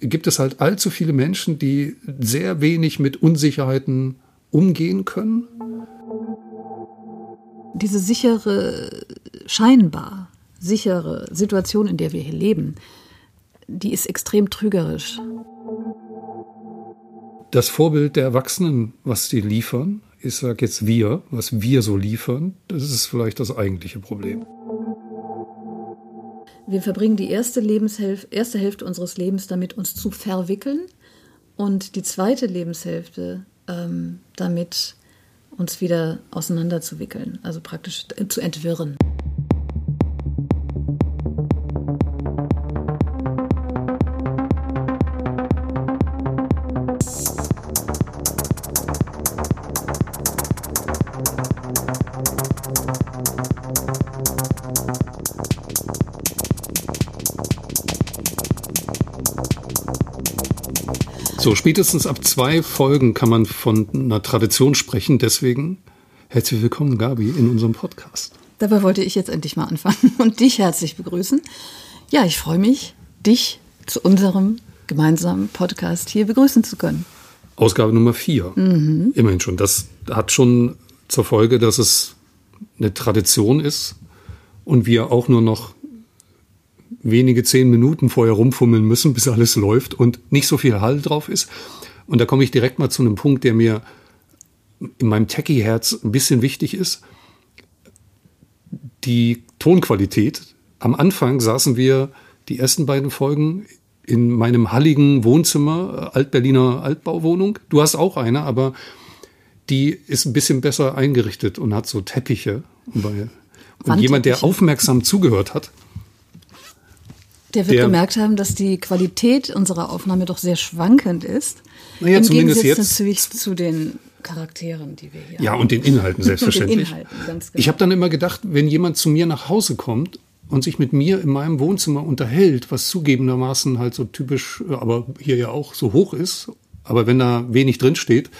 gibt 0.00 0.26
es 0.26 0.38
halt 0.38 0.60
allzu 0.60 0.90
viele 0.90 1.12
Menschen, 1.12 1.58
die 1.58 1.96
sehr 2.18 2.60
wenig 2.60 2.98
mit 2.98 3.22
Unsicherheiten 3.22 4.16
umgehen 4.50 5.04
können. 5.04 5.48
Diese 7.74 7.98
sichere, 7.98 9.04
scheinbar 9.46 10.30
sichere 10.58 11.26
Situation, 11.30 11.86
in 11.86 11.96
der 11.96 12.12
wir 12.12 12.20
hier 12.20 12.34
leben, 12.34 12.74
die 13.66 13.92
ist 13.92 14.06
extrem 14.06 14.50
trügerisch. 14.50 15.18
Das 17.50 17.68
Vorbild 17.68 18.16
der 18.16 18.24
Erwachsenen, 18.24 18.94
was 19.04 19.28
sie 19.28 19.40
liefern, 19.40 20.02
ich 20.20 20.34
sage 20.34 20.64
jetzt 20.64 20.86
wir, 20.86 21.22
was 21.30 21.60
wir 21.60 21.82
so 21.82 21.96
liefern, 21.96 22.54
das 22.66 22.82
ist 22.82 23.06
vielleicht 23.06 23.40
das 23.40 23.56
eigentliche 23.56 24.00
Problem. 24.00 24.44
Wir 26.70 26.82
verbringen 26.82 27.16
die 27.16 27.30
erste, 27.30 27.60
Lebenshälfte, 27.60 28.28
erste 28.30 28.58
Hälfte 28.58 28.84
unseres 28.84 29.16
Lebens 29.16 29.46
damit, 29.46 29.78
uns 29.78 29.94
zu 29.94 30.10
verwickeln 30.10 30.80
und 31.56 31.96
die 31.96 32.02
zweite 32.02 32.44
Lebenshälfte 32.44 33.46
ähm, 33.66 34.20
damit, 34.36 34.94
uns 35.56 35.80
wieder 35.80 36.18
auseinanderzuwickeln, 36.30 37.38
also 37.42 37.62
praktisch 37.62 38.06
zu 38.28 38.42
entwirren. 38.42 38.98
So, 61.48 61.54
spätestens 61.54 62.06
ab 62.06 62.22
zwei 62.26 62.62
Folgen 62.62 63.14
kann 63.14 63.30
man 63.30 63.46
von 63.46 63.88
einer 63.94 64.20
Tradition 64.20 64.74
sprechen. 64.74 65.18
Deswegen 65.18 65.78
herzlich 66.28 66.60
willkommen, 66.60 66.98
Gabi, 66.98 67.30
in 67.30 67.48
unserem 67.48 67.72
Podcast. 67.72 68.34
Dabei 68.58 68.82
wollte 68.82 69.02
ich 69.02 69.14
jetzt 69.14 69.30
endlich 69.30 69.56
mal 69.56 69.64
anfangen 69.64 70.12
und 70.18 70.40
dich 70.40 70.58
herzlich 70.58 70.96
begrüßen. 70.96 71.40
Ja, 72.10 72.26
ich 72.26 72.36
freue 72.36 72.58
mich, 72.58 72.94
dich 73.24 73.60
zu 73.86 74.00
unserem 74.02 74.58
gemeinsamen 74.88 75.48
Podcast 75.48 76.10
hier 76.10 76.26
begrüßen 76.26 76.64
zu 76.64 76.76
können. 76.76 77.06
Ausgabe 77.56 77.94
Nummer 77.94 78.12
vier. 78.12 78.52
Mhm. 78.54 79.12
Immerhin 79.14 79.40
schon. 79.40 79.56
Das 79.56 79.86
hat 80.10 80.30
schon 80.30 80.76
zur 81.08 81.24
Folge, 81.24 81.58
dass 81.58 81.78
es 81.78 82.14
eine 82.78 82.92
Tradition 82.92 83.60
ist 83.60 83.94
und 84.66 84.84
wir 84.84 85.10
auch 85.10 85.28
nur 85.28 85.40
noch 85.40 85.72
wenige 87.02 87.44
zehn 87.44 87.70
Minuten 87.70 88.08
vorher 88.08 88.34
rumfummeln 88.34 88.84
müssen, 88.84 89.14
bis 89.14 89.28
alles 89.28 89.56
läuft 89.56 89.94
und 89.94 90.20
nicht 90.32 90.46
so 90.46 90.56
viel 90.56 90.80
Hall 90.80 91.00
drauf 91.00 91.28
ist. 91.28 91.48
Und 92.06 92.20
da 92.20 92.24
komme 92.24 92.44
ich 92.44 92.50
direkt 92.50 92.78
mal 92.78 92.90
zu 92.90 93.02
einem 93.02 93.14
Punkt, 93.14 93.44
der 93.44 93.54
mir 93.54 93.82
in 94.98 95.08
meinem 95.08 95.26
Techie-Herz 95.26 96.00
ein 96.04 96.12
bisschen 96.12 96.42
wichtig 96.42 96.74
ist. 96.74 97.02
Die 99.04 99.44
Tonqualität. 99.58 100.54
Am 100.78 100.94
Anfang 100.94 101.40
saßen 101.40 101.76
wir 101.76 102.10
die 102.48 102.58
ersten 102.58 102.86
beiden 102.86 103.10
Folgen 103.10 103.66
in 104.06 104.30
meinem 104.30 104.72
halligen 104.72 105.24
Wohnzimmer, 105.24 106.12
Altberliner 106.14 106.82
Altbauwohnung. 106.82 107.58
Du 107.68 107.82
hast 107.82 107.94
auch 107.94 108.16
eine, 108.16 108.42
aber 108.42 108.72
die 109.68 109.90
ist 109.90 110.24
ein 110.24 110.32
bisschen 110.32 110.62
besser 110.62 110.96
eingerichtet 110.96 111.58
und 111.58 111.74
hat 111.74 111.86
so 111.86 112.00
Teppiche. 112.00 112.62
Und 113.84 114.00
jemand, 114.00 114.24
der 114.24 114.42
aufmerksam 114.42 115.04
zugehört 115.04 115.52
hat, 115.54 115.70
der 117.54 117.66
wird 117.66 117.78
der, 117.78 117.86
gemerkt 117.86 118.16
haben, 118.16 118.36
dass 118.36 118.54
die 118.54 118.78
Qualität 118.78 119.50
unserer 119.50 119.90
Aufnahme 119.90 120.24
doch 120.24 120.38
sehr 120.38 120.56
schwankend 120.56 121.24
ist. 121.24 121.62
Naja, 122.00 122.18
Im 122.18 122.24
zumindest 122.24 122.62
Gegensatz 122.62 122.98
jetzt 122.98 123.40
zu 123.40 123.54
den 123.54 123.98
Charakteren, 124.22 124.96
die 124.96 125.12
wir 125.12 125.20
hier 125.20 125.32
ja, 125.32 125.38
haben. 125.38 125.44
Ja, 125.44 125.54
und 125.54 125.70
den 125.70 125.82
Inhalten 125.82 126.22
selbstverständlich. 126.24 126.78
den 126.78 126.86
Inhalten, 126.86 127.16
ganz 127.26 127.52
genau. 127.52 127.60
Ich 127.60 127.68
habe 127.68 127.78
dann 127.78 127.90
immer 127.90 128.08
gedacht, 128.08 128.40
wenn 128.44 128.68
jemand 128.68 128.96
zu 128.96 129.08
mir 129.08 129.26
nach 129.26 129.48
Hause 129.48 129.76
kommt 129.76 130.18
und 130.48 130.64
sich 130.64 130.78
mit 130.78 130.92
mir 130.92 131.20
in 131.20 131.30
meinem 131.30 131.60
Wohnzimmer 131.60 132.04
unterhält, 132.04 132.70
was 132.70 132.88
zugegebenermaßen 132.88 133.78
halt 133.78 133.94
so 133.94 134.04
typisch, 134.04 134.62
aber 134.68 135.06
hier 135.18 135.36
ja 135.36 135.48
auch 135.48 135.74
so 135.74 135.92
hoch 135.92 136.14
ist, 136.14 136.50
aber 136.84 137.06
wenn 137.06 137.18
da 137.18 137.46
wenig 137.48 137.78
drin 137.78 137.96
steht, 137.96 138.30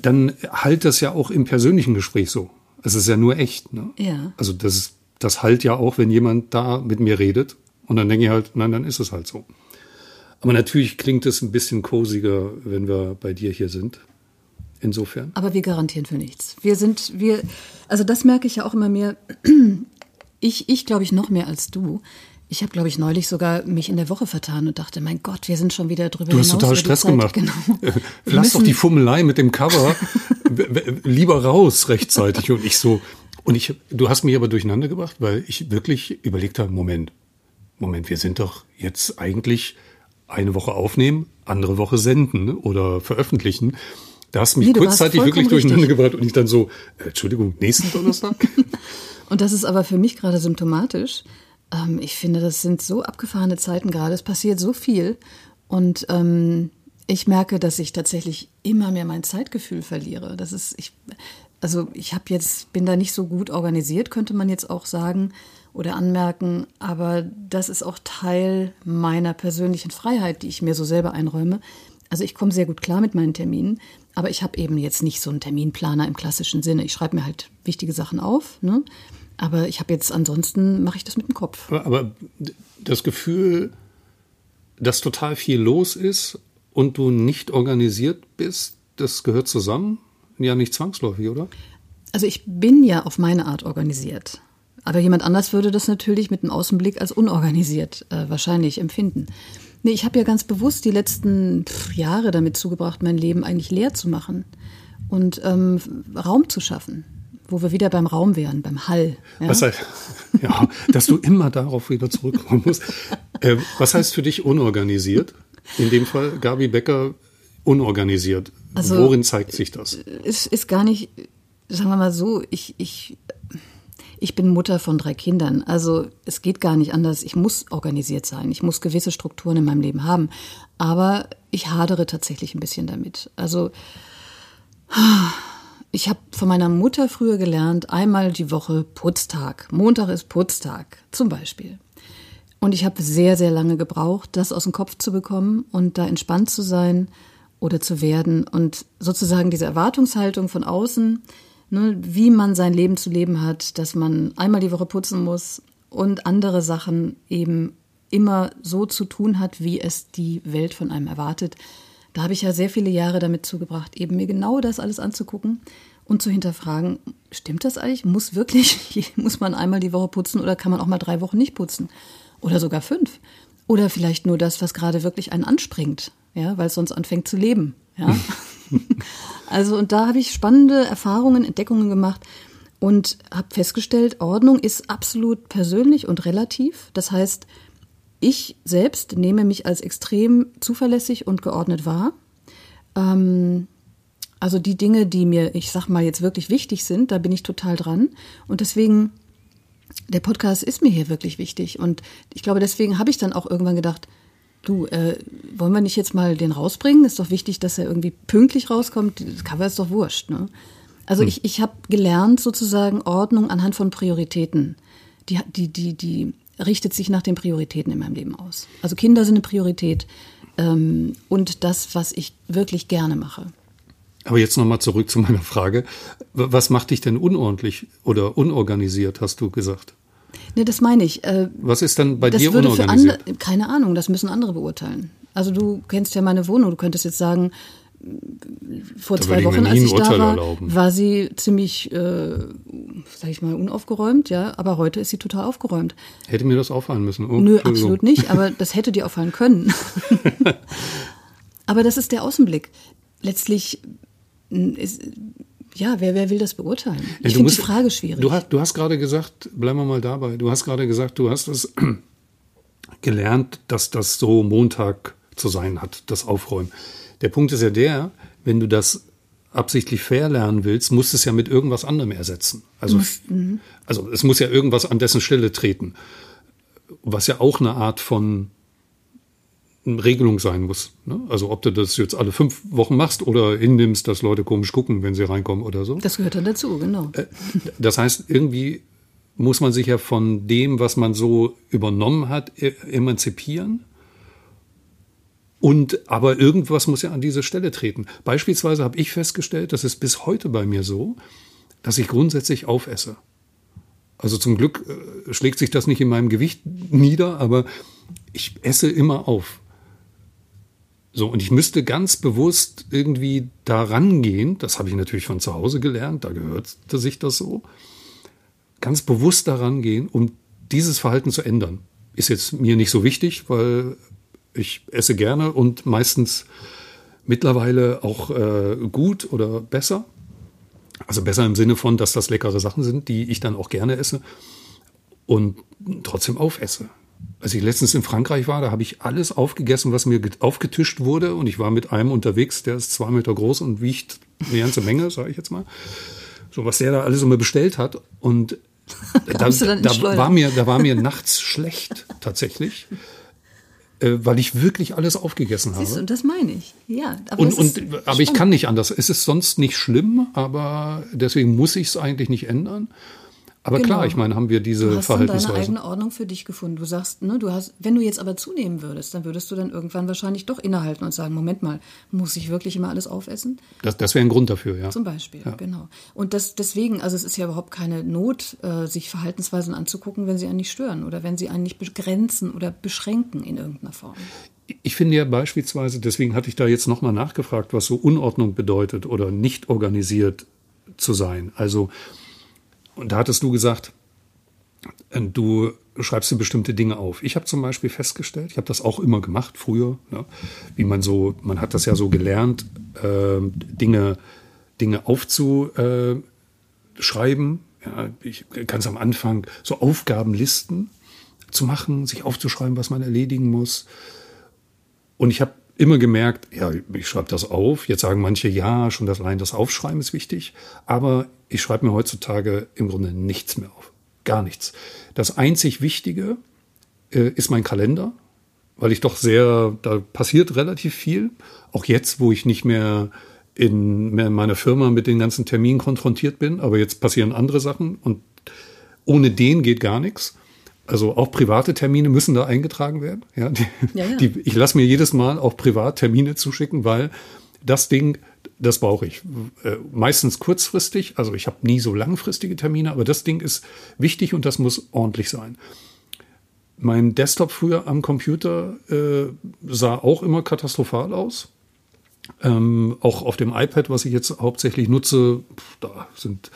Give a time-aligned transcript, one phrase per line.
[0.00, 2.50] dann halt das ja auch im persönlichen Gespräch so.
[2.82, 3.72] Es ist ja nur echt.
[3.72, 3.90] Ne?
[3.98, 4.32] Ja.
[4.36, 8.24] Also das, das halt ja auch, wenn jemand da mit mir redet und dann denke
[8.24, 9.44] ich halt, nein, dann ist es halt so.
[10.40, 14.00] Aber natürlich klingt es ein bisschen cosiger, wenn wir bei dir hier sind.
[14.80, 15.30] Insofern.
[15.34, 16.56] Aber wir garantieren für nichts.
[16.60, 17.40] Wir sind, wir,
[17.88, 19.16] also das merke ich ja auch immer mehr.
[20.38, 22.02] Ich, ich glaube ich noch mehr als du.
[22.48, 25.48] Ich habe, glaube ich, neulich sogar mich in der Woche vertan und dachte, mein Gott,
[25.48, 27.32] wir sind schon wieder drüber Du hast total Stress gemacht.
[27.32, 27.52] Genau.
[28.26, 29.96] Lass doch die Fummelei mit dem Cover
[31.02, 32.50] lieber raus rechtzeitig.
[32.50, 33.00] Und ich so,
[33.44, 37.12] und ich, du hast mich aber durcheinander gebracht, weil ich wirklich überlegt habe, Moment,
[37.78, 39.76] Moment, wir sind doch jetzt eigentlich
[40.28, 43.76] eine Woche aufnehmen, andere Woche senden ne, oder veröffentlichen.
[44.32, 47.54] Da hast du mich nee, kurzzeitig wirklich durcheinander gebracht und ich dann so, äh, Entschuldigung,
[47.60, 48.36] nächsten Donnerstag?
[49.30, 51.24] und das ist aber für mich gerade symptomatisch.
[51.72, 54.14] Ähm, ich finde, das sind so abgefahrene Zeiten gerade.
[54.14, 55.16] Es passiert so viel.
[55.68, 56.70] Und ähm,
[57.06, 60.36] ich merke, dass ich tatsächlich immer mehr mein Zeitgefühl verliere.
[60.36, 60.92] Das ist, ich,
[61.60, 65.32] also ich habe jetzt, bin da nicht so gut organisiert, könnte man jetzt auch sagen
[65.76, 71.12] oder anmerken, aber das ist auch Teil meiner persönlichen Freiheit, die ich mir so selber
[71.12, 71.60] einräume.
[72.08, 73.80] Also ich komme sehr gut klar mit meinen Terminen,
[74.14, 76.84] aber ich habe eben jetzt nicht so einen Terminplaner im klassischen Sinne.
[76.84, 78.82] Ich schreibe mir halt wichtige Sachen auf, ne?
[79.36, 81.70] aber ich habe jetzt ansonsten mache ich das mit dem Kopf.
[81.70, 82.10] Aber, aber
[82.80, 83.70] das Gefühl,
[84.78, 86.38] dass total viel los ist
[86.72, 89.98] und du nicht organisiert bist, das gehört zusammen?
[90.38, 91.48] Ja, nicht zwangsläufig, oder?
[92.12, 94.40] Also ich bin ja auf meine Art organisiert.
[94.86, 99.26] Aber jemand anders würde das natürlich mit einem Außenblick als unorganisiert äh, wahrscheinlich empfinden.
[99.82, 103.72] Nee, ich habe ja ganz bewusst die letzten pff, Jahre damit zugebracht, mein Leben eigentlich
[103.72, 104.44] leer zu machen
[105.08, 105.80] und ähm,
[106.14, 107.04] Raum zu schaffen,
[107.48, 109.16] wo wir wieder beim Raum wären, beim Hall.
[109.40, 109.84] Ja, was heißt,
[110.42, 112.84] ja dass du immer darauf wieder zurückkommen musst.
[113.40, 115.34] Äh, was heißt für dich unorganisiert?
[115.78, 117.14] In dem Fall Gabi Becker
[117.64, 118.52] unorganisiert.
[118.74, 119.98] Also, Worin zeigt sich das?
[120.22, 121.08] Es ist gar nicht,
[121.68, 123.16] sagen wir mal so, ich, ich
[124.18, 125.62] ich bin Mutter von drei Kindern.
[125.62, 127.22] Also es geht gar nicht anders.
[127.22, 128.50] Ich muss organisiert sein.
[128.50, 130.30] Ich muss gewisse Strukturen in meinem Leben haben.
[130.78, 133.30] Aber ich hadere tatsächlich ein bisschen damit.
[133.36, 133.70] Also
[135.90, 139.68] ich habe von meiner Mutter früher gelernt, einmal die Woche Putztag.
[139.72, 141.78] Montag ist Putztag zum Beispiel.
[142.60, 146.06] Und ich habe sehr, sehr lange gebraucht, das aus dem Kopf zu bekommen und da
[146.06, 147.08] entspannt zu sein
[147.60, 151.22] oder zu werden und sozusagen diese Erwartungshaltung von außen,
[151.70, 155.62] ne, wie man sein Leben zu leben hat, dass man einmal die Woche putzen muss
[155.90, 157.76] und andere Sachen eben
[158.10, 161.56] immer so zu tun hat, wie es die Welt von einem erwartet.
[162.12, 165.60] Da habe ich ja sehr viele Jahre damit zugebracht, eben mir genau das alles anzugucken
[166.04, 166.98] und zu hinterfragen,
[167.30, 168.04] stimmt das eigentlich?
[168.04, 171.36] Muss wirklich, muss man einmal die Woche putzen oder kann man auch mal drei Wochen
[171.36, 171.88] nicht putzen?
[172.40, 173.18] Oder sogar fünf?
[173.66, 177.36] Oder vielleicht nur das, was gerade wirklich einen anspringt, ja, weil es sonst anfängt zu
[177.36, 178.16] leben, ja.
[179.50, 182.22] also, und da habe ich spannende Erfahrungen, Entdeckungen gemacht
[182.78, 186.90] und habe festgestellt, Ordnung ist absolut persönlich und relativ.
[186.92, 187.46] Das heißt,
[188.20, 192.12] ich selbst nehme mich als extrem zuverlässig und geordnet wahr.
[192.94, 193.68] Ähm,
[194.40, 197.42] also die Dinge, die mir, ich sag mal, jetzt wirklich wichtig sind, da bin ich
[197.42, 198.10] total dran.
[198.46, 199.12] Und deswegen,
[200.08, 201.78] der Podcast ist mir hier wirklich wichtig.
[201.78, 202.02] Und
[202.34, 204.08] ich glaube, deswegen habe ich dann auch irgendwann gedacht,
[204.68, 205.18] du, äh,
[205.56, 207.04] wollen wir nicht jetzt mal den rausbringen?
[207.04, 209.20] Ist doch wichtig, dass er irgendwie pünktlich rauskommt.
[209.20, 210.30] Das Cover ist doch wurscht.
[210.30, 210.48] Ne?
[211.06, 211.28] Also hm.
[211.28, 214.76] ich, ich habe gelernt sozusagen Ordnung anhand von Prioritäten.
[215.28, 216.34] Die, die, die, die
[216.64, 218.66] richtet sich nach den Prioritäten in meinem Leben aus.
[218.82, 220.06] Also Kinder sind eine Priorität
[220.58, 223.46] ähm, und das, was ich wirklich gerne mache.
[224.24, 225.84] Aber jetzt nochmal zurück zu meiner Frage.
[226.34, 229.94] Was macht dich denn unordentlich oder unorganisiert, hast du gesagt?
[230.54, 231.24] Ne, das meine ich.
[231.24, 232.88] Äh, Was ist dann bei dir unorganisiert?
[232.90, 235.10] Andere, keine Ahnung, das müssen andere beurteilen.
[235.34, 237.50] Also du kennst ja meine Wohnung, du könntest jetzt sagen,
[238.96, 240.74] vor da zwei Wochen, als ich da war, erlauben.
[240.74, 242.38] war sie ziemlich, äh,
[243.16, 245.94] sag ich mal, unaufgeräumt, ja, aber heute ist sie total aufgeräumt.
[246.28, 247.28] Hätte mir das auffallen müssen?
[247.28, 249.72] Oh, Nö, absolut nicht, aber das hätte dir auffallen können.
[251.66, 252.70] aber das ist der Außenblick.
[253.22, 253.80] Letztlich
[254.50, 255.02] ist,
[255.78, 257.02] ja, wer, wer will das beurteilen?
[257.20, 258.20] Ich finde die Frage schwierig.
[258.20, 261.30] Du hast, du hast gerade gesagt, bleiben wir mal dabei, du hast gerade gesagt, du
[261.30, 261.72] hast es
[263.02, 266.72] gelernt, dass das so Montag zu sein hat, das Aufräumen.
[267.20, 268.10] Der Punkt ist ja der,
[268.44, 269.04] wenn du das
[269.52, 272.62] absichtlich fair lernen willst, musst du es ja mit irgendwas anderem ersetzen.
[272.80, 273.60] Also, mhm.
[273.86, 275.94] also es muss ja irgendwas an dessen Stelle treten.
[277.02, 278.50] Was ja auch eine Art von
[279.86, 280.92] Regelung sein muss.
[281.04, 281.20] Ne?
[281.28, 285.02] Also ob du das jetzt alle fünf Wochen machst oder hinnimmst, dass Leute komisch gucken,
[285.02, 285.98] wenn sie reinkommen oder so.
[285.98, 287.10] Das gehört dann dazu, genau.
[287.12, 287.26] Äh,
[287.78, 288.82] das heißt, irgendwie
[289.36, 293.84] muss man sich ja von dem, was man so übernommen hat, e-, emanzipieren
[295.60, 298.06] und aber irgendwas muss ja an diese Stelle treten.
[298.24, 301.16] Beispielsweise habe ich festgestellt, das ist bis heute bei mir so,
[301.82, 303.16] dass ich grundsätzlich aufesse.
[304.18, 307.64] Also zum Glück äh, schlägt sich das nicht in meinem Gewicht nieder, aber
[308.32, 309.60] ich esse immer auf.
[311.16, 315.54] So, und ich müsste ganz bewusst irgendwie da rangehen, das habe ich natürlich von zu
[315.54, 317.62] Hause gelernt, da gehörte sich das so,
[318.82, 320.32] ganz bewusst daran gehen, um
[320.70, 321.78] dieses Verhalten zu ändern.
[322.16, 323.96] Ist jetzt mir nicht so wichtig, weil
[324.52, 326.44] ich esse gerne und meistens
[327.24, 330.04] mittlerweile auch äh, gut oder besser.
[331.06, 333.96] Also besser im Sinne von, dass das leckere Sachen sind, die ich dann auch gerne
[333.96, 334.20] esse
[335.24, 335.56] und
[336.02, 336.90] trotzdem aufesse.
[337.40, 341.34] Als ich letztens in Frankreich war, da habe ich alles aufgegessen, was mir aufgetischt wurde.
[341.34, 344.18] Und ich war mit einem unterwegs, der ist zwei Meter groß und wiegt
[344.50, 345.64] eine ganze Menge, sage ich jetzt mal.
[346.50, 348.00] So was der da alles immer bestellt hat.
[348.20, 348.58] Und
[349.26, 352.86] da, da war mir, da war mir nachts schlecht tatsächlich
[354.00, 355.86] äh, weil ich wirklich alles aufgegessen habe.
[355.86, 356.74] Siehst du, das meine ich.
[356.86, 358.90] Ja, aber, und, und, aber ich kann nicht anders.
[358.90, 362.88] Es ist sonst nicht schlimm, aber deswegen muss ich es eigentlich nicht ändern.
[363.66, 363.96] Aber genau.
[363.96, 366.76] klar, ich meine, haben wir diese du hast deine eigene Ordnung für dich gefunden.
[366.76, 369.70] Du sagst, ne, du hast, wenn du jetzt aber zunehmen würdest, dann würdest du dann
[369.70, 371.80] irgendwann wahrscheinlich doch innehalten und sagen, Moment mal,
[372.12, 373.58] muss ich wirklich immer alles aufessen?
[373.82, 374.90] Das, das wäre ein Grund dafür, ja.
[374.90, 375.50] Zum Beispiel, ja.
[375.56, 375.88] genau.
[376.14, 380.38] Und das, deswegen, also es ist ja überhaupt keine Not, äh, sich Verhaltensweisen anzugucken, wenn
[380.38, 384.14] sie einen nicht stören oder wenn sie einen nicht begrenzen oder beschränken in irgendeiner Form.
[384.84, 389.06] Ich finde ja beispielsweise, deswegen hatte ich da jetzt nochmal nachgefragt, was so Unordnung bedeutet
[389.06, 390.46] oder nicht organisiert
[390.96, 391.50] zu sein.
[391.56, 391.90] Also,
[392.96, 393.92] und da hattest du gesagt,
[395.10, 397.22] äh, du schreibst dir bestimmte Dinge auf.
[397.22, 400.24] Ich habe zum Beispiel festgestellt, ich habe das auch immer gemacht früher, ne,
[400.74, 402.66] wie man so, man hat das ja so gelernt,
[403.02, 404.18] äh, Dinge,
[404.80, 406.22] Dinge aufzuschreiben.
[407.84, 410.90] Ja, ich ganz am Anfang so Aufgabenlisten
[411.50, 413.86] zu machen, sich aufzuschreiben, was man erledigen muss.
[415.18, 417.88] Und ich habe immer gemerkt, ja, ich schreibe das auf.
[417.88, 420.52] Jetzt sagen manche, ja, schon das allein das Aufschreiben ist wichtig.
[420.86, 423.92] Aber ich schreibe mir heutzutage im Grunde nichts mehr auf.
[424.24, 424.72] Gar nichts.
[425.14, 426.36] Das einzig Wichtige
[427.10, 428.12] äh, ist mein Kalender,
[428.76, 431.30] weil ich doch sehr, da passiert relativ viel.
[431.72, 433.10] Auch jetzt, wo ich nicht mehr
[433.54, 437.60] in, mehr in meiner Firma mit den ganzen Terminen konfrontiert bin, aber jetzt passieren andere
[437.60, 438.20] Sachen und
[439.04, 440.36] ohne den geht gar nichts.
[440.86, 443.24] Also auch private Termine müssen da eingetragen werden.
[443.34, 444.16] Ja, die, ja, ja.
[444.16, 447.10] Die, ich lasse mir jedes Mal auch privat Termine zuschicken, weil
[447.64, 448.18] das Ding,
[448.58, 449.22] das brauche ich.
[449.64, 453.64] Äh, meistens kurzfristig, also ich habe nie so langfristige Termine, aber das Ding ist
[453.98, 455.58] wichtig und das muss ordentlich sein.
[456.78, 459.26] mein Desktop früher am Computer äh,
[459.66, 461.48] sah auch immer katastrophal aus.
[462.42, 465.40] Ähm, auch auf dem iPad, was ich jetzt hauptsächlich nutze,
[465.80, 466.50] da sind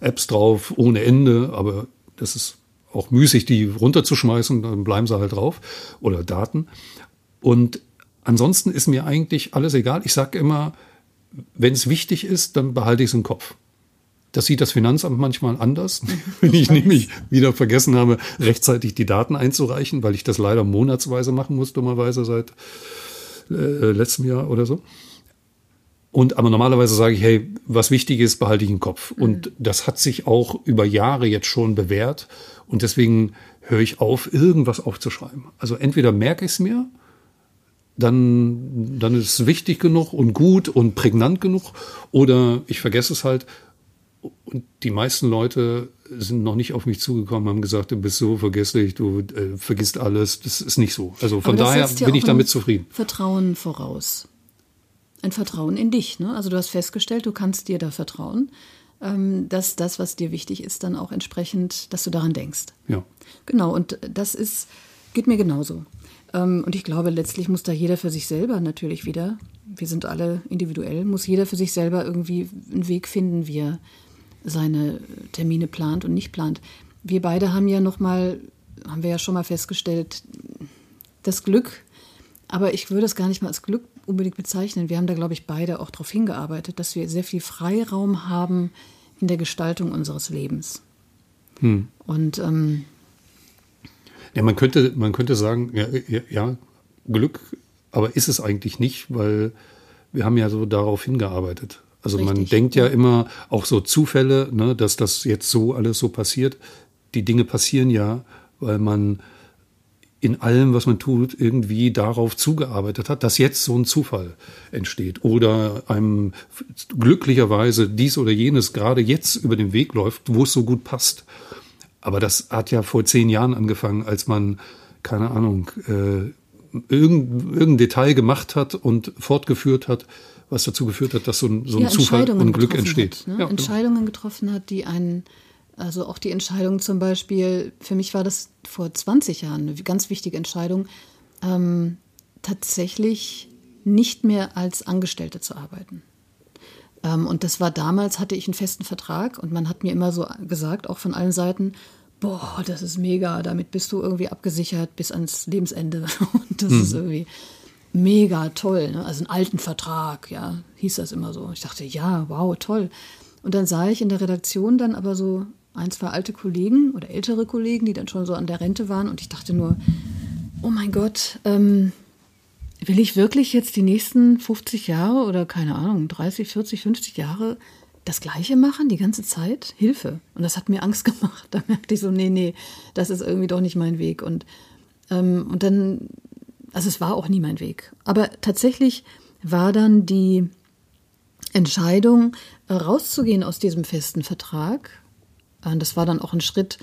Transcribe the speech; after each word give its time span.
Apps 0.00 0.26
drauf 0.26 0.74
ohne 0.76 1.02
Ende, 1.02 1.50
aber 1.54 1.86
das 2.16 2.36
ist 2.36 2.58
auch 2.92 3.10
müßig, 3.10 3.46
die 3.46 3.64
runterzuschmeißen, 3.64 4.62
dann 4.62 4.84
bleiben 4.84 5.06
sie 5.06 5.18
halt 5.18 5.32
drauf 5.32 5.60
oder 6.00 6.22
Daten. 6.22 6.68
Und 7.40 7.80
ansonsten 8.22 8.70
ist 8.70 8.86
mir 8.86 9.04
eigentlich 9.06 9.54
alles 9.54 9.74
egal. 9.74 10.02
Ich 10.04 10.12
sage 10.12 10.38
immer, 10.38 10.74
wenn 11.54 11.72
es 11.72 11.88
wichtig 11.88 12.24
ist, 12.24 12.56
dann 12.56 12.74
behalte 12.74 13.02
ich 13.02 13.10
es 13.10 13.14
im 13.14 13.22
Kopf. 13.22 13.54
Das 14.32 14.46
sieht 14.46 14.60
das 14.60 14.72
Finanzamt 14.72 15.18
manchmal 15.18 15.56
anders, 15.60 16.02
wenn 16.40 16.54
ich 16.54 16.70
nämlich 16.70 17.08
wieder 17.30 17.52
vergessen 17.52 17.94
habe, 17.94 18.18
rechtzeitig 18.40 18.94
die 18.94 19.06
Daten 19.06 19.36
einzureichen, 19.36 20.02
weil 20.02 20.14
ich 20.14 20.24
das 20.24 20.38
leider 20.38 20.64
monatsweise 20.64 21.32
machen 21.32 21.56
muss, 21.56 21.72
dummerweise 21.72 22.24
seit 22.24 22.52
äh, 23.50 23.92
letztem 23.92 24.26
Jahr 24.26 24.50
oder 24.50 24.66
so. 24.66 24.82
Und 26.10 26.38
aber 26.38 26.48
normalerweise 26.48 26.94
sage 26.94 27.14
ich, 27.14 27.22
hey, 27.22 27.50
was 27.66 27.90
wichtig 27.90 28.20
ist, 28.20 28.38
behalte 28.38 28.64
ich 28.64 28.70
im 28.70 28.78
Kopf. 28.78 29.16
Mhm. 29.16 29.22
Und 29.22 29.52
das 29.58 29.86
hat 29.86 29.98
sich 29.98 30.28
auch 30.28 30.64
über 30.64 30.84
Jahre 30.84 31.26
jetzt 31.26 31.46
schon 31.46 31.74
bewährt. 31.74 32.28
Und 32.68 32.82
deswegen 32.82 33.32
höre 33.62 33.80
ich 33.80 34.00
auf, 34.00 34.32
irgendwas 34.32 34.78
aufzuschreiben. 34.78 35.46
Also 35.58 35.74
entweder 35.74 36.12
merke 36.12 36.44
ich 36.44 36.52
es 36.52 36.60
mir, 36.60 36.86
dann, 37.96 38.98
dann 38.98 39.14
ist 39.14 39.40
es 39.40 39.46
wichtig 39.46 39.78
genug 39.78 40.12
und 40.12 40.32
gut 40.34 40.68
und 40.68 40.94
prägnant 40.94 41.40
genug, 41.40 41.72
oder 42.10 42.62
ich 42.66 42.80
vergesse 42.80 43.12
es 43.12 43.24
halt. 43.24 43.46
Und 44.44 44.64
die 44.82 44.90
meisten 44.90 45.28
Leute 45.28 45.88
sind 46.10 46.42
noch 46.42 46.54
nicht 46.54 46.72
auf 46.72 46.86
mich 46.86 47.00
zugekommen, 47.00 47.48
haben 47.48 47.60
gesagt, 47.60 47.90
du 47.90 47.96
bist 47.96 48.16
so 48.16 48.38
vergesslich, 48.38 48.94
du 48.94 49.20
äh, 49.20 49.56
vergisst 49.56 49.98
alles. 49.98 50.40
Das 50.40 50.60
ist 50.60 50.78
nicht 50.78 50.94
so. 50.94 51.14
Also 51.20 51.40
von 51.40 51.56
daher 51.56 51.88
bin 51.88 52.14
ich 52.14 52.24
damit 52.24 52.48
zufrieden. 52.48 52.86
Vertrauen 52.90 53.54
voraus 53.54 54.28
ein 55.24 55.32
Vertrauen 55.32 55.76
in 55.76 55.90
dich. 55.90 56.20
Ne? 56.20 56.36
Also 56.36 56.50
du 56.50 56.56
hast 56.56 56.68
festgestellt, 56.68 57.26
du 57.26 57.32
kannst 57.32 57.68
dir 57.68 57.78
da 57.78 57.90
vertrauen, 57.90 58.50
ähm, 59.00 59.48
dass 59.48 59.74
das, 59.74 59.98
was 59.98 60.16
dir 60.16 60.30
wichtig 60.30 60.62
ist, 60.62 60.84
dann 60.84 60.94
auch 60.94 61.10
entsprechend, 61.10 61.92
dass 61.92 62.04
du 62.04 62.10
daran 62.10 62.32
denkst. 62.32 62.66
Ja. 62.86 63.02
Genau, 63.46 63.74
und 63.74 63.98
das 64.08 64.34
ist, 64.34 64.68
geht 65.14 65.26
mir 65.26 65.36
genauso. 65.36 65.84
Ähm, 66.34 66.64
und 66.66 66.74
ich 66.74 66.84
glaube, 66.84 67.08
letztlich 67.10 67.48
muss 67.48 67.62
da 67.62 67.72
jeder 67.72 67.96
für 67.96 68.10
sich 68.10 68.26
selber 68.26 68.60
natürlich 68.60 69.06
wieder, 69.06 69.38
wir 69.64 69.86
sind 69.86 70.04
alle 70.04 70.42
individuell, 70.50 71.04
muss 71.04 71.26
jeder 71.26 71.46
für 71.46 71.56
sich 71.56 71.72
selber 71.72 72.04
irgendwie 72.04 72.50
einen 72.70 72.88
Weg 72.88 73.08
finden, 73.08 73.46
wie 73.46 73.60
er 73.60 73.78
seine 74.44 75.00
Termine 75.32 75.68
plant 75.68 76.04
und 76.04 76.12
nicht 76.12 76.32
plant. 76.32 76.60
Wir 77.02 77.22
beide 77.22 77.54
haben 77.54 77.68
ja 77.68 77.80
noch 77.80 78.00
mal, 78.00 78.40
haben 78.86 79.02
wir 79.02 79.10
ja 79.10 79.18
schon 79.18 79.34
mal 79.34 79.44
festgestellt, 79.44 80.22
das 81.22 81.44
Glück, 81.44 81.82
aber 82.48 82.74
ich 82.74 82.90
würde 82.90 83.06
es 83.06 83.14
gar 83.14 83.28
nicht 83.28 83.40
mal 83.40 83.48
als 83.48 83.62
Glück 83.62 83.84
unbedingt 84.04 84.36
bezeichnen. 84.36 84.90
Wir 84.90 84.98
haben 84.98 85.06
da, 85.06 85.14
glaube 85.14 85.32
ich, 85.32 85.46
beide 85.46 85.80
auch 85.80 85.90
darauf 85.90 86.10
hingearbeitet, 86.10 86.78
dass 86.78 86.94
wir 86.94 87.08
sehr 87.08 87.24
viel 87.24 87.40
Freiraum 87.40 88.28
haben 88.28 88.70
in 89.20 89.28
der 89.28 89.38
Gestaltung 89.38 89.92
unseres 89.92 90.28
Lebens. 90.28 90.82
Hm. 91.60 91.88
Und 92.06 92.38
ähm, 92.38 92.84
ja, 94.34 94.42
man 94.42 94.56
könnte, 94.56 94.92
man 94.96 95.12
könnte 95.12 95.36
sagen, 95.36 95.70
ja, 95.74 95.86
ja, 96.28 96.56
Glück, 97.06 97.40
aber 97.90 98.16
ist 98.16 98.28
es 98.28 98.40
eigentlich 98.40 98.78
nicht, 98.78 99.06
weil 99.08 99.52
wir 100.12 100.24
haben 100.24 100.36
ja 100.36 100.48
so 100.48 100.66
darauf 100.66 101.04
hingearbeitet. 101.04 101.80
Also 102.02 102.18
Richtig. 102.18 102.36
man 102.36 102.46
denkt 102.46 102.74
ja 102.74 102.86
immer 102.86 103.28
auch 103.48 103.64
so 103.64 103.80
Zufälle, 103.80 104.48
ne, 104.52 104.76
dass 104.76 104.96
das 104.96 105.24
jetzt 105.24 105.50
so 105.50 105.72
alles 105.72 105.98
so 105.98 106.08
passiert. 106.08 106.58
Die 107.14 107.24
Dinge 107.24 107.44
passieren 107.44 107.90
ja, 107.90 108.24
weil 108.60 108.78
man 108.78 109.20
in 110.20 110.40
allem, 110.40 110.72
was 110.72 110.86
man 110.86 110.98
tut, 110.98 111.38
irgendwie 111.38 111.92
darauf 111.92 112.34
zugearbeitet 112.36 113.10
hat, 113.10 113.22
dass 113.22 113.36
jetzt 113.36 113.62
so 113.62 113.78
ein 113.78 113.84
Zufall 113.84 114.34
entsteht 114.72 115.22
oder 115.22 115.82
einem 115.86 116.32
glücklicherweise 116.98 117.88
dies 117.88 118.16
oder 118.16 118.30
jenes 118.30 118.72
gerade 118.72 119.02
jetzt 119.02 119.36
über 119.36 119.54
den 119.54 119.74
Weg 119.74 119.92
läuft, 119.92 120.22
wo 120.26 120.44
es 120.44 120.52
so 120.52 120.64
gut 120.64 120.82
passt. 120.82 121.24
Aber 122.04 122.20
das 122.20 122.48
hat 122.50 122.70
ja 122.70 122.82
vor 122.82 123.04
zehn 123.04 123.28
Jahren 123.28 123.54
angefangen, 123.54 124.04
als 124.06 124.26
man, 124.26 124.60
keine 125.02 125.30
Ahnung, 125.30 125.70
äh, 125.88 126.32
irgendein, 126.88 127.52
irgendein 127.52 127.78
Detail 127.78 128.12
gemacht 128.14 128.56
hat 128.56 128.74
und 128.74 129.12
fortgeführt 129.18 129.88
hat, 129.88 130.06
was 130.50 130.64
dazu 130.64 130.84
geführt 130.86 131.14
hat, 131.14 131.26
dass 131.26 131.38
so 131.38 131.46
ein, 131.46 131.66
so 131.66 131.78
ein 131.78 131.84
ja, 131.84 131.88
Zufall 131.88 132.30
und 132.30 132.52
Glück 132.52 132.74
entsteht. 132.74 133.20
Hat, 133.20 133.28
ne? 133.28 133.36
ja, 133.40 133.48
Entscheidungen 133.48 133.94
genau. 133.94 134.06
getroffen 134.06 134.52
hat, 134.52 134.70
die 134.70 134.84
einen 134.84 135.24
also 135.76 136.06
auch 136.06 136.18
die 136.18 136.30
Entscheidung 136.30 136.78
zum 136.78 136.98
Beispiel, 137.00 137.72
für 137.80 137.96
mich 137.96 138.14
war 138.14 138.22
das 138.22 138.50
vor 138.64 138.92
20 138.94 139.42
Jahren 139.42 139.68
eine 139.68 139.74
ganz 139.82 140.08
wichtige 140.08 140.36
Entscheidung, 140.36 140.86
ähm, 141.42 141.96
tatsächlich 142.42 143.48
nicht 143.82 144.22
mehr 144.22 144.56
als 144.56 144.86
Angestellte 144.86 145.40
zu 145.40 145.56
arbeiten. 145.56 146.02
Ähm, 147.04 147.26
und 147.26 147.44
das 147.44 147.60
war 147.60 147.70
damals, 147.70 148.18
hatte 148.18 148.34
ich 148.34 148.48
einen 148.48 148.54
festen 148.54 148.84
Vertrag 148.84 149.38
und 149.38 149.52
man 149.52 149.68
hat 149.68 149.84
mir 149.84 149.92
immer 149.92 150.10
so 150.10 150.26
gesagt, 150.48 150.88
auch 150.90 150.98
von 150.98 151.14
allen 151.14 151.32
Seiten, 151.32 151.74
boah, 152.18 152.62
das 152.66 152.82
ist 152.82 152.98
mega, 152.98 153.42
damit 153.42 153.70
bist 153.70 153.92
du 153.92 154.00
irgendwie 154.00 154.28
abgesichert 154.28 154.96
bis 154.96 155.12
ans 155.12 155.46
Lebensende. 155.46 156.06
Und 156.32 156.62
das 156.62 156.70
hm. 156.70 156.82
ist 156.82 156.92
irgendwie 156.94 157.26
mega 157.92 158.48
toll. 158.50 158.92
Ne? 158.92 159.04
Also 159.04 159.20
einen 159.20 159.30
alten 159.30 159.58
Vertrag, 159.58 160.30
ja, 160.30 160.56
hieß 160.76 160.96
das 160.96 161.12
immer 161.12 161.34
so. 161.34 161.50
Ich 161.52 161.60
dachte, 161.60 161.84
ja, 161.84 162.24
wow, 162.28 162.56
toll. 162.58 162.88
Und 163.42 163.54
dann 163.54 163.66
sah 163.66 163.88
ich 163.88 164.00
in 164.00 164.08
der 164.08 164.22
Redaktion 164.22 164.78
dann 164.78 164.94
aber 164.94 165.14
so 165.14 165.44
ein, 165.74 165.90
zwei 165.90 166.08
alte 166.08 166.32
Kollegen 166.32 166.92
oder 166.92 167.10
ältere 167.10 167.44
Kollegen, 167.44 167.84
die 167.84 167.92
dann 167.92 168.08
schon 168.08 168.24
so 168.24 168.34
an 168.34 168.46
der 168.46 168.60
Rente 168.60 168.88
waren. 168.88 169.08
Und 169.08 169.20
ich 169.20 169.28
dachte 169.28 169.52
nur, 169.52 169.76
oh 170.62 170.70
mein 170.70 170.92
Gott, 170.92 171.40
ähm, 171.44 171.92
will 172.88 172.98
ich 172.98 173.16
wirklich 173.16 173.52
jetzt 173.52 173.76
die 173.76 173.82
nächsten 173.82 174.38
50 174.38 174.86
Jahre 174.88 175.26
oder 175.26 175.46
keine 175.46 175.74
Ahnung, 175.74 176.08
30, 176.08 176.48
40, 176.48 176.82
50 176.82 177.16
Jahre 177.16 177.56
das 178.04 178.20
Gleiche 178.20 178.56
machen, 178.56 178.88
die 178.88 178.96
ganze 178.96 179.22
Zeit? 179.22 179.74
Hilfe. 179.76 180.20
Und 180.34 180.42
das 180.42 180.56
hat 180.56 180.68
mir 180.68 180.82
Angst 180.82 181.04
gemacht. 181.04 181.48
Da 181.50 181.62
merkte 181.66 181.94
ich 181.94 182.00
so, 182.00 182.10
nee, 182.10 182.30
nee, 182.30 182.54
das 182.94 183.10
ist 183.10 183.20
irgendwie 183.20 183.46
doch 183.46 183.60
nicht 183.60 183.76
mein 183.76 183.98
Weg. 183.98 184.22
Und, 184.22 184.44
ähm, 185.10 185.48
und 185.50 185.62
dann, 185.62 186.08
also 186.72 186.88
es 186.88 187.00
war 187.00 187.14
auch 187.14 187.28
nie 187.28 187.40
mein 187.40 187.60
Weg. 187.60 187.92
Aber 188.04 188.30
tatsächlich 188.40 189.04
war 189.42 189.72
dann 189.72 190.06
die 190.06 190.48
Entscheidung, 191.52 192.36
rauszugehen 192.68 193.44
aus 193.44 193.58
diesem 193.58 193.84
festen 193.84 194.22
Vertrag 194.22 194.90
äh, 195.64 195.76
das 195.76 195.96
war 195.96 196.06
dann 196.06 196.20
auch 196.20 196.32
ein 196.32 196.40
Schritt, 196.40 196.78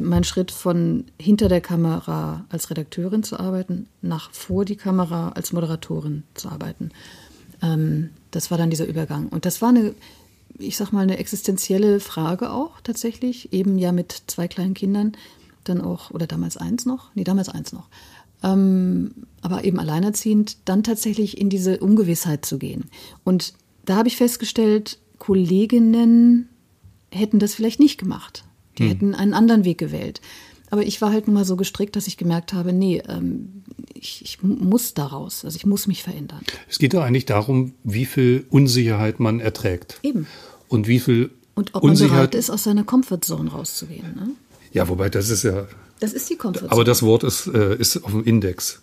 mein 0.00 0.24
Schritt 0.24 0.50
von 0.50 1.04
hinter 1.20 1.48
der 1.48 1.60
Kamera 1.60 2.44
als 2.48 2.70
Redakteurin 2.70 3.22
zu 3.22 3.38
arbeiten, 3.38 3.88
nach 4.02 4.30
vor 4.32 4.64
die 4.64 4.76
Kamera 4.76 5.30
als 5.30 5.52
Moderatorin 5.52 6.24
zu 6.34 6.48
arbeiten. 6.48 6.90
Ähm, 7.62 8.10
das 8.30 8.50
war 8.50 8.58
dann 8.58 8.70
dieser 8.70 8.86
Übergang. 8.86 9.28
Und 9.28 9.46
das 9.46 9.62
war 9.62 9.70
eine, 9.70 9.94
ich 10.58 10.76
sag 10.76 10.92
mal, 10.92 11.02
eine 11.02 11.18
existenzielle 11.18 12.00
Frage 12.00 12.50
auch 12.50 12.80
tatsächlich, 12.82 13.52
eben 13.52 13.78
ja 13.78 13.92
mit 13.92 14.22
zwei 14.26 14.48
kleinen 14.48 14.74
Kindern, 14.74 15.12
dann 15.64 15.80
auch, 15.80 16.10
oder 16.10 16.26
damals 16.26 16.56
eins 16.56 16.84
noch, 16.84 17.10
nee, 17.14 17.24
damals 17.24 17.48
eins 17.48 17.72
noch, 17.72 17.88
ähm, 18.42 19.14
aber 19.40 19.64
eben 19.64 19.78
alleinerziehend, 19.78 20.58
dann 20.66 20.82
tatsächlich 20.82 21.38
in 21.38 21.48
diese 21.48 21.78
Ungewissheit 21.78 22.44
zu 22.44 22.58
gehen. 22.58 22.90
Und 23.24 23.54
da 23.84 23.96
habe 23.96 24.08
ich 24.08 24.16
festgestellt, 24.16 24.98
Kolleginnen 25.18 26.48
hätten 27.10 27.38
das 27.38 27.54
vielleicht 27.54 27.80
nicht 27.80 27.98
gemacht. 27.98 28.44
Die 28.78 28.84
hm. 28.84 28.88
hätten 28.88 29.14
einen 29.14 29.34
anderen 29.34 29.64
Weg 29.64 29.78
gewählt. 29.78 30.20
Aber 30.70 30.82
ich 30.82 31.00
war 31.00 31.12
halt 31.12 31.28
nun 31.28 31.34
mal 31.34 31.44
so 31.44 31.56
gestrickt, 31.56 31.94
dass 31.94 32.06
ich 32.06 32.16
gemerkt 32.16 32.52
habe, 32.52 32.72
nee, 32.72 33.00
ähm, 33.08 33.62
ich, 33.94 34.22
ich, 34.22 34.42
muss 34.42 34.94
daraus, 34.94 35.44
also 35.44 35.56
ich 35.56 35.66
muss 35.66 35.86
mich 35.86 36.02
verändern. 36.02 36.40
Es 36.68 36.78
geht 36.78 36.94
doch 36.94 37.02
eigentlich 37.02 37.26
darum, 37.26 37.74
wie 37.84 38.06
viel 38.06 38.46
Unsicherheit 38.50 39.20
man 39.20 39.40
erträgt. 39.40 40.00
Eben. 40.02 40.26
Und 40.68 40.88
wie 40.88 40.98
viel 40.98 41.30
Und 41.54 41.74
ob 41.74 41.84
man 41.84 41.96
bereit 41.96 42.34
ist, 42.34 42.50
aus 42.50 42.64
seiner 42.64 42.82
Comfortzone 42.82 43.50
rauszugehen. 43.50 44.16
Ne? 44.16 44.30
Ja, 44.72 44.88
wobei 44.88 45.08
das 45.08 45.30
ist 45.30 45.44
ja. 45.44 45.68
Das 46.00 46.12
ist 46.12 46.28
die 46.28 46.36
Comfortzone. 46.36 46.72
Aber 46.72 46.82
das 46.82 47.02
Wort 47.02 47.22
ist, 47.22 47.46
äh, 47.46 47.76
ist 47.76 48.02
auf 48.02 48.10
dem 48.10 48.24
Index. 48.24 48.82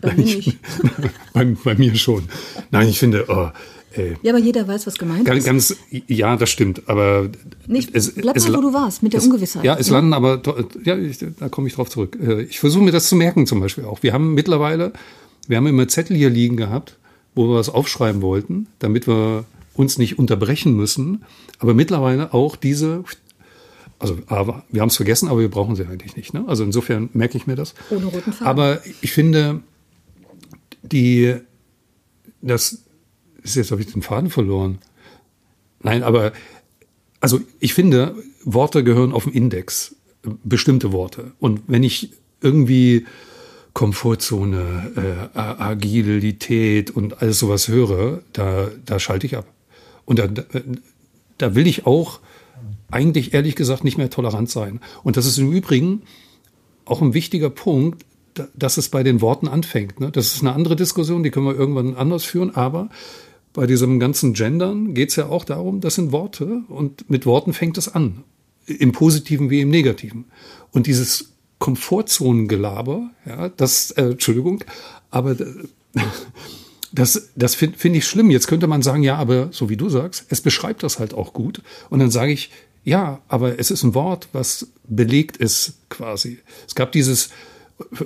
Bei 0.00 0.14
mir 0.14 0.24
nicht. 0.24 0.58
bei, 1.32 1.44
bei, 1.44 1.74
mir 1.74 1.94
schon. 1.96 2.28
Nein, 2.70 2.88
ich 2.88 2.98
finde, 2.98 3.24
oh, 3.28 3.50
Ey. 3.96 4.16
Ja, 4.22 4.32
aber 4.32 4.42
jeder 4.42 4.66
weiß, 4.66 4.86
was 4.86 4.96
gemeint 4.96 5.24
ganz, 5.24 5.38
ist. 5.38 5.46
Ganz, 5.46 5.76
ja, 6.08 6.36
das 6.36 6.50
stimmt. 6.50 6.82
Aber 6.88 7.28
Nicht, 7.66 7.90
es, 7.94 8.12
bleib 8.12 8.36
es, 8.36 8.48
mal, 8.48 8.58
wo 8.58 8.62
du 8.62 8.72
warst, 8.72 9.02
mit 9.02 9.12
der 9.12 9.20
es, 9.20 9.26
Ungewissheit. 9.26 9.64
Ja, 9.64 9.76
es 9.76 9.88
ja. 9.88 9.94
landen 9.94 10.12
aber, 10.12 10.40
ja, 10.84 10.96
ich, 10.96 11.18
da 11.38 11.48
komme 11.48 11.68
ich 11.68 11.74
drauf 11.74 11.90
zurück. 11.90 12.18
Äh, 12.20 12.42
ich 12.42 12.58
versuche 12.58 12.82
mir 12.82 12.92
das 12.92 13.08
zu 13.08 13.16
merken 13.16 13.46
zum 13.46 13.60
Beispiel 13.60 13.84
auch. 13.84 14.02
Wir 14.02 14.12
haben 14.12 14.34
mittlerweile, 14.34 14.92
wir 15.46 15.56
haben 15.56 15.66
immer 15.66 15.86
Zettel 15.86 16.16
hier 16.16 16.30
liegen 16.30 16.56
gehabt, 16.56 16.96
wo 17.34 17.48
wir 17.48 17.56
was 17.56 17.68
aufschreiben 17.68 18.22
wollten, 18.22 18.66
damit 18.80 19.06
wir 19.06 19.44
uns 19.74 19.98
nicht 19.98 20.18
unterbrechen 20.18 20.74
müssen. 20.76 21.24
Aber 21.58 21.74
mittlerweile 21.74 22.34
auch 22.34 22.56
diese, 22.56 23.04
also 23.98 24.18
aber, 24.26 24.64
wir 24.70 24.80
haben 24.80 24.88
es 24.88 24.96
vergessen, 24.96 25.28
aber 25.28 25.40
wir 25.40 25.50
brauchen 25.50 25.76
sie 25.76 25.86
eigentlich 25.86 26.16
nicht. 26.16 26.34
Ne? 26.34 26.44
Also 26.46 26.64
insofern 26.64 27.10
merke 27.12 27.36
ich 27.36 27.46
mir 27.46 27.56
das. 27.56 27.74
Ohne 27.90 28.06
roten 28.06 28.32
Faden. 28.32 28.46
Aber 28.46 28.80
ich 29.00 29.12
finde, 29.12 29.60
die, 30.82 31.36
das, 32.42 32.83
jetzt 33.44 33.70
habe 33.70 33.80
ich 33.80 33.92
den 33.92 34.02
Faden 34.02 34.30
verloren. 34.30 34.78
Nein, 35.82 36.02
aber 36.02 36.32
also 37.20 37.40
ich 37.60 37.74
finde, 37.74 38.14
Worte 38.44 38.84
gehören 38.84 39.12
auf 39.12 39.24
den 39.24 39.32
Index, 39.32 39.96
bestimmte 40.42 40.92
Worte. 40.92 41.32
Und 41.38 41.62
wenn 41.66 41.82
ich 41.82 42.10
irgendwie 42.40 43.06
Komfortzone, 43.74 45.30
äh, 45.34 45.38
Agilität 45.38 46.90
und 46.90 47.20
alles 47.20 47.38
sowas 47.38 47.68
höre, 47.68 48.22
da, 48.32 48.70
da 48.84 48.98
schalte 48.98 49.26
ich 49.26 49.36
ab. 49.36 49.46
Und 50.04 50.18
da, 50.18 50.28
da 51.38 51.54
will 51.54 51.66
ich 51.66 51.86
auch 51.86 52.20
eigentlich 52.90 53.34
ehrlich 53.34 53.56
gesagt 53.56 53.84
nicht 53.84 53.98
mehr 53.98 54.10
tolerant 54.10 54.48
sein. 54.50 54.80
Und 55.02 55.16
das 55.16 55.26
ist 55.26 55.38
im 55.38 55.52
Übrigen 55.52 56.02
auch 56.84 57.02
ein 57.02 57.14
wichtiger 57.14 57.50
Punkt, 57.50 58.04
dass 58.54 58.76
es 58.76 58.88
bei 58.88 59.02
den 59.02 59.20
Worten 59.20 59.48
anfängt. 59.48 60.00
Ne? 60.00 60.10
Das 60.10 60.34
ist 60.34 60.42
eine 60.42 60.52
andere 60.52 60.76
Diskussion, 60.76 61.22
die 61.22 61.30
können 61.30 61.46
wir 61.46 61.56
irgendwann 61.56 61.96
anders 61.96 62.24
führen, 62.24 62.54
aber 62.54 62.90
bei 63.54 63.66
diesem 63.66 64.00
ganzen 64.00 64.34
Gendern 64.34 64.94
geht 64.94 65.10
es 65.10 65.16
ja 65.16 65.26
auch 65.26 65.44
darum, 65.44 65.80
das 65.80 65.94
sind 65.94 66.12
Worte 66.12 66.64
und 66.68 67.08
mit 67.08 67.24
Worten 67.24 67.54
fängt 67.54 67.78
es 67.78 67.88
an. 67.88 68.24
Im 68.66 68.92
Positiven 68.92 69.48
wie 69.48 69.60
im 69.60 69.70
Negativen. 69.70 70.26
Und 70.72 70.86
dieses 70.86 71.32
Komfortzonengelaber, 71.60 73.10
ja, 73.24 73.48
das, 73.50 73.92
äh, 73.92 74.10
Entschuldigung, 74.10 74.64
aber 75.10 75.36
das, 76.92 77.30
das 77.36 77.54
finde 77.54 77.78
find 77.78 77.96
ich 77.96 78.06
schlimm. 78.06 78.30
Jetzt 78.30 78.48
könnte 78.48 78.66
man 78.66 78.82
sagen, 78.82 79.04
ja, 79.04 79.16
aber 79.16 79.48
so 79.52 79.68
wie 79.68 79.76
du 79.76 79.88
sagst, 79.88 80.26
es 80.30 80.40
beschreibt 80.40 80.82
das 80.82 80.98
halt 80.98 81.14
auch 81.14 81.32
gut. 81.32 81.62
Und 81.90 82.00
dann 82.00 82.10
sage 82.10 82.32
ich, 82.32 82.50
ja, 82.82 83.20
aber 83.28 83.58
es 83.58 83.70
ist 83.70 83.84
ein 83.84 83.94
Wort, 83.94 84.28
was 84.32 84.66
belegt 84.88 85.36
ist 85.36 85.74
quasi. 85.90 86.40
Es 86.66 86.74
gab 86.74 86.90
dieses 86.90 87.30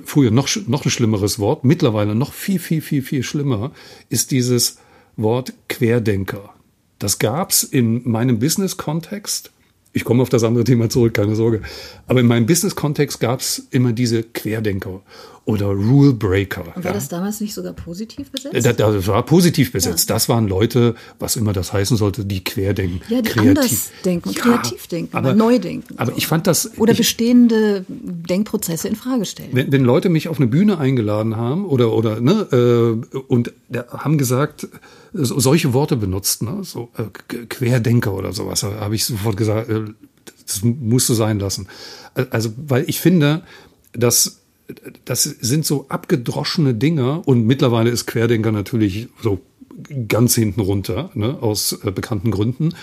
früher 0.05 0.31
noch, 0.31 0.47
noch 0.67 0.85
ein 0.85 0.91
schlimmeres 0.91 1.39
Wort, 1.39 1.63
mittlerweile 1.63 2.13
noch 2.13 2.33
viel, 2.33 2.59
viel, 2.59 2.81
viel, 2.81 3.01
viel 3.01 3.23
schlimmer, 3.23 3.71
ist 4.09 4.31
dieses 4.31 4.77
Wort 5.21 5.53
Querdenker. 5.67 6.53
Das 6.97 7.19
gab's 7.19 7.63
in 7.63 8.09
meinem 8.09 8.39
Business-Kontext 8.39 9.51
ich 9.91 10.03
komme 10.03 10.21
auf 10.21 10.29
das 10.29 10.43
andere 10.43 10.63
Thema 10.63 10.89
zurück, 10.89 11.15
keine 11.15 11.35
Sorge. 11.35 11.61
Aber 12.07 12.19
in 12.19 12.27
meinem 12.27 12.45
Business-Kontext 12.45 13.19
gab 13.19 13.39
es 13.39 13.67
immer 13.71 13.91
diese 13.91 14.23
Querdenker 14.23 15.01
oder 15.49 15.65
Rule 15.67 16.13
Breaker. 16.13 16.61
Und 16.75 16.83
war 16.83 16.83
ja. 16.83 16.93
das 16.93 17.09
damals 17.09 17.41
nicht 17.41 17.53
sogar 17.53 17.73
positiv 17.73 18.31
besetzt? 18.31 18.55
Das, 18.65 18.75
das 18.75 19.07
war 19.07 19.25
positiv 19.25 19.71
besetzt. 19.71 20.09
Ja. 20.09 20.15
Das 20.15 20.29
waren 20.29 20.47
Leute, 20.47 20.93
was 21.17 21.35
immer 21.35 21.53
das 21.53 21.73
heißen 21.73 21.97
sollte, 21.97 22.23
die 22.23 22.43
querdenken. 22.43 23.01
Ja, 23.09 23.21
die 23.21 23.29
kreativ. 23.29 23.47
anders 23.47 23.91
denken, 24.05 24.29
ja, 24.29 24.41
kreativ 24.41 24.87
denken, 24.87 25.17
aber, 25.17 25.33
neu 25.33 25.57
denken. 25.57 25.95
Aber 25.97 26.13
ich 26.15 26.27
fand 26.27 26.45
das... 26.45 26.77
Oder 26.77 26.91
ich, 26.91 26.99
bestehende 26.99 27.83
Denkprozesse 27.87 28.87
in 28.87 28.95
Frage 28.95 29.25
stellen. 29.25 29.49
Wenn, 29.51 29.71
wenn 29.71 29.83
Leute 29.83 30.09
mich 30.09 30.27
auf 30.27 30.37
eine 30.37 30.47
Bühne 30.47 30.77
eingeladen 30.77 31.35
haben 31.35 31.65
oder, 31.65 31.93
oder 31.93 32.21
ne, 32.21 33.01
äh, 33.11 33.17
und 33.17 33.51
haben 33.91 34.19
gesagt, 34.19 34.67
solche 35.13 35.73
Worte 35.73 35.95
benutzt, 35.95 36.43
ne? 36.43 36.59
so 36.63 36.89
äh, 36.95 37.05
Querdenker 37.47 38.13
oder 38.13 38.33
sowas, 38.33 38.61
habe 38.61 38.93
ich 38.93 39.05
sofort 39.05 39.35
gesagt, 39.35 39.69
äh, 39.69 39.85
das 40.45 40.61
musst 40.63 41.09
du 41.09 41.13
sein 41.15 41.39
lassen. 41.39 41.67
Also, 42.29 42.51
weil 42.55 42.85
ich 42.87 42.99
finde, 42.99 43.43
dass 43.93 44.39
das 45.05 45.23
sind 45.23 45.65
so 45.65 45.85
abgedroschene 45.89 46.73
Dinge 46.73 47.21
und 47.21 47.45
mittlerweile 47.45 47.89
ist 47.89 48.05
Querdenker 48.05 48.51
natürlich 48.51 49.07
so 49.21 49.39
ganz 50.07 50.35
hinten 50.35 50.61
runter, 50.61 51.09
ne, 51.13 51.37
aus 51.41 51.79
äh, 51.83 51.91
bekannten 51.91 52.31
Gründen 52.31 52.73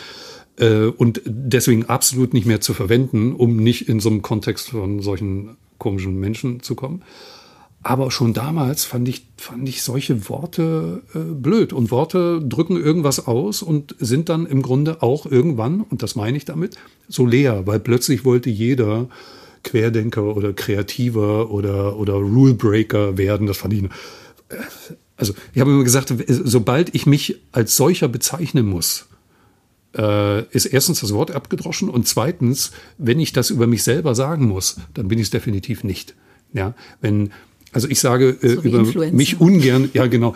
äh, 0.58 0.86
und 0.86 1.20
deswegen 1.24 1.86
absolut 1.86 2.34
nicht 2.34 2.46
mehr 2.46 2.60
zu 2.60 2.74
verwenden, 2.74 3.34
um 3.34 3.56
nicht 3.56 3.88
in 3.88 4.00
so 4.00 4.08
einem 4.08 4.22
Kontext 4.22 4.70
von 4.70 5.00
solchen 5.00 5.56
komischen 5.78 6.18
Menschen 6.18 6.62
zu 6.62 6.74
kommen. 6.74 7.02
Aber 7.82 8.10
schon 8.10 8.32
damals 8.32 8.84
fand 8.84 9.08
ich, 9.08 9.28
fand 9.36 9.68
ich 9.68 9.82
solche 9.82 10.28
Worte 10.28 11.02
äh, 11.14 11.18
blöd. 11.18 11.72
Und 11.72 11.92
Worte 11.92 12.40
drücken 12.42 12.76
irgendwas 12.76 13.28
aus 13.28 13.62
und 13.62 13.94
sind 14.00 14.28
dann 14.28 14.44
im 14.46 14.62
Grunde 14.62 15.02
auch 15.02 15.24
irgendwann, 15.24 15.82
und 15.82 16.02
das 16.02 16.16
meine 16.16 16.36
ich 16.36 16.44
damit, 16.44 16.76
so 17.06 17.24
leer, 17.26 17.66
weil 17.66 17.78
plötzlich 17.78 18.24
wollte 18.24 18.50
jeder 18.50 19.08
Querdenker 19.66 20.36
oder 20.36 20.52
Kreativer 20.52 21.50
oder, 21.50 21.98
oder 21.98 22.14
Rulebreaker 22.14 23.18
werden. 23.18 23.46
Das 23.46 23.58
fand 23.58 23.74
ich. 23.74 23.84
Äh, 23.84 23.88
also, 25.18 25.34
ich 25.54 25.60
habe 25.60 25.70
immer 25.70 25.84
gesagt, 25.84 26.12
sobald 26.28 26.94
ich 26.94 27.06
mich 27.06 27.40
als 27.52 27.76
solcher 27.76 28.08
bezeichnen 28.08 28.66
muss, 28.66 29.06
äh, 29.96 30.44
ist 30.50 30.66
erstens 30.66 31.00
das 31.00 31.12
Wort 31.12 31.30
abgedroschen 31.30 31.88
und 31.88 32.06
zweitens, 32.06 32.72
wenn 32.98 33.18
ich 33.18 33.32
das 33.32 33.50
über 33.50 33.66
mich 33.66 33.82
selber 33.82 34.14
sagen 34.14 34.46
muss, 34.46 34.76
dann 34.94 35.08
bin 35.08 35.18
ich 35.18 35.26
es 35.26 35.30
definitiv 35.30 35.84
nicht. 35.84 36.14
Ja, 36.52 36.74
wenn 37.00 37.30
also 37.72 37.88
ich 37.88 38.00
sage 38.00 38.36
äh, 38.40 38.48
so 38.48 38.60
über 38.62 38.78
Influencer. 38.78 39.16
mich 39.16 39.40
ungern, 39.40 39.90
ja 39.92 40.06
genau, 40.06 40.34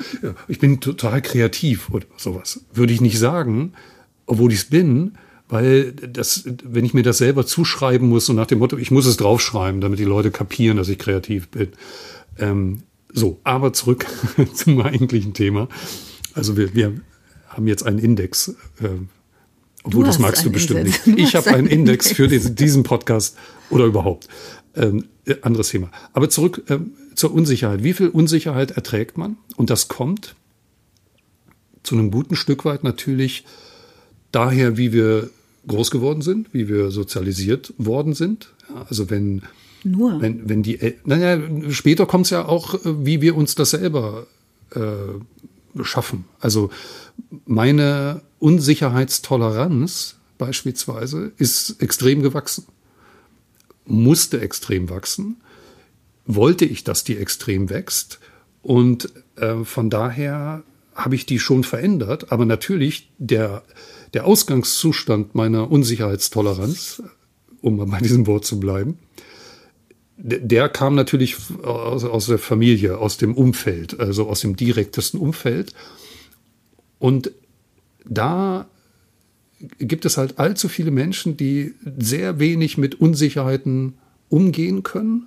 ich 0.48 0.58
bin 0.58 0.80
total 0.80 1.22
kreativ 1.22 1.90
oder 1.90 2.06
sowas. 2.16 2.64
Würde 2.72 2.92
ich 2.92 3.00
nicht 3.00 3.18
sagen, 3.18 3.72
obwohl 4.26 4.52
ich 4.52 4.58
es 4.60 4.64
bin, 4.66 5.12
weil 5.50 5.92
das, 5.92 6.44
wenn 6.64 6.84
ich 6.84 6.94
mir 6.94 7.02
das 7.02 7.18
selber 7.18 7.44
zuschreiben 7.44 8.08
muss 8.08 8.28
und 8.28 8.36
nach 8.36 8.46
dem 8.46 8.60
Motto, 8.60 8.78
ich 8.78 8.90
muss 8.90 9.04
es 9.04 9.16
draufschreiben, 9.16 9.80
damit 9.80 9.98
die 9.98 10.04
Leute 10.04 10.30
kapieren, 10.30 10.76
dass 10.76 10.88
ich 10.88 10.98
kreativ 10.98 11.48
bin. 11.48 11.68
Ähm, 12.38 12.82
so, 13.12 13.40
aber 13.42 13.72
zurück 13.72 14.06
zum 14.54 14.80
eigentlichen 14.80 15.34
Thema. 15.34 15.68
Also 16.34 16.56
wir, 16.56 16.74
wir 16.74 17.00
haben 17.48 17.66
jetzt 17.66 17.84
einen 17.84 17.98
Index, 17.98 18.54
äh, 18.80 18.88
obwohl 19.82 20.04
das 20.04 20.20
magst 20.20 20.44
du 20.44 20.52
bestimmt 20.52 20.80
Index. 20.80 21.06
nicht. 21.06 21.18
Ich 21.18 21.34
habe 21.34 21.50
einen 21.50 21.66
Index 21.66 22.12
für 22.12 22.28
diesen, 22.28 22.54
diesen 22.54 22.84
Podcast 22.84 23.36
oder 23.70 23.86
überhaupt. 23.86 24.28
Ähm, 24.76 25.06
äh, 25.24 25.34
anderes 25.42 25.70
Thema. 25.70 25.90
Aber 26.12 26.30
zurück 26.30 26.62
ähm, 26.68 26.92
zur 27.16 27.34
Unsicherheit. 27.34 27.82
Wie 27.82 27.92
viel 27.92 28.08
Unsicherheit 28.08 28.70
erträgt 28.70 29.18
man? 29.18 29.36
Und 29.56 29.70
das 29.70 29.88
kommt 29.88 30.36
zu 31.82 31.96
einem 31.96 32.12
guten 32.12 32.36
Stück 32.36 32.64
weit 32.64 32.84
natürlich 32.84 33.44
daher, 34.30 34.76
wie 34.76 34.92
wir 34.92 35.30
groß 35.66 35.90
geworden 35.90 36.22
sind, 36.22 36.52
wie 36.52 36.68
wir 36.68 36.90
sozialisiert 36.90 37.74
worden 37.78 38.14
sind. 38.14 38.52
Ja, 38.68 38.86
also 38.88 39.10
wenn 39.10 39.42
nur 39.82 40.20
wenn 40.20 40.48
wenn 40.48 40.62
die 40.62 40.78
naja 41.04 41.40
später 41.70 42.06
kommt 42.06 42.26
es 42.26 42.30
ja 42.30 42.46
auch, 42.46 42.74
äh, 42.74 43.06
wie 43.06 43.20
wir 43.20 43.36
uns 43.36 43.54
das 43.54 43.70
selber 43.70 44.26
äh, 44.74 45.82
schaffen. 45.82 46.24
Also 46.38 46.70
meine 47.46 48.22
Unsicherheitstoleranz 48.38 50.16
beispielsweise 50.38 51.32
ist 51.36 51.80
extrem 51.82 52.22
gewachsen 52.22 52.64
musste 53.90 54.40
extrem 54.40 54.88
wachsen, 54.88 55.36
wollte 56.24 56.64
ich, 56.64 56.84
dass 56.84 57.04
die 57.04 57.16
extrem 57.16 57.68
wächst 57.70 58.20
und 58.62 59.12
äh, 59.36 59.64
von 59.64 59.90
daher 59.90 60.62
habe 60.94 61.14
ich 61.14 61.26
die 61.26 61.38
schon 61.38 61.64
verändert, 61.64 62.30
aber 62.30 62.44
natürlich 62.44 63.10
der, 63.18 63.62
der 64.14 64.26
Ausgangszustand 64.26 65.34
meiner 65.34 65.70
Unsicherheitstoleranz, 65.70 67.02
um 67.60 67.76
bei 67.90 68.00
diesem 68.00 68.26
Wort 68.26 68.44
zu 68.44 68.58
bleiben, 68.58 68.98
der 70.22 70.68
kam 70.68 70.94
natürlich 70.94 71.36
aus, 71.62 72.04
aus 72.04 72.26
der 72.26 72.38
Familie, 72.38 72.98
aus 72.98 73.16
dem 73.16 73.34
Umfeld, 73.34 73.98
also 74.00 74.28
aus 74.28 74.40
dem 74.40 74.54
direktesten 74.56 75.18
Umfeld. 75.18 75.74
Und 76.98 77.32
da 78.04 78.66
gibt 79.78 80.04
es 80.04 80.16
halt 80.16 80.38
allzu 80.38 80.68
viele 80.68 80.90
Menschen, 80.90 81.36
die 81.36 81.74
sehr 81.98 82.38
wenig 82.38 82.76
mit 82.76 83.00
Unsicherheiten 83.00 83.94
umgehen 84.28 84.82
können, 84.82 85.26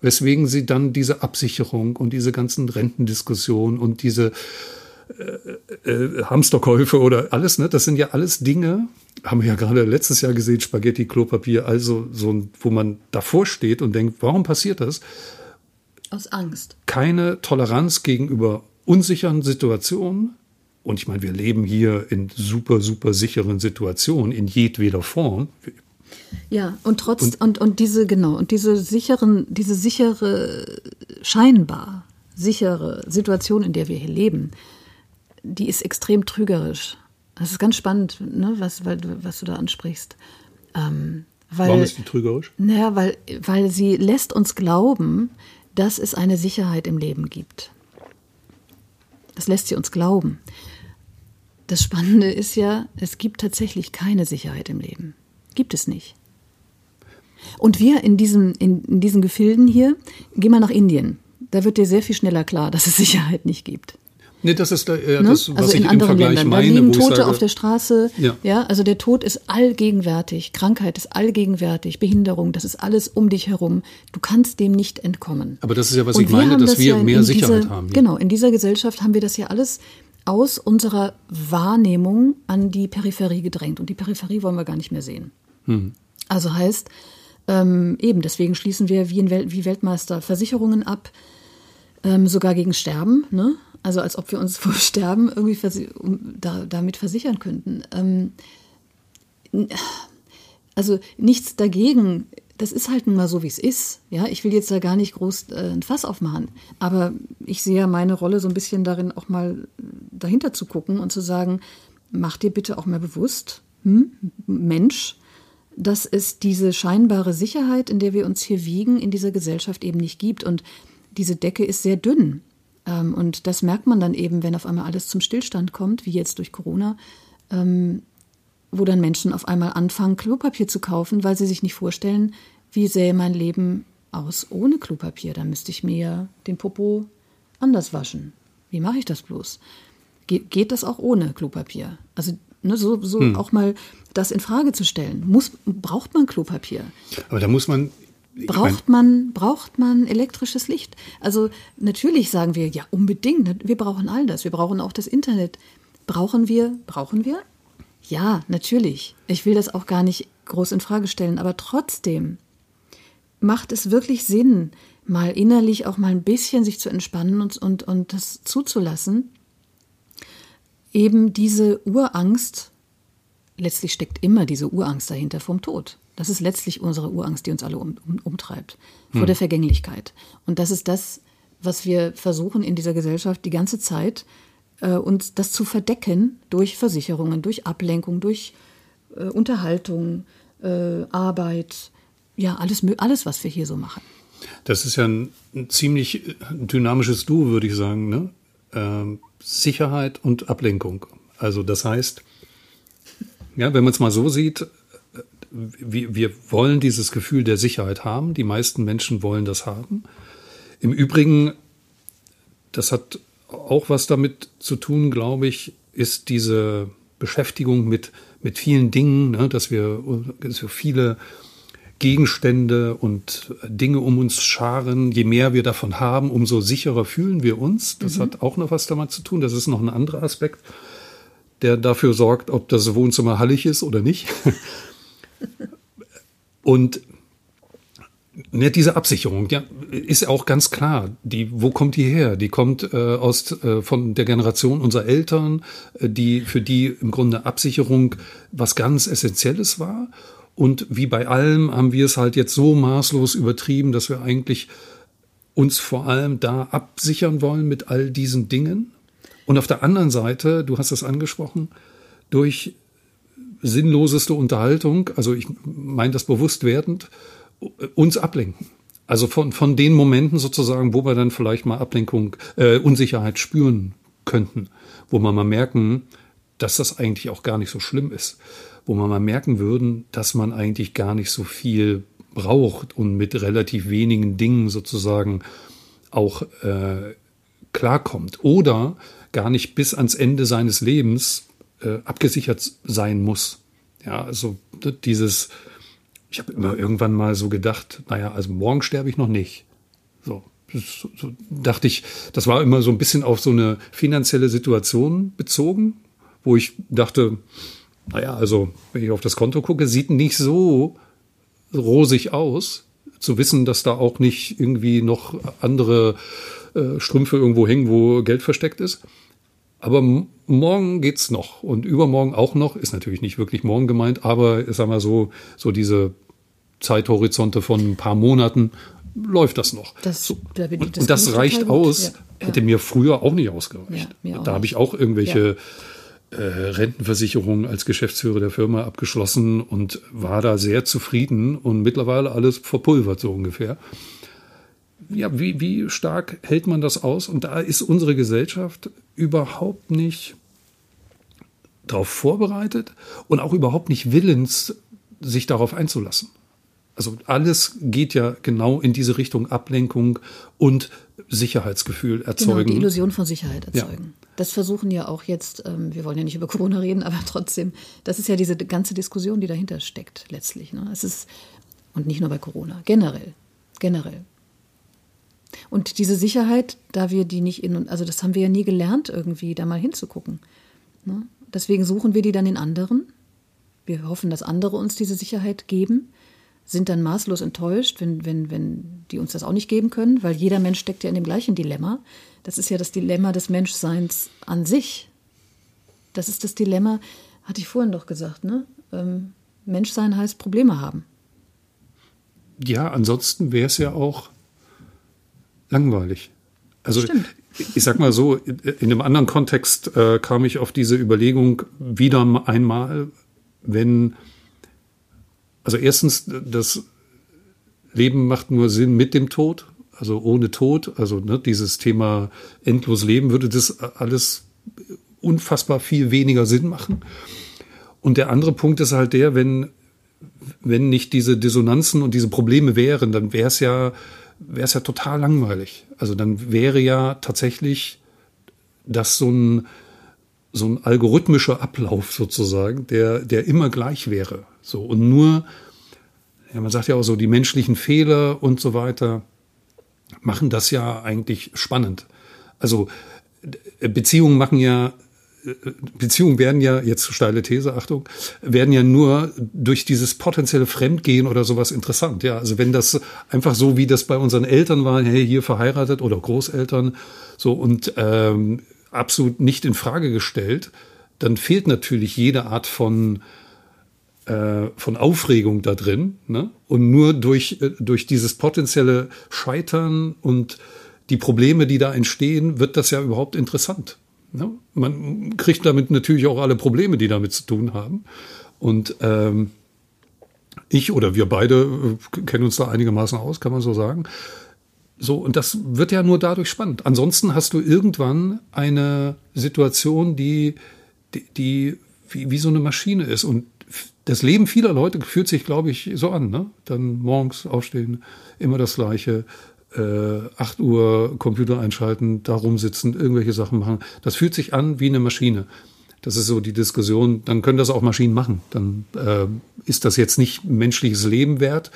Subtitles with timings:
[0.00, 4.32] weswegen sie dann diese Absicherung und diese ganzen Rentendiskussionen und diese
[5.18, 8.88] äh, äh, Hamsterkäufe oder alles, ne, das sind ja alles Dinge,
[9.24, 13.82] haben wir ja gerade letztes Jahr gesehen, Spaghetti, Klopapier, also so, wo man davor steht
[13.82, 15.00] und denkt, warum passiert das?
[16.10, 16.76] Aus Angst.
[16.86, 20.34] Keine Toleranz gegenüber unsicheren Situationen,
[20.84, 25.48] und ich meine, wir leben hier in super, super sicheren Situationen in jedweder Form.
[26.50, 30.66] Ja, und trotz und, und, und diese, genau, und diese sicheren, diese sichere,
[31.22, 34.50] scheinbar sichere Situation, in der wir hier leben,
[35.42, 36.96] die ist extrem trügerisch.
[37.34, 40.16] Das ist ganz spannend, ne, was, weil, was du da ansprichst.
[40.74, 42.52] Ähm, weil, Warum ist die trügerisch?
[42.58, 45.30] Naja, weil, weil sie lässt uns glauben,
[45.74, 47.70] dass es eine Sicherheit im Leben gibt.
[49.34, 50.38] Das lässt sie uns glauben.
[51.66, 55.14] Das Spannende ist ja, es gibt tatsächlich keine Sicherheit im Leben.
[55.54, 56.14] Gibt es nicht.
[57.58, 59.96] Und wir in, diesem, in, in diesen Gefilden hier,
[60.36, 61.18] geh mal nach Indien.
[61.50, 63.98] Da wird dir sehr viel schneller klar, dass es Sicherheit nicht gibt.
[64.42, 65.54] Nee, das ist äh, das, ne?
[65.54, 66.48] was also ich in anderen Vergleich Ländern.
[66.48, 68.10] Meine, da liegen Tote sage, auf der Straße.
[68.18, 68.36] Ja.
[68.42, 70.52] ja, also der Tod ist allgegenwärtig.
[70.52, 71.98] Krankheit ist allgegenwärtig.
[71.98, 73.82] Behinderung, das ist alles um dich herum.
[74.12, 75.58] Du kannst dem nicht entkommen.
[75.60, 77.88] Aber das ist ja, was Und ich meine, dass wir ja mehr Sicherheit dieser, haben.
[77.88, 77.94] Ja.
[77.94, 79.78] Genau, in dieser Gesellschaft haben wir das ja alles
[80.24, 83.80] aus unserer Wahrnehmung an die Peripherie gedrängt.
[83.80, 85.32] Und die Peripherie wollen wir gar nicht mehr sehen.
[85.66, 85.92] Hm.
[86.28, 86.88] Also heißt,
[87.48, 91.10] ähm, eben, deswegen schließen wir wie, Wel wie Weltmeister Versicherungen ab,
[92.04, 93.26] ähm, sogar gegen Sterben.
[93.30, 93.54] Ne?
[93.82, 97.82] Also als ob wir uns vor Sterben irgendwie um, da, damit versichern könnten.
[97.92, 98.32] Ähm,
[100.74, 102.26] also nichts dagegen.
[102.58, 104.00] Das ist halt nun mal so, wie es ist.
[104.10, 106.48] Ja, ich will jetzt da gar nicht groß äh, ein Fass aufmachen.
[106.78, 107.12] Aber
[107.44, 109.66] ich sehe ja meine Rolle so ein bisschen darin, auch mal
[110.10, 111.60] dahinter zu gucken und zu sagen,
[112.10, 114.12] mach dir bitte auch mal bewusst, hm,
[114.46, 115.16] Mensch,
[115.76, 119.98] dass es diese scheinbare Sicherheit, in der wir uns hier wiegen, in dieser Gesellschaft eben
[119.98, 120.44] nicht gibt.
[120.44, 120.62] Und
[121.10, 122.42] diese Decke ist sehr dünn.
[122.86, 126.10] Ähm, und das merkt man dann eben, wenn auf einmal alles zum Stillstand kommt, wie
[126.10, 126.96] jetzt durch Corona,
[127.50, 128.02] ähm,
[128.70, 132.34] wo dann Menschen auf einmal anfangen, Klopapier zu kaufen, weil sie sich nicht vorstellen,
[132.72, 135.34] wie sähe mein Leben aus ohne Klopapier.
[135.34, 137.06] Da müsste ich mir den Popo
[137.60, 138.32] anders waschen.
[138.70, 139.60] Wie mache ich das bloß?
[140.26, 141.98] Ge geht das auch ohne Klopapier?
[142.14, 143.36] Also ne, so, so hm.
[143.36, 143.74] auch mal
[144.14, 145.24] das in Frage zu stellen.
[145.26, 146.84] Muss, braucht man Klopapier?
[147.28, 147.90] Aber da muss man
[148.34, 150.96] Braucht man, braucht man elektrisches Licht?
[151.20, 154.44] Also natürlich sagen wir, ja, unbedingt, wir brauchen all das.
[154.44, 155.58] Wir brauchen auch das Internet.
[156.06, 157.42] Brauchen wir, brauchen wir?
[158.08, 159.14] Ja, natürlich.
[159.26, 162.38] Ich will das auch gar nicht groß in Frage stellen, aber trotzdem
[163.40, 164.72] macht es wirklich Sinn,
[165.04, 169.30] mal innerlich auch mal ein bisschen sich zu entspannen und, und, und das zuzulassen.
[170.92, 172.71] Eben diese Urangst,
[173.56, 175.98] letztlich steckt immer diese Urangst dahinter vom Tod.
[176.16, 178.76] Das ist letztlich unsere Urangst, die uns alle um, um, umtreibt,
[179.10, 179.26] vor hm.
[179.26, 180.12] der Vergänglichkeit.
[180.46, 181.20] Und das ist das,
[181.62, 184.26] was wir versuchen in dieser Gesellschaft die ganze Zeit,
[184.80, 188.52] äh, uns das zu verdecken durch Versicherungen, durch Ablenkung, durch
[189.16, 190.24] äh, Unterhaltung,
[190.62, 191.92] äh, Arbeit,
[192.36, 194.02] ja, alles, alles, was wir hier so machen.
[194.64, 198.08] Das ist ja ein, ein ziemlich äh, dynamisches Duo, würde ich sagen.
[198.08, 198.30] Ne?
[198.74, 201.06] Ähm, Sicherheit und Ablenkung.
[201.38, 202.22] Also das heißt,
[203.56, 204.66] ja, wenn man es mal so sieht,
[205.50, 208.34] wir, wir wollen dieses Gefühl der Sicherheit haben.
[208.34, 210.04] Die meisten Menschen wollen das haben.
[210.80, 211.52] Im Übrigen,
[212.72, 216.88] das hat auch was damit zu tun, glaube ich, ist diese
[217.18, 218.12] Beschäftigung mit,
[218.42, 220.02] mit vielen Dingen, ne, dass wir
[220.48, 221.18] so viele
[221.98, 225.12] Gegenstände und Dinge um uns scharen.
[225.12, 227.98] Je mehr wir davon haben, umso sicherer fühlen wir uns.
[227.98, 228.22] Das mhm.
[228.22, 229.40] hat auch noch was damit zu tun.
[229.40, 230.58] Das ist noch ein anderer Aspekt,
[231.62, 234.28] der dafür sorgt, ob das Wohnzimmer hallig ist oder nicht.
[236.62, 237.00] Und
[238.52, 241.10] ja, diese Absicherung, ja, ist auch ganz klar.
[241.22, 242.36] Die, wo kommt die her?
[242.36, 245.64] Die kommt äh, aus äh, von der Generation unserer Eltern,
[245.98, 248.14] äh, die für die im Grunde Absicherung
[248.50, 250.08] was ganz Essentielles war.
[250.54, 254.68] Und wie bei allem haben wir es halt jetzt so maßlos übertrieben, dass wir eigentlich
[255.54, 258.92] uns vor allem da absichern wollen mit all diesen Dingen.
[259.46, 261.68] Und auf der anderen Seite, du hast es angesprochen,
[262.30, 262.74] durch
[263.62, 267.10] sinnloseste Unterhaltung, also ich meine das bewusst werdend,
[267.94, 268.66] uns ablenken.
[269.06, 273.94] Also von, von den Momenten sozusagen, wo wir dann vielleicht mal Ablenkung, äh, Unsicherheit spüren
[274.24, 274.68] könnten,
[275.10, 276.04] wo man mal merken,
[276.58, 278.38] dass das eigentlich auch gar nicht so schlimm ist,
[278.86, 283.40] wo man mal merken würden, dass man eigentlich gar nicht so viel braucht und mit
[283.40, 285.42] relativ wenigen Dingen sozusagen
[286.10, 287.14] auch äh,
[287.72, 288.96] klarkommt oder
[289.32, 291.46] gar nicht bis ans Ende seines Lebens
[291.80, 293.58] äh, abgesichert sein muss.
[294.04, 294.56] Ja, also
[295.04, 295.48] dieses,
[296.30, 299.64] ich habe immer irgendwann mal so gedacht, naja, also morgen sterbe ich noch nicht.
[300.24, 300.42] So,
[300.72, 305.32] so, so dachte ich, das war immer so ein bisschen auf so eine finanzielle Situation
[305.36, 305.94] bezogen,
[306.44, 307.38] wo ich dachte,
[308.06, 310.96] naja, also wenn ich auf das Konto gucke, sieht nicht so
[311.72, 312.84] rosig aus.
[313.20, 316.16] Zu wissen, dass da auch nicht irgendwie noch andere
[316.74, 319.02] äh, Strümpfe irgendwo hängen, wo Geld versteckt ist.
[319.78, 320.00] Aber
[320.46, 324.88] morgen geht's noch und übermorgen auch noch, ist natürlich nicht wirklich morgen gemeint, aber sag
[324.88, 326.12] mal so, so diese
[326.78, 328.70] Zeithorizonte von ein paar Monaten
[329.14, 329.94] läuft das noch.
[330.02, 330.38] Das, so.
[330.54, 334.08] da und, das, und das reicht aus, ja, hätte mir früher auch nicht ausgereicht.
[334.22, 335.56] Ja, auch da habe ich auch irgendwelche
[336.30, 336.38] ja.
[336.38, 342.58] äh, Rentenversicherungen als Geschäftsführer der Firma abgeschlossen und war da sehr zufrieden und mittlerweile alles
[342.58, 343.78] verpulvert so ungefähr
[345.08, 347.28] ja, wie, wie stark hält man das aus?
[347.28, 350.36] Und da ist unsere Gesellschaft überhaupt nicht
[351.86, 352.92] darauf vorbereitet
[353.28, 354.76] und auch überhaupt nicht willens,
[355.20, 356.28] sich darauf einzulassen.
[356.94, 360.18] Also alles geht ja genau in diese Richtung Ablenkung
[360.58, 360.90] und
[361.28, 362.58] Sicherheitsgefühl erzeugen.
[362.58, 364.04] Genau, die Illusion von Sicherheit erzeugen.
[364.04, 364.28] Ja.
[364.36, 367.72] Das versuchen ja auch jetzt, ähm, wir wollen ja nicht über Corona reden, aber trotzdem,
[368.04, 370.72] das ist ja diese ganze Diskussion, die dahinter steckt letztlich.
[370.72, 370.88] Ne?
[370.92, 371.28] Es ist,
[371.94, 373.32] und nicht nur bei Corona, generell,
[373.78, 374.24] generell.
[375.70, 379.08] Und diese Sicherheit, da wir die nicht in, also das haben wir ja nie gelernt,
[379.08, 380.40] irgendwie da mal hinzugucken.
[381.04, 381.22] Ne?
[381.52, 383.12] Deswegen suchen wir die dann in anderen.
[383.84, 386.08] Wir hoffen, dass andere uns diese Sicherheit geben
[386.64, 390.34] sind dann maßlos enttäuscht, wenn, wenn, wenn die uns das auch nicht geben können, weil
[390.34, 391.98] jeder Mensch steckt ja in dem gleichen Dilemma.
[392.42, 395.08] Das ist ja das Dilemma des Menschseins an sich.
[396.12, 397.00] Das ist das Dilemma,
[397.44, 398.66] hatte ich vorhin doch gesagt, ne?
[398.92, 399.32] Ähm,
[399.64, 401.04] Menschsein heißt Probleme haben.
[402.64, 404.30] Ja, ansonsten wäre es ja auch
[405.72, 406.30] langweilig.
[406.84, 407.26] Also Stimmt.
[407.74, 412.42] ich sag mal so, in einem anderen Kontext äh, kam ich auf diese Überlegung wieder
[412.46, 413.08] einmal,
[413.62, 414.14] wenn
[415.64, 416.84] also erstens, das
[417.92, 420.92] Leben macht nur Sinn mit dem Tod, also ohne Tod.
[420.96, 422.30] Also ne, dieses Thema
[422.64, 424.44] endlos Leben würde das alles
[425.20, 427.00] unfassbar viel weniger Sinn machen.
[428.00, 429.70] Und der andere Punkt ist halt der, wenn,
[430.60, 433.92] wenn nicht diese Dissonanzen und diese Probleme wären, dann wäre es ja,
[434.48, 435.86] wäre es ja total langweilig.
[435.98, 438.00] Also dann wäre ja tatsächlich
[438.84, 439.66] das so ein,
[440.52, 444.44] so ein algorithmischer Ablauf sozusagen, der, der immer gleich wäre.
[444.60, 445.44] So, und nur,
[446.52, 449.22] ja, man sagt ja auch so, die menschlichen Fehler und so weiter
[450.20, 452.06] machen das ja eigentlich spannend.
[452.58, 452.88] Also,
[453.80, 454.92] Beziehungen machen ja,
[455.98, 458.08] Beziehungen werden ja, jetzt steile These, Achtung,
[458.42, 462.22] werden ja nur durch dieses potenzielle Fremdgehen oder sowas interessant.
[462.22, 466.00] Ja, also wenn das einfach so, wie das bei unseren Eltern war, hey, hier verheiratet
[466.00, 466.96] oder Großeltern,
[467.36, 470.70] so und ähm, absolut nicht in Frage gestellt,
[471.18, 473.20] dann fehlt natürlich jede Art von
[474.26, 476.18] äh, von Aufregung da drin.
[476.28, 476.50] Ne?
[476.68, 480.58] Und nur durch, äh, durch dieses potenzielle Scheitern und
[481.10, 483.98] die Probleme, die da entstehen, wird das ja überhaupt interessant.
[484.32, 484.50] Ne?
[484.74, 488.04] Man kriegt damit natürlich auch alle Probleme, die damit zu tun haben.
[488.58, 489.50] Und ähm,
[490.68, 494.04] ich oder wir beide äh, kennen uns da einigermaßen aus, kann man so sagen.
[494.98, 496.86] So, und das wird ja nur dadurch spannend.
[496.86, 500.54] Ansonsten hast du irgendwann eine Situation, die,
[501.14, 503.24] die, die wie, wie so eine Maschine ist.
[503.24, 503.46] Und
[504.04, 506.30] das Leben vieler Leute fühlt sich, glaube ich, so an.
[506.30, 506.46] Ne?
[506.64, 508.02] Dann morgens aufstehen,
[508.38, 509.24] immer das Gleiche.
[509.76, 513.78] Äh, 8 Uhr Computer einschalten, da rumsitzen, irgendwelche Sachen machen.
[514.02, 515.46] Das fühlt sich an wie eine Maschine.
[516.02, 517.22] Das ist so die Diskussion.
[517.24, 518.42] Dann können das auch Maschinen machen.
[518.50, 519.26] Dann äh,
[519.64, 521.70] ist das jetzt nicht menschliches Leben wert,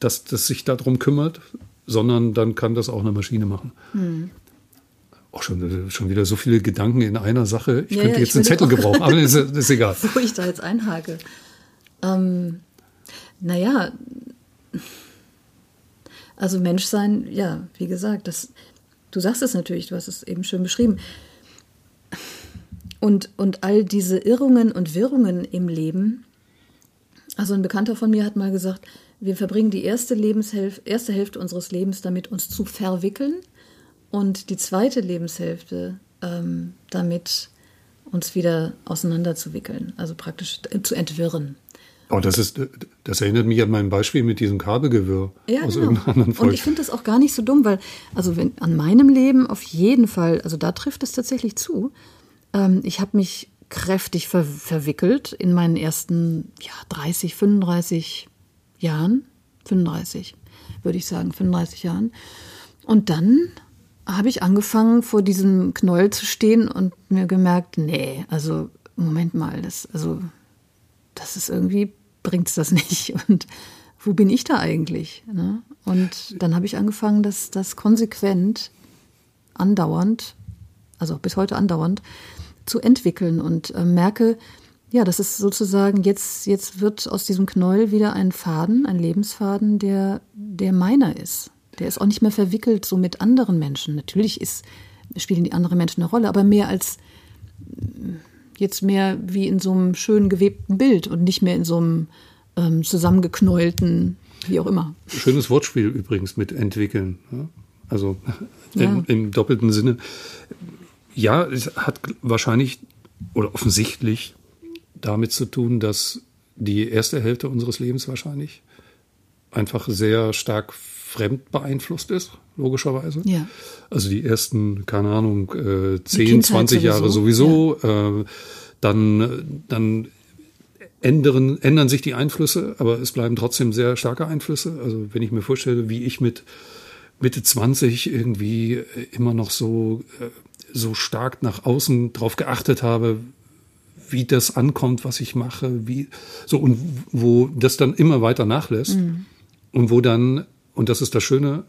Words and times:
dass 0.00 0.24
das 0.24 0.46
sich 0.46 0.64
darum 0.64 0.98
kümmert, 0.98 1.40
sondern 1.86 2.34
dann 2.34 2.54
kann 2.54 2.74
das 2.74 2.88
auch 2.88 3.00
eine 3.00 3.12
Maschine 3.12 3.46
machen. 3.46 3.72
Hm. 3.92 4.30
Auch 5.32 5.42
schon, 5.42 5.90
schon 5.90 6.10
wieder 6.10 6.24
so 6.24 6.34
viele 6.36 6.60
Gedanken 6.60 7.02
in 7.02 7.16
einer 7.16 7.46
Sache. 7.46 7.84
Ich 7.88 7.96
ja, 7.96 8.02
könnte 8.02 8.20
jetzt 8.20 8.34
einen 8.34 8.44
Zettel 8.44 8.66
gebrauchen, 8.66 9.02
aber 9.02 9.16
ist, 9.16 9.34
ist 9.34 9.70
egal. 9.70 9.94
Wo 10.14 10.18
ich 10.18 10.32
da 10.32 10.46
jetzt 10.46 10.60
einhake. 10.60 11.18
Ähm, 12.02 12.60
naja, 13.40 13.92
also 16.40 16.58
Menschsein, 16.58 17.30
ja, 17.30 17.68
wie 17.76 17.86
gesagt, 17.86 18.26
das, 18.26 18.48
du 19.10 19.20
sagst 19.20 19.42
es 19.42 19.52
natürlich, 19.52 19.88
du 19.88 19.94
hast 19.94 20.08
es 20.08 20.22
eben 20.22 20.42
schön 20.42 20.62
beschrieben. 20.62 20.96
Und, 22.98 23.28
und 23.36 23.62
all 23.62 23.84
diese 23.84 24.16
Irrungen 24.16 24.72
und 24.72 24.94
Wirrungen 24.94 25.44
im 25.44 25.68
Leben, 25.68 26.24
also 27.36 27.52
ein 27.52 27.60
Bekannter 27.60 27.94
von 27.94 28.10
mir 28.10 28.24
hat 28.24 28.36
mal 28.36 28.50
gesagt, 28.50 28.86
wir 29.20 29.36
verbringen 29.36 29.70
die 29.70 29.84
erste, 29.84 30.14
Lebenshälfte, 30.14 30.80
erste 30.86 31.12
Hälfte 31.12 31.38
unseres 31.38 31.72
Lebens 31.72 32.00
damit, 32.00 32.28
uns 32.28 32.48
zu 32.48 32.64
verwickeln 32.64 33.34
und 34.10 34.48
die 34.48 34.56
zweite 34.56 35.00
Lebenshälfte 35.00 36.00
ähm, 36.22 36.72
damit, 36.88 37.50
uns 38.06 38.34
wieder 38.34 38.72
auseinanderzuwickeln, 38.86 39.92
also 39.98 40.14
praktisch 40.14 40.60
zu 40.82 40.94
entwirren. 40.94 41.56
Oh, 42.10 42.20
das 42.20 42.38
ist, 42.38 42.60
das 43.04 43.20
erinnert 43.20 43.46
mich 43.46 43.62
an 43.62 43.70
mein 43.70 43.88
Beispiel 43.88 44.22
mit 44.22 44.40
diesem 44.40 44.58
Kabelgewirr 44.58 45.32
ja, 45.48 45.62
aus 45.62 45.74
genau. 45.74 45.86
irgendeiner 45.86 46.08
anderen 46.08 46.34
Folge. 46.34 46.50
Und 46.50 46.54
ich 46.54 46.62
finde 46.62 46.78
das 46.78 46.90
auch 46.90 47.04
gar 47.04 47.18
nicht 47.18 47.34
so 47.34 47.42
dumm, 47.42 47.64
weil, 47.64 47.78
also 48.14 48.36
wenn, 48.36 48.52
an 48.60 48.76
meinem 48.76 49.08
Leben 49.08 49.46
auf 49.46 49.62
jeden 49.62 50.08
Fall, 50.08 50.40
also 50.42 50.56
da 50.56 50.72
trifft 50.72 51.02
es 51.02 51.12
tatsächlich 51.12 51.56
zu. 51.56 51.92
Ähm, 52.52 52.80
ich 52.82 53.00
habe 53.00 53.16
mich 53.16 53.50
kräftig 53.68 54.26
ver 54.26 54.44
verwickelt 54.44 55.32
in 55.32 55.52
meinen 55.52 55.76
ersten, 55.76 56.50
ja, 56.60 56.72
30, 56.88 57.36
35 57.36 58.28
Jahren. 58.78 59.24
35, 59.64 60.34
würde 60.82 60.98
ich 60.98 61.06
sagen, 61.06 61.32
35 61.32 61.84
Jahren. 61.84 62.12
Und 62.84 63.10
dann 63.10 63.48
habe 64.06 64.28
ich 64.28 64.42
angefangen, 64.42 65.02
vor 65.02 65.22
diesem 65.22 65.74
Knäuel 65.74 66.10
zu 66.10 66.26
stehen 66.26 66.68
und 66.68 66.92
mir 67.08 67.26
gemerkt, 67.26 67.78
nee, 67.78 68.24
also 68.28 68.70
Moment 68.96 69.34
mal, 69.34 69.62
das, 69.62 69.86
also, 69.92 70.20
das 71.14 71.36
ist 71.36 71.48
irgendwie 71.48 71.92
bringt 72.22 72.48
es 72.48 72.54
das 72.54 72.72
nicht. 72.72 73.14
Und 73.28 73.46
wo 73.98 74.14
bin 74.14 74.30
ich 74.30 74.44
da 74.44 74.58
eigentlich? 74.58 75.24
Ne? 75.32 75.62
Und 75.84 76.42
dann 76.42 76.54
habe 76.54 76.66
ich 76.66 76.76
angefangen, 76.76 77.22
das, 77.22 77.50
das 77.50 77.76
konsequent, 77.76 78.70
andauernd, 79.54 80.34
also 80.98 81.18
bis 81.18 81.36
heute 81.36 81.56
andauernd, 81.56 82.02
zu 82.66 82.80
entwickeln 82.80 83.40
und 83.40 83.74
äh, 83.74 83.84
merke, 83.84 84.38
ja, 84.92 85.04
das 85.04 85.20
ist 85.20 85.36
sozusagen, 85.36 86.02
jetzt, 86.02 86.46
jetzt 86.46 86.80
wird 86.80 87.08
aus 87.08 87.24
diesem 87.24 87.46
Knäuel 87.46 87.90
wieder 87.90 88.12
ein 88.12 88.32
Faden, 88.32 88.86
ein 88.86 88.98
Lebensfaden, 88.98 89.78
der, 89.78 90.20
der 90.34 90.72
meiner 90.72 91.16
ist. 91.16 91.50
Der 91.78 91.88
ist 91.88 92.00
auch 92.00 92.06
nicht 92.06 92.22
mehr 92.22 92.32
verwickelt 92.32 92.84
so 92.84 92.96
mit 92.96 93.20
anderen 93.20 93.58
Menschen. 93.58 93.94
Natürlich 93.94 94.40
ist, 94.40 94.64
spielen 95.16 95.44
die 95.44 95.52
anderen 95.52 95.78
Menschen 95.78 96.02
eine 96.02 96.10
Rolle, 96.10 96.28
aber 96.28 96.44
mehr 96.44 96.68
als 96.68 96.98
jetzt 98.60 98.82
mehr 98.82 99.18
wie 99.26 99.46
in 99.46 99.58
so 99.58 99.72
einem 99.72 99.94
schön 99.94 100.28
gewebten 100.28 100.78
Bild 100.78 101.06
und 101.06 101.24
nicht 101.24 101.42
mehr 101.42 101.56
in 101.56 101.64
so 101.64 101.78
einem 101.78 102.06
ähm, 102.56 102.84
zusammengeknäulten, 102.84 104.16
wie 104.46 104.60
auch 104.60 104.66
immer. 104.66 104.94
Schönes 105.06 105.50
Wortspiel 105.50 105.88
übrigens 105.88 106.36
mit 106.36 106.52
entwickeln. 106.52 107.18
Ja? 107.32 107.48
Also 107.88 108.16
ja. 108.74 108.84
im, 108.84 109.04
im 109.06 109.30
doppelten 109.32 109.72
Sinne. 109.72 109.96
Ja, 111.14 111.44
es 111.44 111.76
hat 111.76 112.00
wahrscheinlich 112.22 112.78
oder 113.34 113.54
offensichtlich 113.54 114.34
damit 115.00 115.32
zu 115.32 115.46
tun, 115.46 115.80
dass 115.80 116.20
die 116.56 116.88
erste 116.88 117.20
Hälfte 117.20 117.48
unseres 117.48 117.78
Lebens 117.78 118.06
wahrscheinlich 118.08 118.62
einfach 119.50 119.88
sehr 119.88 120.32
stark 120.32 120.72
fremd 121.10 121.50
beeinflusst 121.50 122.12
ist, 122.12 122.30
logischerweise. 122.56 123.22
Ja. 123.24 123.48
Also 123.90 124.08
die 124.08 124.24
ersten, 124.24 124.86
keine 124.86 125.10
Ahnung, 125.10 125.52
äh, 125.54 126.04
10, 126.04 126.44
20 126.44 126.82
Jahre 126.82 127.10
sowieso. 127.10 127.78
Ja. 127.82 128.20
Äh, 128.20 128.24
dann, 128.80 129.62
dann 129.68 130.08
ändern, 131.00 131.58
ändern 131.60 131.88
sich 131.88 132.00
die 132.00 132.14
Einflüsse, 132.14 132.76
aber 132.78 133.00
es 133.00 133.10
bleiben 133.10 133.34
trotzdem 133.34 133.72
sehr 133.72 133.96
starke 133.96 134.26
Einflüsse. 134.28 134.80
Also 134.82 135.12
wenn 135.12 135.22
ich 135.22 135.32
mir 135.32 135.42
vorstelle, 135.42 135.88
wie 135.88 136.04
ich 136.04 136.20
mit 136.20 136.44
Mitte 137.20 137.42
20 137.42 138.12
irgendwie 138.12 138.74
äh, 138.74 138.84
immer 139.10 139.34
noch 139.34 139.50
so, 139.50 140.04
äh, 140.20 140.26
so 140.72 140.94
stark 140.94 141.42
nach 141.42 141.64
außen 141.64 142.12
drauf 142.12 142.36
geachtet 142.36 142.84
habe, 142.84 143.18
wie 144.08 144.26
das 144.26 144.56
ankommt, 144.56 145.04
was 145.04 145.20
ich 145.20 145.34
mache, 145.34 145.88
wie, 145.88 146.06
so, 146.46 146.58
und 146.58 146.78
wo 147.10 147.48
das 147.48 147.76
dann 147.76 147.94
immer 147.94 148.22
weiter 148.22 148.46
nachlässt. 148.46 148.96
Mhm. 148.96 149.26
Und 149.72 149.90
wo 149.90 150.00
dann, 150.00 150.46
und 150.80 150.88
das 150.88 151.02
ist 151.02 151.14
das 151.14 151.22
Schöne, 151.22 151.64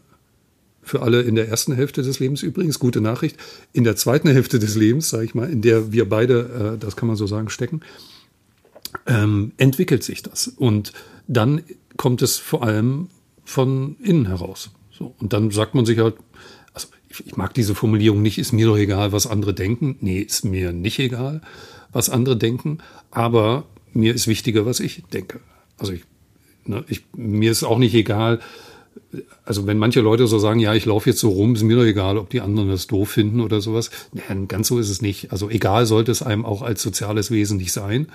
für 0.80 1.02
alle 1.02 1.20
in 1.20 1.34
der 1.34 1.46
ersten 1.46 1.74
Hälfte 1.74 2.00
des 2.00 2.18
Lebens 2.18 2.42
übrigens, 2.42 2.78
gute 2.78 3.02
Nachricht. 3.02 3.36
In 3.74 3.84
der 3.84 3.94
zweiten 3.94 4.30
Hälfte 4.30 4.58
des 4.58 4.74
Lebens, 4.74 5.10
sage 5.10 5.26
ich 5.26 5.34
mal, 5.34 5.50
in 5.50 5.60
der 5.60 5.92
wir 5.92 6.08
beide, 6.08 6.76
äh, 6.76 6.78
das 6.78 6.96
kann 6.96 7.08
man 7.08 7.16
so 7.16 7.26
sagen, 7.26 7.50
stecken, 7.50 7.82
ähm, 9.06 9.52
entwickelt 9.58 10.02
sich 10.02 10.22
das. 10.22 10.48
Und 10.48 10.94
dann 11.28 11.60
kommt 11.98 12.22
es 12.22 12.38
vor 12.38 12.62
allem 12.62 13.10
von 13.44 13.96
innen 14.02 14.28
heraus. 14.28 14.70
So, 14.90 15.14
und 15.18 15.34
dann 15.34 15.50
sagt 15.50 15.74
man 15.74 15.84
sich 15.84 15.98
halt, 15.98 16.14
also 16.72 16.88
ich, 17.10 17.26
ich 17.26 17.36
mag 17.36 17.52
diese 17.52 17.74
Formulierung 17.74 18.22
nicht, 18.22 18.38
ist 18.38 18.52
mir 18.52 18.64
doch 18.64 18.78
egal, 18.78 19.12
was 19.12 19.26
andere 19.26 19.52
denken. 19.52 19.98
Nee, 20.00 20.20
ist 20.20 20.46
mir 20.46 20.72
nicht 20.72 20.98
egal, 20.98 21.42
was 21.92 22.08
andere 22.08 22.38
denken, 22.38 22.78
aber 23.10 23.64
mir 23.92 24.14
ist 24.14 24.26
wichtiger, 24.26 24.64
was 24.64 24.80
ich 24.80 25.02
denke. 25.12 25.40
Also 25.76 25.92
ich, 25.92 26.04
ne, 26.64 26.82
ich, 26.88 27.04
mir 27.14 27.50
ist 27.50 27.62
auch 27.62 27.76
nicht 27.76 27.92
egal, 27.92 28.40
also 29.44 29.66
wenn 29.66 29.78
manche 29.78 30.00
Leute 30.00 30.26
so 30.26 30.38
sagen, 30.38 30.60
ja, 30.60 30.74
ich 30.74 30.86
laufe 30.86 31.10
jetzt 31.10 31.20
so 31.20 31.30
rum, 31.30 31.54
ist 31.54 31.62
mir 31.62 31.76
doch 31.76 31.84
egal, 31.84 32.16
ob 32.16 32.30
die 32.30 32.40
anderen 32.40 32.70
das 32.70 32.86
doof 32.86 33.10
finden 33.10 33.40
oder 33.40 33.60
sowas. 33.60 33.90
Ja, 34.14 34.34
ganz 34.46 34.68
so 34.68 34.78
ist 34.78 34.90
es 34.90 35.02
nicht. 35.02 35.32
Also 35.32 35.50
egal 35.50 35.86
sollte 35.86 36.12
es 36.12 36.22
einem 36.22 36.44
auch 36.44 36.62
als 36.62 36.82
soziales 36.82 37.30
Wesen 37.30 37.58
nicht 37.58 37.72
sein. 37.72 38.08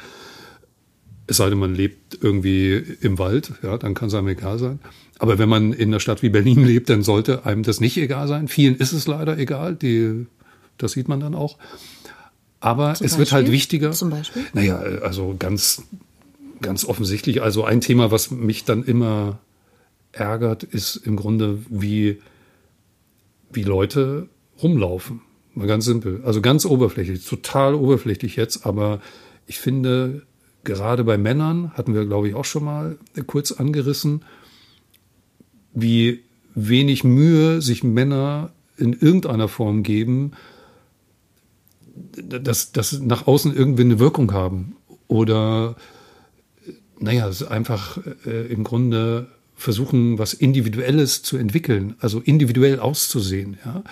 Es 1.27 1.37
sei 1.37 1.49
denn, 1.49 1.59
man 1.59 1.75
lebt 1.75 2.17
irgendwie 2.21 2.81
im 3.01 3.19
Wald, 3.19 3.51
ja, 3.61 3.77
dann 3.77 3.93
kann 3.93 4.07
es 4.07 4.13
einem 4.13 4.29
egal 4.29 4.59
sein. 4.59 4.79
Aber 5.19 5.37
wenn 5.37 5.49
man 5.49 5.73
in 5.73 5.89
einer 5.89 5.99
Stadt 5.99 6.23
wie 6.23 6.29
Berlin 6.29 6.63
lebt, 6.65 6.89
dann 6.89 7.03
sollte 7.03 7.45
einem 7.45 7.63
das 7.63 7.79
nicht 7.79 7.97
egal 7.97 8.27
sein. 8.27 8.47
Vielen 8.47 8.77
ist 8.77 8.93
es 8.93 9.07
leider 9.07 9.37
egal, 9.37 9.75
die, 9.75 10.25
das 10.77 10.93
sieht 10.93 11.07
man 11.07 11.19
dann 11.19 11.35
auch. 11.35 11.57
Aber 12.59 12.93
Zum 12.93 13.05
es 13.05 13.11
Beispiel? 13.11 13.19
wird 13.19 13.31
halt 13.33 13.51
wichtiger. 13.51 13.91
Zum 13.91 14.09
Beispiel? 14.09 14.43
Naja, 14.53 14.77
also 14.77 15.35
ganz, 15.37 15.83
ganz 16.61 16.85
offensichtlich. 16.85 17.41
Also 17.41 17.63
ein 17.65 17.81
Thema, 17.81 18.09
was 18.09 18.31
mich 18.31 18.63
dann 18.63 18.83
immer 18.83 19.39
ärgert, 20.19 20.63
ist 20.63 20.95
im 20.95 21.15
Grunde, 21.15 21.59
wie, 21.69 22.19
wie 23.51 23.63
Leute 23.63 24.29
rumlaufen. 24.61 25.21
Mal 25.53 25.67
ganz 25.67 25.85
simpel. 25.85 26.21
Also 26.23 26.41
ganz 26.41 26.65
oberflächlich, 26.65 27.25
total 27.25 27.73
oberflächlich 27.73 28.35
jetzt, 28.35 28.65
aber 28.65 29.01
ich 29.47 29.59
finde, 29.59 30.23
gerade 30.63 31.03
bei 31.03 31.17
Männern, 31.17 31.71
hatten 31.73 31.93
wir, 31.93 32.05
glaube 32.05 32.27
ich, 32.27 32.35
auch 32.35 32.45
schon 32.45 32.65
mal 32.65 32.97
kurz 33.25 33.51
angerissen, 33.51 34.23
wie 35.73 36.23
wenig 36.53 37.03
Mühe 37.03 37.61
sich 37.61 37.83
Männer 37.83 38.51
in 38.77 38.93
irgendeiner 38.93 39.47
Form 39.47 39.83
geben, 39.83 40.31
dass, 41.95 42.71
dass 42.71 42.99
nach 42.99 43.27
außen 43.27 43.55
irgendwie 43.55 43.83
eine 43.83 43.99
Wirkung 43.99 44.33
haben. 44.33 44.75
Oder, 45.07 45.75
naja, 46.99 47.27
es 47.27 47.41
ist 47.41 47.47
einfach 47.47 47.99
äh, 48.25 48.47
im 48.47 48.63
Grunde 48.63 49.27
versuchen, 49.57 50.19
was 50.19 50.33
Individuelles 50.33 51.23
zu 51.23 51.35
entwickeln, 51.35 51.95
also 51.99 52.19
individuell 52.19 52.79
auszusehen. 52.79 53.57
Ja. 53.65 53.83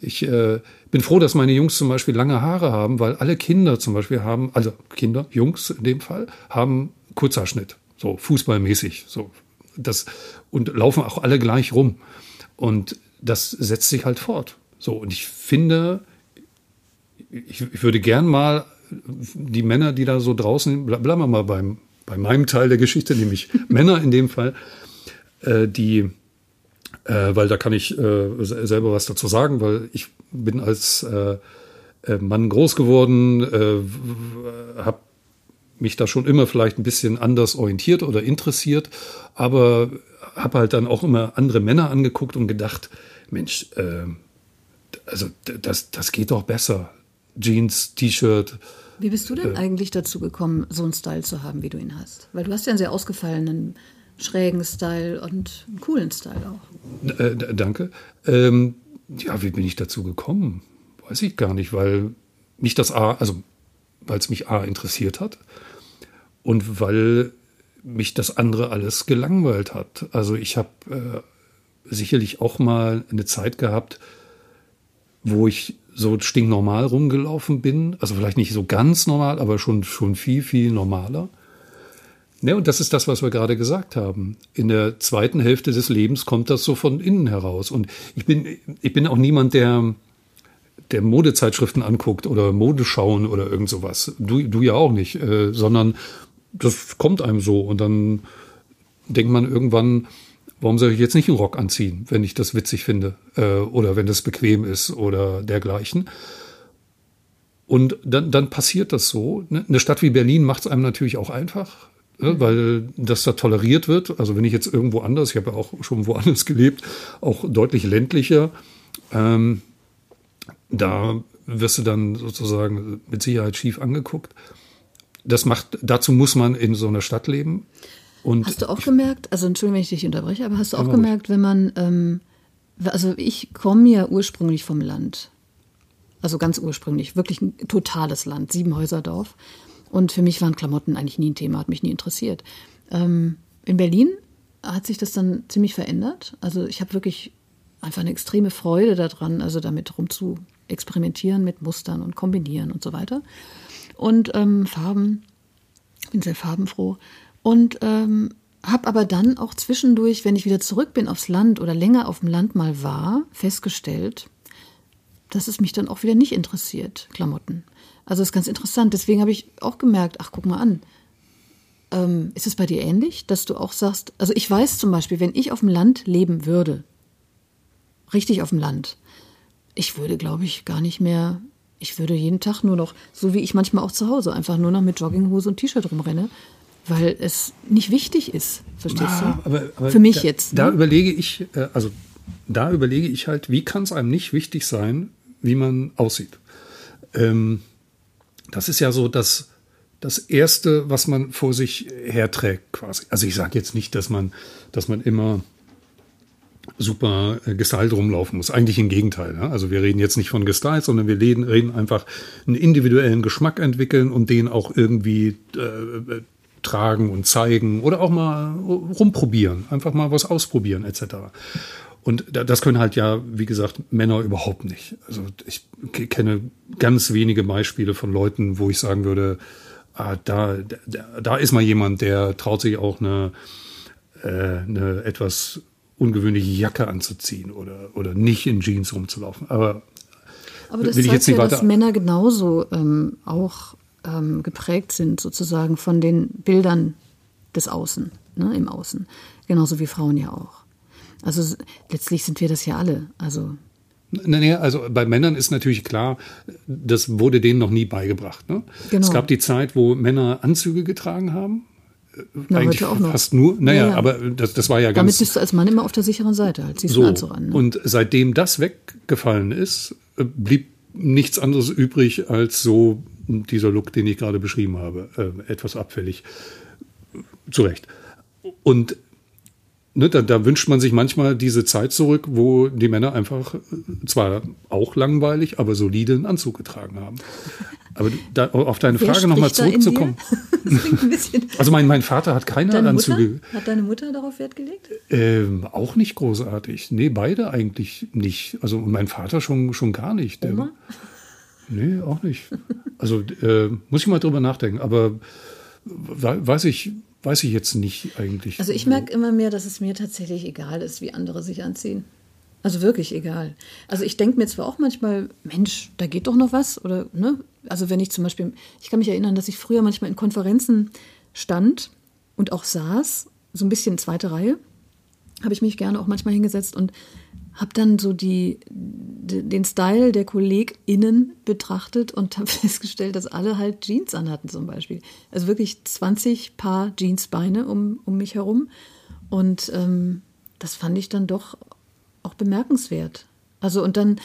Ich 0.00 0.22
äh, 0.22 0.60
bin 0.90 1.00
froh, 1.00 1.18
dass 1.18 1.34
meine 1.34 1.52
Jungs 1.52 1.76
zum 1.76 1.88
Beispiel 1.88 2.14
lange 2.14 2.40
Haare 2.40 2.70
haben, 2.70 3.00
weil 3.00 3.16
alle 3.16 3.36
Kinder 3.36 3.80
zum 3.80 3.94
Beispiel 3.94 4.22
haben, 4.22 4.50
also 4.52 4.72
Kinder, 4.94 5.26
Jungs 5.30 5.70
in 5.70 5.82
dem 5.82 6.00
Fall, 6.00 6.26
haben 6.50 6.92
Kurzhaarschnitt, 7.14 7.76
so 7.96 8.16
fußballmäßig, 8.18 9.06
so 9.08 9.30
das 9.76 10.04
und 10.50 10.68
laufen 10.76 11.02
auch 11.02 11.22
alle 11.22 11.38
gleich 11.38 11.72
rum 11.72 11.96
und 12.56 12.96
das 13.20 13.50
setzt 13.50 13.88
sich 13.88 14.04
halt 14.04 14.18
fort. 14.18 14.56
So 14.78 14.92
und 14.92 15.12
ich 15.12 15.26
finde, 15.26 16.04
ich, 17.30 17.62
ich 17.72 17.82
würde 17.82 17.98
gern 17.98 18.26
mal 18.26 18.66
die 18.90 19.62
Männer, 19.62 19.92
die 19.92 20.04
da 20.04 20.20
so 20.20 20.34
draußen, 20.34 20.86
bleiben 20.86 21.20
wir 21.20 21.26
mal 21.26 21.44
beim 21.44 21.78
bei 22.08 22.16
meinem 22.16 22.46
Teil 22.46 22.70
der 22.70 22.78
Geschichte, 22.78 23.14
nämlich 23.14 23.50
Männer 23.68 24.02
in 24.02 24.10
dem 24.10 24.28
Fall, 24.28 24.54
äh, 25.42 25.68
die, 25.68 26.10
äh, 27.04 27.34
weil 27.34 27.48
da 27.48 27.56
kann 27.56 27.72
ich 27.72 27.96
äh, 27.98 28.30
selber 28.40 28.92
was 28.92 29.06
dazu 29.06 29.28
sagen, 29.28 29.60
weil 29.60 29.88
ich 29.92 30.08
bin 30.30 30.60
als 30.60 31.02
äh, 31.02 31.36
äh 32.02 32.18
Mann 32.18 32.48
groß 32.48 32.76
geworden, 32.76 33.42
habe 34.76 34.98
mich 35.80 35.96
da 35.96 36.06
schon 36.06 36.26
immer 36.26 36.46
vielleicht 36.46 36.78
ein 36.78 36.82
bisschen 36.82 37.18
anders 37.18 37.56
orientiert 37.56 38.02
oder 38.02 38.22
interessiert, 38.22 38.90
aber 39.34 39.90
habe 40.34 40.58
halt 40.58 40.72
dann 40.72 40.86
auch 40.86 41.02
immer 41.02 41.32
andere 41.36 41.60
Männer 41.60 41.90
angeguckt 41.90 42.36
und 42.36 42.48
gedacht, 42.48 42.90
Mensch, 43.30 43.66
äh, 43.76 44.04
also 45.06 45.28
das, 45.42 45.90
das 45.90 46.12
geht 46.12 46.30
doch 46.30 46.44
besser. 46.44 46.90
Jeans, 47.38 47.94
T-Shirt. 47.94 48.58
Wie 48.98 49.10
bist 49.10 49.30
du 49.30 49.34
denn 49.34 49.54
äh, 49.54 49.58
eigentlich 49.58 49.90
dazu 49.90 50.18
gekommen, 50.18 50.66
so 50.70 50.82
einen 50.82 50.92
Style 50.92 51.22
zu 51.22 51.42
haben, 51.42 51.62
wie 51.62 51.68
du 51.68 51.78
ihn 51.78 51.98
hast? 51.98 52.28
Weil 52.32 52.44
du 52.44 52.52
hast 52.52 52.66
ja 52.66 52.70
einen 52.70 52.78
sehr 52.78 52.92
ausgefallenen 52.92 53.76
schrägen 54.18 54.64
Style 54.64 55.20
und 55.20 55.66
einen 55.68 55.80
coolen 55.80 56.10
Style 56.10 56.52
auch. 56.52 57.20
Äh, 57.20 57.36
danke. 57.54 57.90
Ähm, 58.26 58.74
ja, 59.08 59.40
wie 59.42 59.50
bin 59.50 59.64
ich 59.64 59.76
dazu 59.76 60.02
gekommen? 60.02 60.62
Weiß 61.08 61.22
ich 61.22 61.36
gar 61.36 61.54
nicht, 61.54 61.72
weil 61.72 62.14
mich 62.58 62.74
das 62.74 62.92
A, 62.92 63.12
also 63.12 63.42
weil 64.00 64.18
es 64.18 64.28
mich 64.28 64.48
A 64.48 64.64
interessiert 64.64 65.20
hat 65.20 65.38
und 66.42 66.80
weil 66.80 67.32
mich 67.82 68.14
das 68.14 68.36
andere 68.36 68.70
alles 68.70 69.06
gelangweilt 69.06 69.74
hat. 69.74 70.06
Also 70.12 70.34
ich 70.34 70.56
habe 70.56 70.68
äh, 70.90 71.94
sicherlich 71.94 72.40
auch 72.40 72.58
mal 72.58 73.04
eine 73.10 73.24
Zeit 73.24 73.58
gehabt, 73.58 73.98
wo 75.22 75.46
ich 75.46 75.76
so 75.94 76.18
stinknormal 76.20 76.84
rumgelaufen 76.84 77.60
bin. 77.60 77.96
Also 78.00 78.14
vielleicht 78.14 78.36
nicht 78.36 78.52
so 78.52 78.64
ganz 78.64 79.06
normal, 79.06 79.38
aber 79.38 79.58
schon, 79.58 79.84
schon 79.84 80.14
viel, 80.14 80.42
viel 80.42 80.70
normaler. 80.70 81.28
Ne, 82.40 82.54
und 82.54 82.68
das 82.68 82.80
ist 82.80 82.92
das, 82.92 83.08
was 83.08 83.20
wir 83.20 83.30
gerade 83.30 83.56
gesagt 83.56 83.96
haben. 83.96 84.36
In 84.54 84.68
der 84.68 85.00
zweiten 85.00 85.40
Hälfte 85.40 85.72
des 85.72 85.88
Lebens 85.88 86.24
kommt 86.24 86.50
das 86.50 86.62
so 86.62 86.76
von 86.76 87.00
innen 87.00 87.26
heraus. 87.26 87.72
Und 87.72 87.88
ich 88.14 88.26
bin, 88.26 88.46
ich 88.80 88.92
bin 88.92 89.08
auch 89.08 89.16
niemand, 89.16 89.54
der, 89.54 89.94
der 90.92 91.02
Modezeitschriften 91.02 91.82
anguckt 91.82 92.28
oder 92.28 92.52
Modeschauen 92.52 93.26
oder 93.26 93.50
irgend 93.50 93.68
sowas. 93.68 94.14
Du, 94.20 94.40
du 94.42 94.62
ja 94.62 94.74
auch 94.74 94.92
nicht, 94.92 95.16
äh, 95.16 95.52
sondern 95.52 95.96
das 96.52 96.96
kommt 96.96 97.22
einem 97.22 97.40
so. 97.40 97.60
Und 97.60 97.80
dann 97.80 98.20
denkt 99.08 99.32
man 99.32 99.50
irgendwann, 99.50 100.06
warum 100.60 100.78
soll 100.78 100.92
ich 100.92 101.00
jetzt 101.00 101.16
nicht 101.16 101.28
einen 101.28 101.38
Rock 101.38 101.58
anziehen, 101.58 102.06
wenn 102.08 102.22
ich 102.22 102.34
das 102.34 102.54
witzig 102.54 102.84
finde 102.84 103.16
äh, 103.36 103.56
oder 103.56 103.96
wenn 103.96 104.06
das 104.06 104.22
bequem 104.22 104.64
ist 104.64 104.92
oder 104.92 105.42
dergleichen. 105.42 106.08
Und 107.66 107.96
dann, 108.04 108.30
dann 108.30 108.48
passiert 108.48 108.92
das 108.92 109.08
so. 109.08 109.44
Ne, 109.48 109.64
eine 109.68 109.80
Stadt 109.80 110.02
wie 110.02 110.10
Berlin 110.10 110.44
macht 110.44 110.60
es 110.60 110.66
einem 110.68 110.82
natürlich 110.82 111.16
auch 111.16 111.30
einfach 111.30 111.88
ne, 112.18 112.38
weil 112.40 112.88
das 112.96 113.22
da 113.22 113.32
toleriert 113.32 113.88
wird. 113.88 114.18
Also 114.20 114.36
wenn 114.36 114.44
ich 114.44 114.52
jetzt 114.52 114.72
irgendwo 114.72 115.00
anders, 115.00 115.30
ich 115.30 115.36
habe 115.36 115.50
ja 115.50 115.56
auch 115.56 115.72
schon 115.82 116.06
woanders 116.06 116.44
gelebt, 116.46 116.82
auch 117.20 117.44
deutlich 117.48 117.84
ländlicher, 117.84 118.50
ähm, 119.12 119.62
da 120.70 121.22
wirst 121.46 121.78
du 121.78 121.82
dann 121.82 122.14
sozusagen 122.14 123.00
mit 123.10 123.22
Sicherheit 123.22 123.56
schief 123.56 123.80
angeguckt. 123.80 124.34
Das 125.24 125.44
macht, 125.44 125.78
dazu 125.82 126.12
muss 126.12 126.34
man 126.34 126.54
in 126.54 126.74
so 126.74 126.88
einer 126.88 127.00
Stadt 127.00 127.26
leben. 127.26 127.66
Und 128.22 128.46
hast 128.46 128.62
du 128.62 128.68
auch 128.68 128.80
gemerkt, 128.80 129.32
also 129.32 129.46
Entschuldigung, 129.46 129.74
wenn 129.74 129.82
ich 129.82 129.88
dich 129.88 130.04
unterbreche, 130.04 130.44
aber 130.44 130.58
hast 130.58 130.72
du 130.72 130.76
auch 130.76 130.90
gemerkt, 130.90 131.28
wenn 131.28 131.40
man, 131.40 131.72
ähm, 131.76 132.20
also 132.84 133.14
ich 133.16 133.54
komme 133.54 133.88
ja 133.88 134.06
ursprünglich 134.08 134.64
vom 134.64 134.80
Land. 134.80 135.30
Also 136.20 136.36
ganz 136.36 136.58
ursprünglich, 136.58 137.16
wirklich 137.16 137.40
ein 137.40 137.56
totales 137.68 138.26
Land, 138.26 138.52
Siebenhäuserdorf. 138.52 139.36
Und 139.90 140.12
für 140.12 140.22
mich 140.22 140.40
waren 140.40 140.56
Klamotten 140.56 140.96
eigentlich 140.96 141.18
nie 141.18 141.30
ein 141.30 141.34
Thema, 141.34 141.58
hat 141.58 141.68
mich 141.68 141.82
nie 141.82 141.90
interessiert. 141.90 142.44
Ähm, 142.90 143.36
in 143.64 143.76
Berlin 143.76 144.10
hat 144.62 144.86
sich 144.86 144.98
das 144.98 145.12
dann 145.12 145.44
ziemlich 145.48 145.74
verändert. 145.74 146.36
Also 146.40 146.66
ich 146.66 146.80
habe 146.80 146.94
wirklich 146.94 147.32
einfach 147.80 148.00
eine 148.00 148.10
extreme 148.10 148.50
Freude 148.50 148.94
daran, 148.94 149.40
also 149.40 149.60
damit 149.60 149.96
rum 149.98 150.10
zu 150.10 150.36
experimentieren 150.68 151.44
mit 151.44 151.62
Mustern 151.62 152.02
und 152.02 152.16
kombinieren 152.16 152.72
und 152.72 152.82
so 152.82 152.92
weiter. 152.92 153.22
Und 153.96 154.32
ähm, 154.34 154.66
Farben, 154.66 155.22
bin 156.10 156.22
sehr 156.22 156.34
farbenfroh. 156.34 156.98
Und 157.42 157.78
ähm, 157.82 158.30
habe 158.64 158.88
aber 158.88 159.04
dann 159.04 159.38
auch 159.38 159.54
zwischendurch, 159.54 160.24
wenn 160.24 160.36
ich 160.36 160.44
wieder 160.44 160.60
zurück 160.60 160.92
bin 160.92 161.08
aufs 161.08 161.28
Land 161.28 161.60
oder 161.60 161.74
länger 161.74 162.08
auf 162.08 162.20
dem 162.20 162.28
Land 162.28 162.54
mal 162.54 162.82
war, 162.82 163.22
festgestellt, 163.32 164.28
dass 165.30 165.48
es 165.48 165.60
mich 165.60 165.72
dann 165.72 165.88
auch 165.88 166.02
wieder 166.02 166.14
nicht 166.14 166.32
interessiert, 166.32 167.08
Klamotten. 167.12 167.64
Also 168.08 168.22
das 168.22 168.28
ist 168.28 168.32
ganz 168.32 168.48
interessant. 168.48 168.94
Deswegen 168.94 169.20
habe 169.20 169.30
ich 169.30 169.46
auch 169.60 169.76
gemerkt, 169.76 170.16
ach, 170.18 170.30
guck 170.32 170.46
mal 170.46 170.56
an. 170.56 170.80
Ähm, 171.90 172.32
ist 172.34 172.46
es 172.46 172.56
bei 172.56 172.64
dir 172.64 172.80
ähnlich, 172.80 173.26
dass 173.26 173.44
du 173.44 173.54
auch 173.54 173.72
sagst, 173.72 174.12
also 174.18 174.32
ich 174.34 174.50
weiß 174.50 174.78
zum 174.78 174.90
Beispiel, 174.90 175.20
wenn 175.20 175.34
ich 175.34 175.52
auf 175.52 175.60
dem 175.60 175.68
Land 175.68 176.06
leben 176.06 176.46
würde, 176.46 176.84
richtig 178.12 178.42
auf 178.42 178.48
dem 178.48 178.58
Land, 178.58 178.96
ich 179.74 179.96
würde, 179.96 180.16
glaube 180.16 180.44
ich, 180.44 180.64
gar 180.64 180.80
nicht 180.80 181.00
mehr, 181.00 181.40
ich 181.78 181.98
würde 181.98 182.14
jeden 182.14 182.40
Tag 182.40 182.62
nur 182.62 182.76
noch, 182.76 182.94
so 183.12 183.32
wie 183.32 183.40
ich 183.40 183.54
manchmal 183.54 183.84
auch 183.84 183.92
zu 183.92 184.08
Hause, 184.08 184.32
einfach 184.32 184.58
nur 184.58 184.70
noch 184.70 184.82
mit 184.82 185.00
Jogginghose 185.00 185.50
und 185.50 185.56
T-Shirt 185.56 185.90
rumrenne, 185.90 186.28
weil 186.86 187.14
es 187.20 187.52
nicht 187.68 187.90
wichtig 187.90 188.34
ist, 188.34 188.62
verstehst 188.78 189.22
ah, 189.22 189.40
du? 189.44 189.50
Aber, 189.50 189.70
aber 189.76 189.90
Für 189.90 189.98
mich 189.98 190.16
da, 190.16 190.22
jetzt. 190.22 190.58
Da 190.58 190.66
ne? 190.66 190.72
überlege 190.72 191.12
ich, 191.12 191.46
äh, 191.54 191.68
also 191.72 191.90
da 192.48 192.70
überlege 192.70 193.06
ich 193.06 193.28
halt, 193.28 193.50
wie 193.50 193.64
kann 193.64 193.82
es 193.82 193.92
einem 193.92 194.10
nicht 194.10 194.32
wichtig 194.32 194.66
sein, 194.66 195.10
wie 195.40 195.54
man 195.54 195.92
aussieht. 195.96 196.38
Ähm, 197.14 197.62
das 198.50 198.68
ist 198.68 198.80
ja 198.80 198.92
so 198.92 199.08
das, 199.08 199.50
das 200.00 200.18
Erste, 200.18 200.88
was 200.88 201.06
man 201.06 201.32
vor 201.32 201.52
sich 201.52 201.88
herträgt 202.04 202.72
quasi. 202.72 203.04
Also 203.10 203.26
ich 203.26 203.34
sage 203.34 203.58
jetzt 203.58 203.74
nicht, 203.74 203.94
dass 203.94 204.10
man, 204.10 204.32
dass 204.72 204.88
man 204.88 205.00
immer 205.00 205.40
super 206.76 207.40
äh, 207.46 207.54
gestylt 207.54 207.92
rumlaufen 207.92 208.36
muss. 208.36 208.50
Eigentlich 208.50 208.78
im 208.78 208.88
Gegenteil. 208.88 209.34
Ja? 209.40 209.48
Also 209.50 209.70
wir 209.70 209.82
reden 209.82 209.98
jetzt 209.98 210.16
nicht 210.16 210.30
von 210.30 210.44
gestylt, 210.44 210.84
sondern 210.84 211.06
wir 211.06 211.20
reden, 211.20 211.44
reden 211.44 211.74
einfach 211.74 212.04
einen 212.46 212.56
individuellen 212.56 213.22
Geschmack 213.22 213.58
entwickeln 213.58 214.12
und 214.12 214.28
den 214.28 214.48
auch 214.48 214.76
irgendwie 214.76 215.36
äh, 215.56 216.20
tragen 216.62 217.10
und 217.10 217.26
zeigen 217.26 217.82
oder 217.82 218.00
auch 218.00 218.10
mal 218.10 218.52
rumprobieren, 218.58 219.64
einfach 219.70 219.94
mal 219.94 220.10
was 220.10 220.24
ausprobieren 220.24 220.84
etc. 220.84 221.02
Und 222.02 222.24
das 222.32 222.62
können 222.62 222.78
halt 222.78 222.96
ja, 222.96 223.20
wie 223.26 223.46
gesagt, 223.46 223.92
Männer 223.92 224.20
überhaupt 224.20 224.64
nicht. 224.64 224.96
Also 225.06 225.26
ich 225.46 225.68
kenne 225.92 226.42
ganz 226.78 227.12
wenige 227.12 227.42
Beispiele 227.42 227.94
von 227.94 228.12
Leuten, 228.12 228.58
wo 228.58 228.70
ich 228.70 228.78
sagen 228.78 229.04
würde, 229.04 229.38
ah, 229.94 230.16
da, 230.24 230.58
da, 230.86 231.20
da 231.20 231.36
ist 231.36 231.52
mal 231.52 231.62
jemand, 231.62 232.00
der 232.00 232.36
traut 232.36 232.62
sich 232.62 232.78
auch 232.78 233.00
eine, 233.00 233.32
äh, 234.22 234.28
eine 234.28 235.02
etwas 235.04 235.60
ungewöhnliche 235.98 236.50
Jacke 236.50 236.88
anzuziehen 236.88 237.50
oder, 237.50 237.90
oder 237.94 238.14
nicht 238.14 238.46
in 238.46 238.60
Jeans 238.60 238.94
rumzulaufen. 238.94 239.50
Aber, 239.50 239.82
Aber 240.70 240.84
das 240.84 240.96
will 240.96 241.06
ich 241.06 241.12
jetzt 241.12 241.26
nicht 241.26 241.36
ja, 241.36 241.42
weiter. 241.42 241.56
dass 241.56 241.62
Männer 241.62 241.92
genauso 241.92 242.66
ähm, 242.70 243.18
auch 243.24 243.76
ähm, 244.04 244.42
geprägt 244.42 244.92
sind, 244.92 245.20
sozusagen 245.20 245.76
von 245.76 246.00
den 246.00 246.28
Bildern 246.28 246.94
des 247.54 247.68
Außen, 247.68 248.12
ne, 248.36 248.54
im 248.54 248.68
Außen. 248.68 249.06
Genauso 249.46 249.78
wie 249.78 249.86
Frauen 249.86 250.16
ja 250.16 250.32
auch. 250.32 250.57
Also 251.22 251.56
letztlich 251.90 252.24
sind 252.24 252.40
wir 252.40 252.48
das 252.48 252.64
ja 252.66 252.76
alle. 252.76 253.08
Also 253.18 253.56
naja, 254.10 254.58
also 254.60 254.86
bei 254.88 255.04
Männern 255.04 255.36
ist 255.36 255.50
natürlich 255.50 255.84
klar, 255.84 256.16
das 256.66 257.18
wurde 257.18 257.40
denen 257.40 257.58
noch 257.58 257.70
nie 257.70 257.84
beigebracht. 257.84 258.48
Ne? 258.48 258.62
Genau. 258.90 259.06
Es 259.06 259.12
gab 259.12 259.28
die 259.28 259.38
Zeit, 259.38 259.76
wo 259.76 259.94
Männer 259.94 260.38
Anzüge 260.42 260.82
getragen 260.82 261.34
haben. 261.34 261.66
Na, 262.48 262.58
Eigentlich 262.58 262.80
heute 262.82 262.88
auch 262.88 262.98
noch. 262.98 263.12
fast 263.12 263.34
nur. 263.34 263.56
Naja, 263.60 263.82
ja, 263.82 263.88
ja. 263.90 263.96
aber 263.96 264.14
das, 264.14 264.54
das 264.54 264.70
war 264.70 264.80
ja 264.80 264.88
ganz. 264.88 264.96
Damit 264.96 265.18
bist 265.18 265.36
du 265.36 265.40
als 265.40 265.52
Mann 265.52 265.68
immer 265.68 265.84
auf 265.84 265.92
der 265.92 266.02
sicheren 266.02 266.34
Seite, 266.34 266.64
als 266.64 266.80
siehst 266.80 266.94
so. 266.94 267.04
Anzug 267.04 267.32
an. 267.32 267.50
Ne? 267.50 267.54
Und 267.54 267.78
seitdem 267.84 268.34
das 268.34 268.58
weggefallen 268.58 269.52
ist, 269.52 269.94
äh, 270.16 270.24
blieb 270.24 270.68
nichts 270.94 271.38
anderes 271.38 271.68
übrig 271.68 272.30
als 272.30 272.62
so 272.62 273.02
dieser 273.28 273.70
Look, 273.70 273.92
den 273.92 274.06
ich 274.06 274.16
gerade 274.16 274.40
beschrieben 274.40 274.78
habe, 274.78 275.10
äh, 275.48 275.52
etwas 275.52 275.76
abfällig. 275.76 276.24
Zu 277.50 277.62
Recht. 277.62 277.86
Und 278.62 278.96
ne, 279.98 280.08
da, 280.08 280.22
da 280.22 280.44
wünscht 280.44 280.68
man 280.68 280.80
sich 280.80 280.92
manchmal 280.92 281.34
diese 281.34 281.64
Zeit 281.64 281.92
zurück, 281.92 282.26
wo 282.28 282.68
die 282.68 282.88
Männer 282.88 283.12
einfach 283.14 283.54
äh, 283.54 283.58
zwar 284.06 284.42
auch 284.68 284.94
langweilig, 284.94 285.58
aber 285.58 285.74
solide 285.74 286.14
einen 286.14 286.24
Anzug 286.24 286.56
getragen 286.56 287.00
haben. 287.00 287.16
Aber 287.94 288.12
da, 288.32 288.46
auf 288.50 288.78
deine 288.78 289.00
Wer 289.00 289.12
Frage 289.12 289.26
nochmal 289.26 289.50
zurückzukommen. 289.50 290.16
also 291.58 291.72
mein, 291.72 291.88
mein 291.88 292.02
Vater 292.02 292.32
hat 292.32 292.46
keine 292.46 292.70
deine 292.70 292.90
Anzüge. 292.90 293.28
Mutter? 293.28 293.52
Hat 293.52 293.66
deine 293.66 293.82
Mutter 293.82 294.12
darauf 294.12 294.38
Wert 294.38 294.54
gelegt? 294.54 294.88
Ähm, 295.10 295.66
auch 295.72 295.96
nicht 295.96 296.14
großartig. 296.14 296.92
Nee, 296.92 297.08
beide 297.08 297.50
eigentlich 297.50 298.06
nicht. 298.12 298.58
Also 298.62 298.78
mein 298.78 299.08
Vater 299.08 299.40
schon, 299.40 299.74
schon 299.74 299.92
gar 299.92 300.14
nicht. 300.14 300.44
Oma? 300.44 300.70
Nee, 301.68 302.00
auch 302.00 302.22
nicht. 302.22 302.44
Also 302.98 303.24
äh, 303.42 303.68
muss 303.90 304.02
ich 304.02 304.06
mal 304.06 304.20
drüber 304.20 304.38
nachdenken. 304.38 304.78
Aber 304.78 305.18
weiß 305.84 306.66
ich, 306.66 306.92
weiß 307.28 307.44
ich 307.44 307.52
jetzt 307.52 307.74
nicht 307.74 308.18
eigentlich. 308.18 308.58
Also 308.58 308.72
ich 308.72 308.86
merke 308.86 309.12
immer 309.12 309.32
mehr, 309.32 309.50
dass 309.50 309.66
es 309.66 309.80
mir 309.80 309.94
tatsächlich 309.94 310.46
egal 310.46 310.80
ist, 310.80 311.02
wie 311.02 311.12
andere 311.12 311.42
sich 311.42 311.62
anziehen. 311.62 312.04
Also 312.62 312.80
wirklich 312.80 313.14
egal. 313.14 313.54
Also 313.86 314.02
ich 314.04 314.16
denke 314.16 314.38
mir 314.38 314.46
zwar 314.46 314.66
auch 314.66 314.78
manchmal, 314.78 315.28
Mensch, 315.44 315.92
da 315.98 316.06
geht 316.06 316.26
doch 316.26 316.34
noch 316.34 316.52
was. 316.52 316.82
Oder, 316.82 317.06
ne? 317.12 317.38
Also 317.68 317.90
wenn 317.90 318.00
ich 318.00 318.10
zum 318.10 318.24
Beispiel, 318.24 318.52
ich 318.80 318.88
kann 318.88 318.98
mich 318.98 319.08
erinnern, 319.08 319.34
dass 319.34 319.48
ich 319.48 319.58
früher 319.58 319.82
manchmal 319.82 320.10
in 320.10 320.16
Konferenzen 320.16 320.90
stand 321.34 321.90
und 322.36 322.52
auch 322.52 322.64
saß, 322.64 323.26
so 323.52 323.64
ein 323.64 323.68
bisschen 323.68 323.98
zweite 323.98 324.30
Reihe, 324.30 324.58
habe 325.44 325.52
ich 325.52 325.62
mich 325.62 325.76
gerne 325.76 326.00
auch 326.00 326.06
manchmal 326.06 326.34
hingesetzt 326.34 326.76
und 326.76 326.92
habe 327.58 327.74
dann 327.74 327.98
so 327.98 328.12
die, 328.12 328.60
den 328.70 329.64
Style 329.64 330.12
der 330.12 330.24
KollegInnen 330.24 331.32
betrachtet 331.44 332.12
und 332.12 332.38
habe 332.38 332.46
festgestellt, 332.50 333.16
dass 333.16 333.26
alle 333.26 333.58
halt 333.58 333.82
Jeans 333.82 334.14
anhatten 334.14 334.48
zum 334.48 334.66
Beispiel. 334.66 335.02
Also 335.30 335.48
wirklich 335.48 335.84
20 335.84 336.56
Paar 336.56 336.92
Jeansbeine 336.96 337.66
um, 337.66 338.00
um 338.04 338.16
mich 338.16 338.36
herum. 338.36 338.70
Und 339.28 339.70
ähm, 339.74 340.22
das 340.60 340.76
fand 340.76 340.96
ich 340.96 341.08
dann 341.08 341.26
doch 341.26 341.58
auch 342.22 342.34
bemerkenswert. 342.34 343.26
Also 343.60 343.82
und 343.82 343.96
dann, 343.96 344.20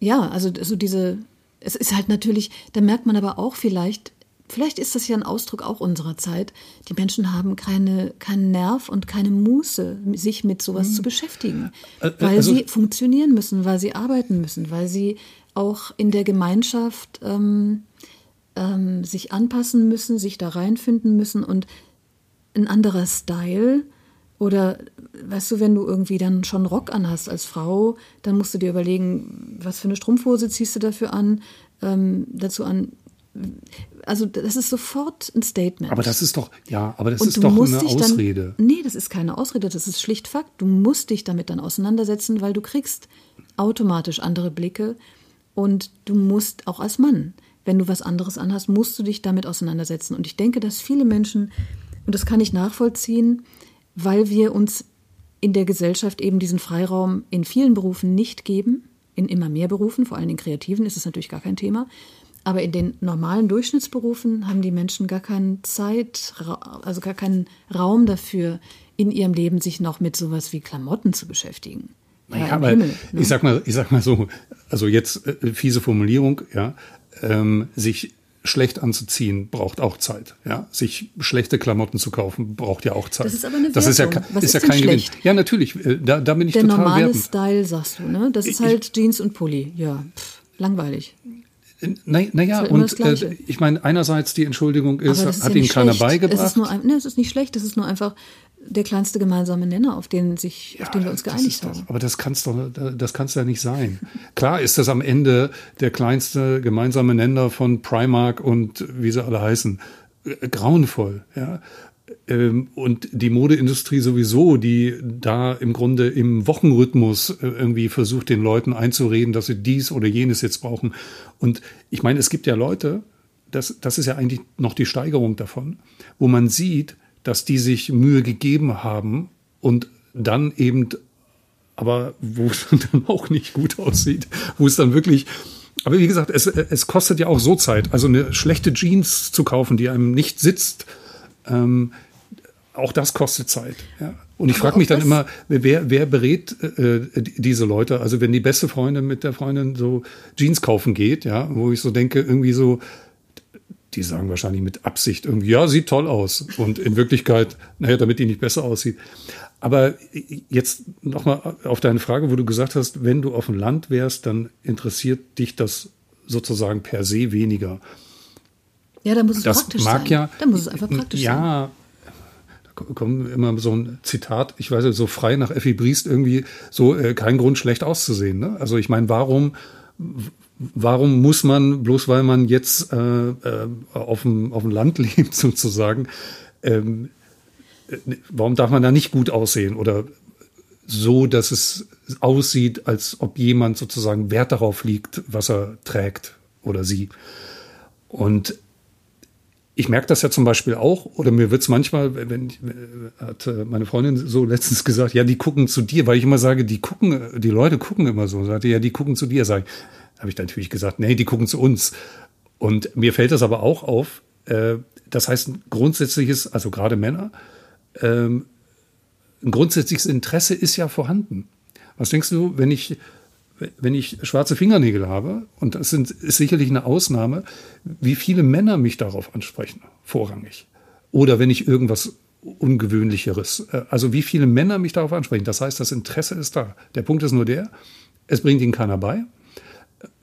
ja, 0.00 0.28
also 0.30 0.50
so 0.62 0.76
diese, 0.76 1.18
es 1.60 1.76
ist 1.76 1.94
halt 1.94 2.08
natürlich, 2.08 2.50
da 2.72 2.80
merkt 2.80 3.04
man 3.04 3.16
aber 3.16 3.38
auch 3.38 3.54
vielleicht, 3.54 4.12
Vielleicht 4.52 4.78
ist 4.78 4.94
das 4.94 5.08
ja 5.08 5.16
ein 5.16 5.22
Ausdruck 5.22 5.62
auch 5.62 5.80
unserer 5.80 6.18
Zeit. 6.18 6.52
Die 6.90 6.92
Menschen 6.92 7.32
haben 7.32 7.56
keine, 7.56 8.12
keinen 8.18 8.50
Nerv 8.50 8.90
und 8.90 9.06
keine 9.06 9.30
Muße, 9.30 9.96
sich 10.12 10.44
mit 10.44 10.60
sowas 10.60 10.90
mhm. 10.90 10.92
zu 10.92 11.02
beschäftigen, 11.02 11.72
äh, 12.00 12.08
äh, 12.08 12.12
weil 12.18 12.36
also, 12.36 12.54
sie 12.54 12.64
funktionieren 12.64 13.32
müssen, 13.32 13.64
weil 13.64 13.78
sie 13.78 13.94
arbeiten 13.94 14.42
müssen, 14.42 14.70
weil 14.70 14.88
sie 14.88 15.16
auch 15.54 15.94
in 15.96 16.10
der 16.10 16.24
Gemeinschaft 16.24 17.20
ähm, 17.22 17.84
ähm, 18.54 19.04
sich 19.04 19.32
anpassen 19.32 19.88
müssen, 19.88 20.18
sich 20.18 20.36
da 20.36 20.50
reinfinden 20.50 21.16
müssen 21.16 21.44
und 21.44 21.66
ein 22.54 22.68
anderer 22.68 23.06
Style 23.06 23.84
oder 24.38 24.76
weißt 25.14 25.52
du, 25.52 25.60
wenn 25.60 25.74
du 25.74 25.86
irgendwie 25.86 26.18
dann 26.18 26.44
schon 26.44 26.66
Rock 26.66 26.92
anhast 26.92 27.30
als 27.30 27.46
Frau, 27.46 27.96
dann 28.20 28.36
musst 28.36 28.52
du 28.52 28.58
dir 28.58 28.68
überlegen, 28.68 29.58
was 29.62 29.80
für 29.80 29.88
eine 29.88 29.96
Strumpfhose 29.96 30.50
ziehst 30.50 30.76
du 30.76 30.78
dafür 30.78 31.14
an, 31.14 31.40
ähm, 31.80 32.26
dazu 32.28 32.64
an, 32.64 32.92
also 34.04 34.26
das 34.26 34.56
ist 34.56 34.68
sofort 34.68 35.32
ein 35.34 35.42
Statement. 35.42 35.90
Aber 35.90 36.02
das 36.02 36.20
ist 36.20 36.36
doch, 36.36 36.50
ja, 36.68 36.94
aber 36.98 37.10
das 37.10 37.20
und 37.20 37.28
ist 37.28 37.42
doch 37.42 37.50
eine 37.50 37.82
Ausrede. 37.82 38.54
Dann, 38.56 38.66
nee, 38.66 38.82
das 38.82 38.94
ist 38.94 39.08
keine 39.08 39.38
Ausrede, 39.38 39.68
das 39.68 39.86
ist 39.86 40.02
schlicht 40.02 40.28
Fakt. 40.28 40.50
Du 40.58 40.66
musst 40.66 41.10
dich 41.10 41.24
damit 41.24 41.48
dann 41.48 41.60
auseinandersetzen, 41.60 42.40
weil 42.40 42.52
du 42.52 42.60
kriegst 42.60 43.08
automatisch 43.56 44.20
andere 44.20 44.50
Blicke 44.50 44.96
und 45.54 45.90
du 46.04 46.14
musst 46.14 46.66
auch 46.66 46.80
als 46.80 46.98
Mann, 46.98 47.34
wenn 47.64 47.78
du 47.78 47.88
was 47.88 48.02
anderes 48.02 48.38
anhast, 48.38 48.68
musst 48.68 48.98
du 48.98 49.02
dich 49.02 49.22
damit 49.22 49.46
auseinandersetzen. 49.46 50.14
Und 50.14 50.26
ich 50.26 50.36
denke, 50.36 50.60
dass 50.60 50.80
viele 50.80 51.04
Menschen, 51.04 51.52
und 52.06 52.14
das 52.14 52.26
kann 52.26 52.40
ich 52.40 52.52
nachvollziehen, 52.52 53.44
weil 53.94 54.28
wir 54.28 54.54
uns 54.54 54.84
in 55.40 55.52
der 55.52 55.64
Gesellschaft 55.64 56.20
eben 56.20 56.38
diesen 56.38 56.58
Freiraum 56.58 57.24
in 57.30 57.44
vielen 57.44 57.74
Berufen 57.74 58.14
nicht 58.14 58.44
geben, 58.44 58.88
in 59.14 59.28
immer 59.28 59.48
mehr 59.48 59.68
Berufen, 59.68 60.06
vor 60.06 60.16
allem 60.16 60.28
in 60.28 60.36
Kreativen 60.36 60.86
ist 60.86 60.96
es 60.96 61.04
natürlich 61.04 61.28
gar 61.28 61.40
kein 61.40 61.56
Thema, 61.56 61.86
aber 62.44 62.62
in 62.62 62.72
den 62.72 62.94
normalen 63.00 63.48
Durchschnittsberufen 63.48 64.48
haben 64.48 64.62
die 64.62 64.70
Menschen 64.70 65.06
gar 65.06 65.20
keine 65.20 65.58
Zeit, 65.62 66.34
also 66.82 67.00
gar 67.00 67.14
keinen 67.14 67.46
Raum 67.74 68.06
dafür, 68.06 68.58
in 68.96 69.10
ihrem 69.10 69.32
Leben 69.32 69.60
sich 69.60 69.80
noch 69.80 70.00
mit 70.00 70.16
sowas 70.16 70.52
wie 70.52 70.60
Klamotten 70.60 71.12
zu 71.12 71.26
beschäftigen. 71.26 71.90
Naja, 72.28 72.52
aber 72.52 72.70
Himmel, 72.70 72.94
ne? 73.12 73.20
ich 73.20 73.28
sag 73.28 73.42
mal, 73.42 73.62
ich 73.64 73.74
sag 73.74 73.90
mal 73.90 74.02
so, 74.02 74.28
also 74.70 74.86
jetzt 74.86 75.26
äh, 75.26 75.52
fiese 75.52 75.80
Formulierung, 75.80 76.42
ja, 76.54 76.74
ähm, 77.22 77.68
sich 77.76 78.12
schlecht 78.44 78.82
anzuziehen 78.82 79.48
braucht 79.48 79.80
auch 79.80 79.96
Zeit. 79.98 80.34
Ja, 80.44 80.66
sich 80.72 81.10
schlechte 81.20 81.58
Klamotten 81.58 81.98
zu 81.98 82.10
kaufen 82.10 82.56
braucht 82.56 82.84
ja 82.84 82.92
auch 82.94 83.08
Zeit. 83.08 83.26
Das 83.26 83.34
ist 83.34 83.44
aber 83.44 83.56
eine 83.56 83.70
Das 83.70 83.86
ist 83.86 83.98
ja, 83.98 84.08
Was 84.32 84.44
ist 84.44 84.54
ja 84.54 84.60
kein 84.60 84.78
schlecht? 84.78 85.12
Gewinn. 85.12 85.22
Ja, 85.24 85.34
natürlich. 85.34 85.76
Äh, 85.76 85.98
da, 86.02 86.20
da 86.20 86.34
bin 86.34 86.48
ich 86.48 86.54
Der 86.54 86.62
total 86.62 86.78
normale 86.78 87.04
wertend. 87.06 87.24
Style, 87.24 87.64
sagst 87.64 87.98
du, 87.98 88.04
ne? 88.04 88.30
Das 88.32 88.46
ist 88.46 88.60
ich, 88.60 88.66
halt 88.66 88.92
Jeans 88.92 89.20
und 89.20 89.34
Pulli. 89.34 89.72
Ja, 89.76 90.04
pff, 90.16 90.42
langweilig. 90.58 91.14
Naja, 92.04 92.28
na 92.32 92.62
und 92.62 93.00
äh, 93.00 93.36
ich 93.46 93.58
meine, 93.58 93.84
einerseits 93.84 94.34
die 94.34 94.44
Entschuldigung 94.44 95.00
ist, 95.00 95.22
ist 95.22 95.42
hat 95.42 95.50
ja 95.50 95.56
ihnen 95.56 95.68
keiner 95.68 95.94
beigebracht. 95.94 96.38
Es 96.38 96.46
ist, 96.50 96.56
nur 96.56 96.68
ein, 96.68 96.86
ne, 96.86 96.94
es 96.94 97.04
ist 97.04 97.18
nicht 97.18 97.30
schlecht, 97.30 97.56
es 97.56 97.64
ist 97.64 97.76
nur 97.76 97.86
einfach 97.86 98.14
der 98.64 98.84
kleinste 98.84 99.18
gemeinsame 99.18 99.66
Nenner, 99.66 99.96
auf 99.96 100.08
den, 100.08 100.36
sich, 100.36 100.76
ja, 100.78 100.86
auf 100.86 100.90
den 100.90 101.04
wir 101.04 101.10
uns 101.10 101.24
geeinigt 101.24 101.62
haben. 101.62 101.72
Das, 101.72 101.88
aber 101.88 101.98
das 101.98 102.18
kann's 102.18 102.44
doch, 102.44 102.70
das 102.72 103.12
kann's 103.12 103.34
ja 103.34 103.44
nicht 103.44 103.60
sein. 103.60 103.98
Klar 104.34 104.60
ist 104.60 104.78
das 104.78 104.88
am 104.88 105.00
Ende 105.00 105.50
der 105.80 105.90
kleinste 105.90 106.60
gemeinsame 106.60 107.14
Nenner 107.14 107.50
von 107.50 107.82
Primark 107.82 108.40
und 108.40 108.84
wie 108.96 109.10
sie 109.10 109.24
alle 109.24 109.40
heißen. 109.40 109.80
Äh, 110.24 110.48
grauenvoll, 110.48 111.24
ja. 111.34 111.60
Ähm, 112.28 112.68
und 112.74 113.08
die 113.12 113.30
Modeindustrie 113.30 114.00
sowieso, 114.00 114.56
die 114.56 114.94
da 115.02 115.52
im 115.52 115.72
Grunde 115.72 116.08
im 116.08 116.46
Wochenrhythmus 116.46 117.30
äh, 117.30 117.48
irgendwie 117.48 117.88
versucht, 117.88 118.28
den 118.28 118.42
Leuten 118.42 118.72
einzureden, 118.72 119.32
dass 119.32 119.46
sie 119.46 119.56
dies 119.56 119.90
oder 119.90 120.06
jenes 120.06 120.40
jetzt 120.40 120.58
brauchen. 120.58 120.94
Und 121.38 121.62
ich 121.90 122.02
meine, 122.02 122.18
es 122.18 122.30
gibt 122.30 122.46
ja 122.46 122.54
Leute, 122.54 123.02
das, 123.50 123.78
das 123.80 123.98
ist 123.98 124.06
ja 124.06 124.16
eigentlich 124.16 124.40
noch 124.56 124.74
die 124.74 124.86
Steigerung 124.86 125.36
davon, 125.36 125.78
wo 126.18 126.28
man 126.28 126.48
sieht, 126.48 126.96
dass 127.24 127.44
die 127.44 127.58
sich 127.58 127.90
Mühe 127.92 128.22
gegeben 128.22 128.82
haben 128.82 129.28
und 129.60 129.88
dann 130.14 130.52
eben, 130.56 130.88
aber 131.76 132.14
wo 132.20 132.46
es 132.46 132.66
dann 132.92 133.04
auch 133.06 133.30
nicht 133.30 133.52
gut 133.52 133.78
aussieht, 133.78 134.28
wo 134.58 134.66
es 134.66 134.76
dann 134.76 134.94
wirklich 134.94 135.26
aber 135.84 135.98
wie 135.98 136.06
gesagt, 136.06 136.30
es, 136.30 136.46
es 136.46 136.86
kostet 136.86 137.18
ja 137.18 137.26
auch 137.26 137.40
so 137.40 137.56
Zeit. 137.56 137.92
Also 137.92 138.06
eine 138.06 138.32
schlechte 138.32 138.72
Jeans 138.72 139.32
zu 139.32 139.42
kaufen, 139.42 139.76
die 139.76 139.88
einem 139.88 140.12
nicht 140.12 140.38
sitzt, 140.38 140.86
ähm, 141.46 141.92
auch 142.74 142.92
das 142.92 143.14
kostet 143.14 143.48
Zeit. 143.48 143.76
Ja. 144.00 144.14
Und 144.38 144.48
ich 144.48 144.56
frage 144.56 144.78
mich 144.78 144.88
dann 144.88 145.00
immer, 145.00 145.26
wer, 145.48 145.90
wer 145.90 146.06
berät 146.06 146.56
äh, 146.62 147.00
diese 147.14 147.64
Leute? 147.64 148.00
Also 148.00 148.20
wenn 148.20 148.32
die 148.32 148.40
beste 148.40 148.66
Freundin 148.68 149.06
mit 149.06 149.24
der 149.24 149.32
Freundin 149.32 149.76
so 149.76 150.02
Jeans 150.36 150.62
kaufen 150.62 150.94
geht, 150.94 151.24
ja, 151.24 151.48
wo 151.54 151.70
ich 151.70 151.80
so 151.80 151.90
denke, 151.90 152.20
irgendwie 152.20 152.52
so, 152.52 152.80
die 153.94 154.02
sagen 154.02 154.28
wahrscheinlich 154.30 154.62
mit 154.62 154.84
Absicht 154.84 155.26
irgendwie, 155.26 155.50
ja, 155.50 155.68
sieht 155.68 155.86
toll 155.86 156.08
aus. 156.08 156.46
Und 156.56 156.78
in 156.78 156.96
Wirklichkeit, 156.96 157.56
naja, 157.78 157.96
damit 157.96 158.18
die 158.18 158.26
nicht 158.26 158.40
besser 158.40 158.64
aussieht. 158.64 158.98
Aber 159.60 159.94
jetzt 160.48 160.84
nochmal 161.02 161.56
auf 161.62 161.78
deine 161.78 162.00
Frage, 162.00 162.30
wo 162.30 162.36
du 162.36 162.44
gesagt 162.44 162.74
hast, 162.74 163.04
wenn 163.04 163.22
du 163.22 163.34
auf 163.34 163.46
dem 163.46 163.54
Land 163.54 163.90
wärst, 163.90 164.26
dann 164.26 164.50
interessiert 164.64 165.38
dich 165.38 165.54
das 165.54 165.90
sozusagen 166.26 166.82
per 166.82 167.04
se 167.04 167.30
weniger. 167.30 167.80
Ja, 169.04 169.14
dann 169.14 169.26
muss 169.26 169.38
es 169.38 169.42
das 169.44 169.62
praktisch 169.62 169.84
mag 169.84 170.00
sein. 170.00 170.10
Ja, 170.10 170.30
dann 170.40 170.50
muss 170.50 170.62
es 170.62 170.68
einfach 170.68 170.88
praktisch 170.88 171.20
ja, 171.20 171.34
sein. 171.34 171.42
Ja, 171.44 171.70
kommt 172.74 173.30
immer 173.30 173.56
so 173.58 173.74
ein 173.74 173.98
Zitat, 174.02 174.54
ich 174.58 174.70
weiß 174.70 174.84
nicht, 174.84 174.96
so 174.96 175.06
frei 175.06 175.36
nach 175.36 175.50
Effi 175.50 175.74
Briest 175.74 176.06
irgendwie 176.06 176.44
so 176.70 176.96
äh, 176.96 177.14
kein 177.14 177.38
Grund 177.38 177.58
schlecht 177.58 177.84
auszusehen. 177.84 178.38
Ne? 178.38 178.56
Also 178.58 178.76
ich 178.76 178.88
meine, 178.88 179.08
warum 179.08 179.52
warum 180.58 181.20
muss 181.20 181.44
man, 181.44 181.82
bloß 181.82 182.08
weil 182.08 182.22
man 182.22 182.46
jetzt 182.46 182.92
äh, 182.92 183.28
äh, 183.30 183.68
auf, 183.92 184.22
dem, 184.22 184.52
auf 184.52 184.62
dem 184.62 184.70
Land 184.70 184.98
lebt 185.16 185.34
sozusagen, 185.34 186.08
ähm, 186.62 187.10
äh, 187.88 187.96
warum 188.28 188.54
darf 188.54 188.70
man 188.70 188.82
da 188.82 188.92
nicht 188.92 189.10
gut 189.10 189.30
aussehen 189.30 189.76
oder 189.76 190.04
so, 190.86 191.26
dass 191.26 191.52
es 191.52 191.88
aussieht, 192.20 192.86
als 192.86 193.20
ob 193.20 193.38
jemand 193.38 193.78
sozusagen 193.78 194.30
Wert 194.30 194.52
darauf 194.52 194.84
liegt, 194.84 195.22
was 195.26 195.48
er 195.48 195.78
trägt 195.84 196.36
oder 196.62 196.84
sie. 196.84 197.08
Und 198.08 198.58
ich 199.74 199.88
merke 199.88 200.06
das 200.06 200.22
ja 200.22 200.30
zum 200.30 200.44
Beispiel 200.44 200.74
auch, 200.74 201.06
oder 201.16 201.30
mir 201.30 201.50
wird 201.50 201.62
es 201.62 201.68
manchmal, 201.68 202.14
wenn 202.28 202.52
hat 203.18 203.48
meine 203.66 203.86
Freundin 203.86 204.16
so 204.16 204.44
letztens 204.44 204.84
gesagt, 204.84 205.14
ja, 205.14 205.24
die 205.24 205.38
gucken 205.38 205.68
zu 205.68 205.82
dir, 205.82 206.06
weil 206.06 206.18
ich 206.18 206.24
immer 206.24 206.38
sage, 206.38 206.64
die 206.64 206.80
gucken, 206.80 207.40
die 207.40 207.50
Leute 207.50 207.78
gucken 207.78 208.06
immer 208.06 208.28
so. 208.28 208.44
Sagte, 208.44 208.68
ja, 208.68 208.78
die 208.78 208.90
gucken 208.90 209.16
zu 209.16 209.26
dir. 209.26 209.44
Sag 209.44 209.64
ich, 209.64 209.72
habe 210.18 210.28
ich 210.28 210.34
dann 210.34 210.46
natürlich 210.46 210.70
gesagt, 210.70 210.98
nee, 210.98 211.14
die 211.14 211.24
gucken 211.24 211.46
zu 211.46 211.58
uns. 211.58 211.92
Und 212.58 212.94
mir 212.94 213.12
fällt 213.12 213.32
das 213.32 213.42
aber 213.42 213.62
auch 213.62 213.82
auf. 213.82 214.22
Äh, 214.44 214.76
das 215.08 215.28
heißt, 215.28 215.48
ein 215.48 215.62
grundsätzliches, 215.70 216.52
also 216.52 216.70
gerade 216.70 216.96
Männer, 216.96 217.32
ähm, 218.00 218.46
ein 219.42 219.50
grundsätzliches 219.50 220.06
Interesse 220.06 220.54
ist 220.54 220.76
ja 220.76 220.88
vorhanden. 220.88 221.48
Was 221.96 222.10
denkst 222.10 222.30
du, 222.30 222.56
wenn 222.56 222.70
ich 222.70 222.98
wenn 223.78 223.94
ich 223.94 224.18
schwarze 224.22 224.56
Fingernägel 224.56 225.08
habe, 225.08 225.46
und 225.58 225.74
das 225.74 225.90
sind, 225.90 226.10
ist 226.10 226.36
sicherlich 226.36 226.70
eine 226.70 226.84
Ausnahme, 226.84 227.44
wie 227.84 228.14
viele 228.14 228.42
Männer 228.42 228.76
mich 228.76 228.96
darauf 228.96 229.34
ansprechen, 229.34 229.82
vorrangig. 230.02 230.66
Oder 231.10 231.38
wenn 231.38 231.50
ich 231.50 231.68
irgendwas 231.68 232.14
Ungewöhnlicheres, 232.42 233.68
äh, 233.72 233.82
also 233.90 234.12
wie 234.12 234.22
viele 234.22 234.46
Männer 234.46 234.78
mich 234.78 234.92
darauf 234.92 235.12
ansprechen. 235.12 235.44
Das 235.44 235.60
heißt, 235.60 235.78
das 235.78 235.92
Interesse 235.92 236.34
ist 236.34 236.56
da. 236.56 236.74
Der 236.94 237.02
Punkt 237.02 237.22
ist 237.22 237.32
nur 237.32 237.44
der, 237.44 237.70
es 238.26 238.40
bringt 238.40 238.60
ihnen 238.60 238.72
keiner 238.72 238.98
bei. 238.98 239.24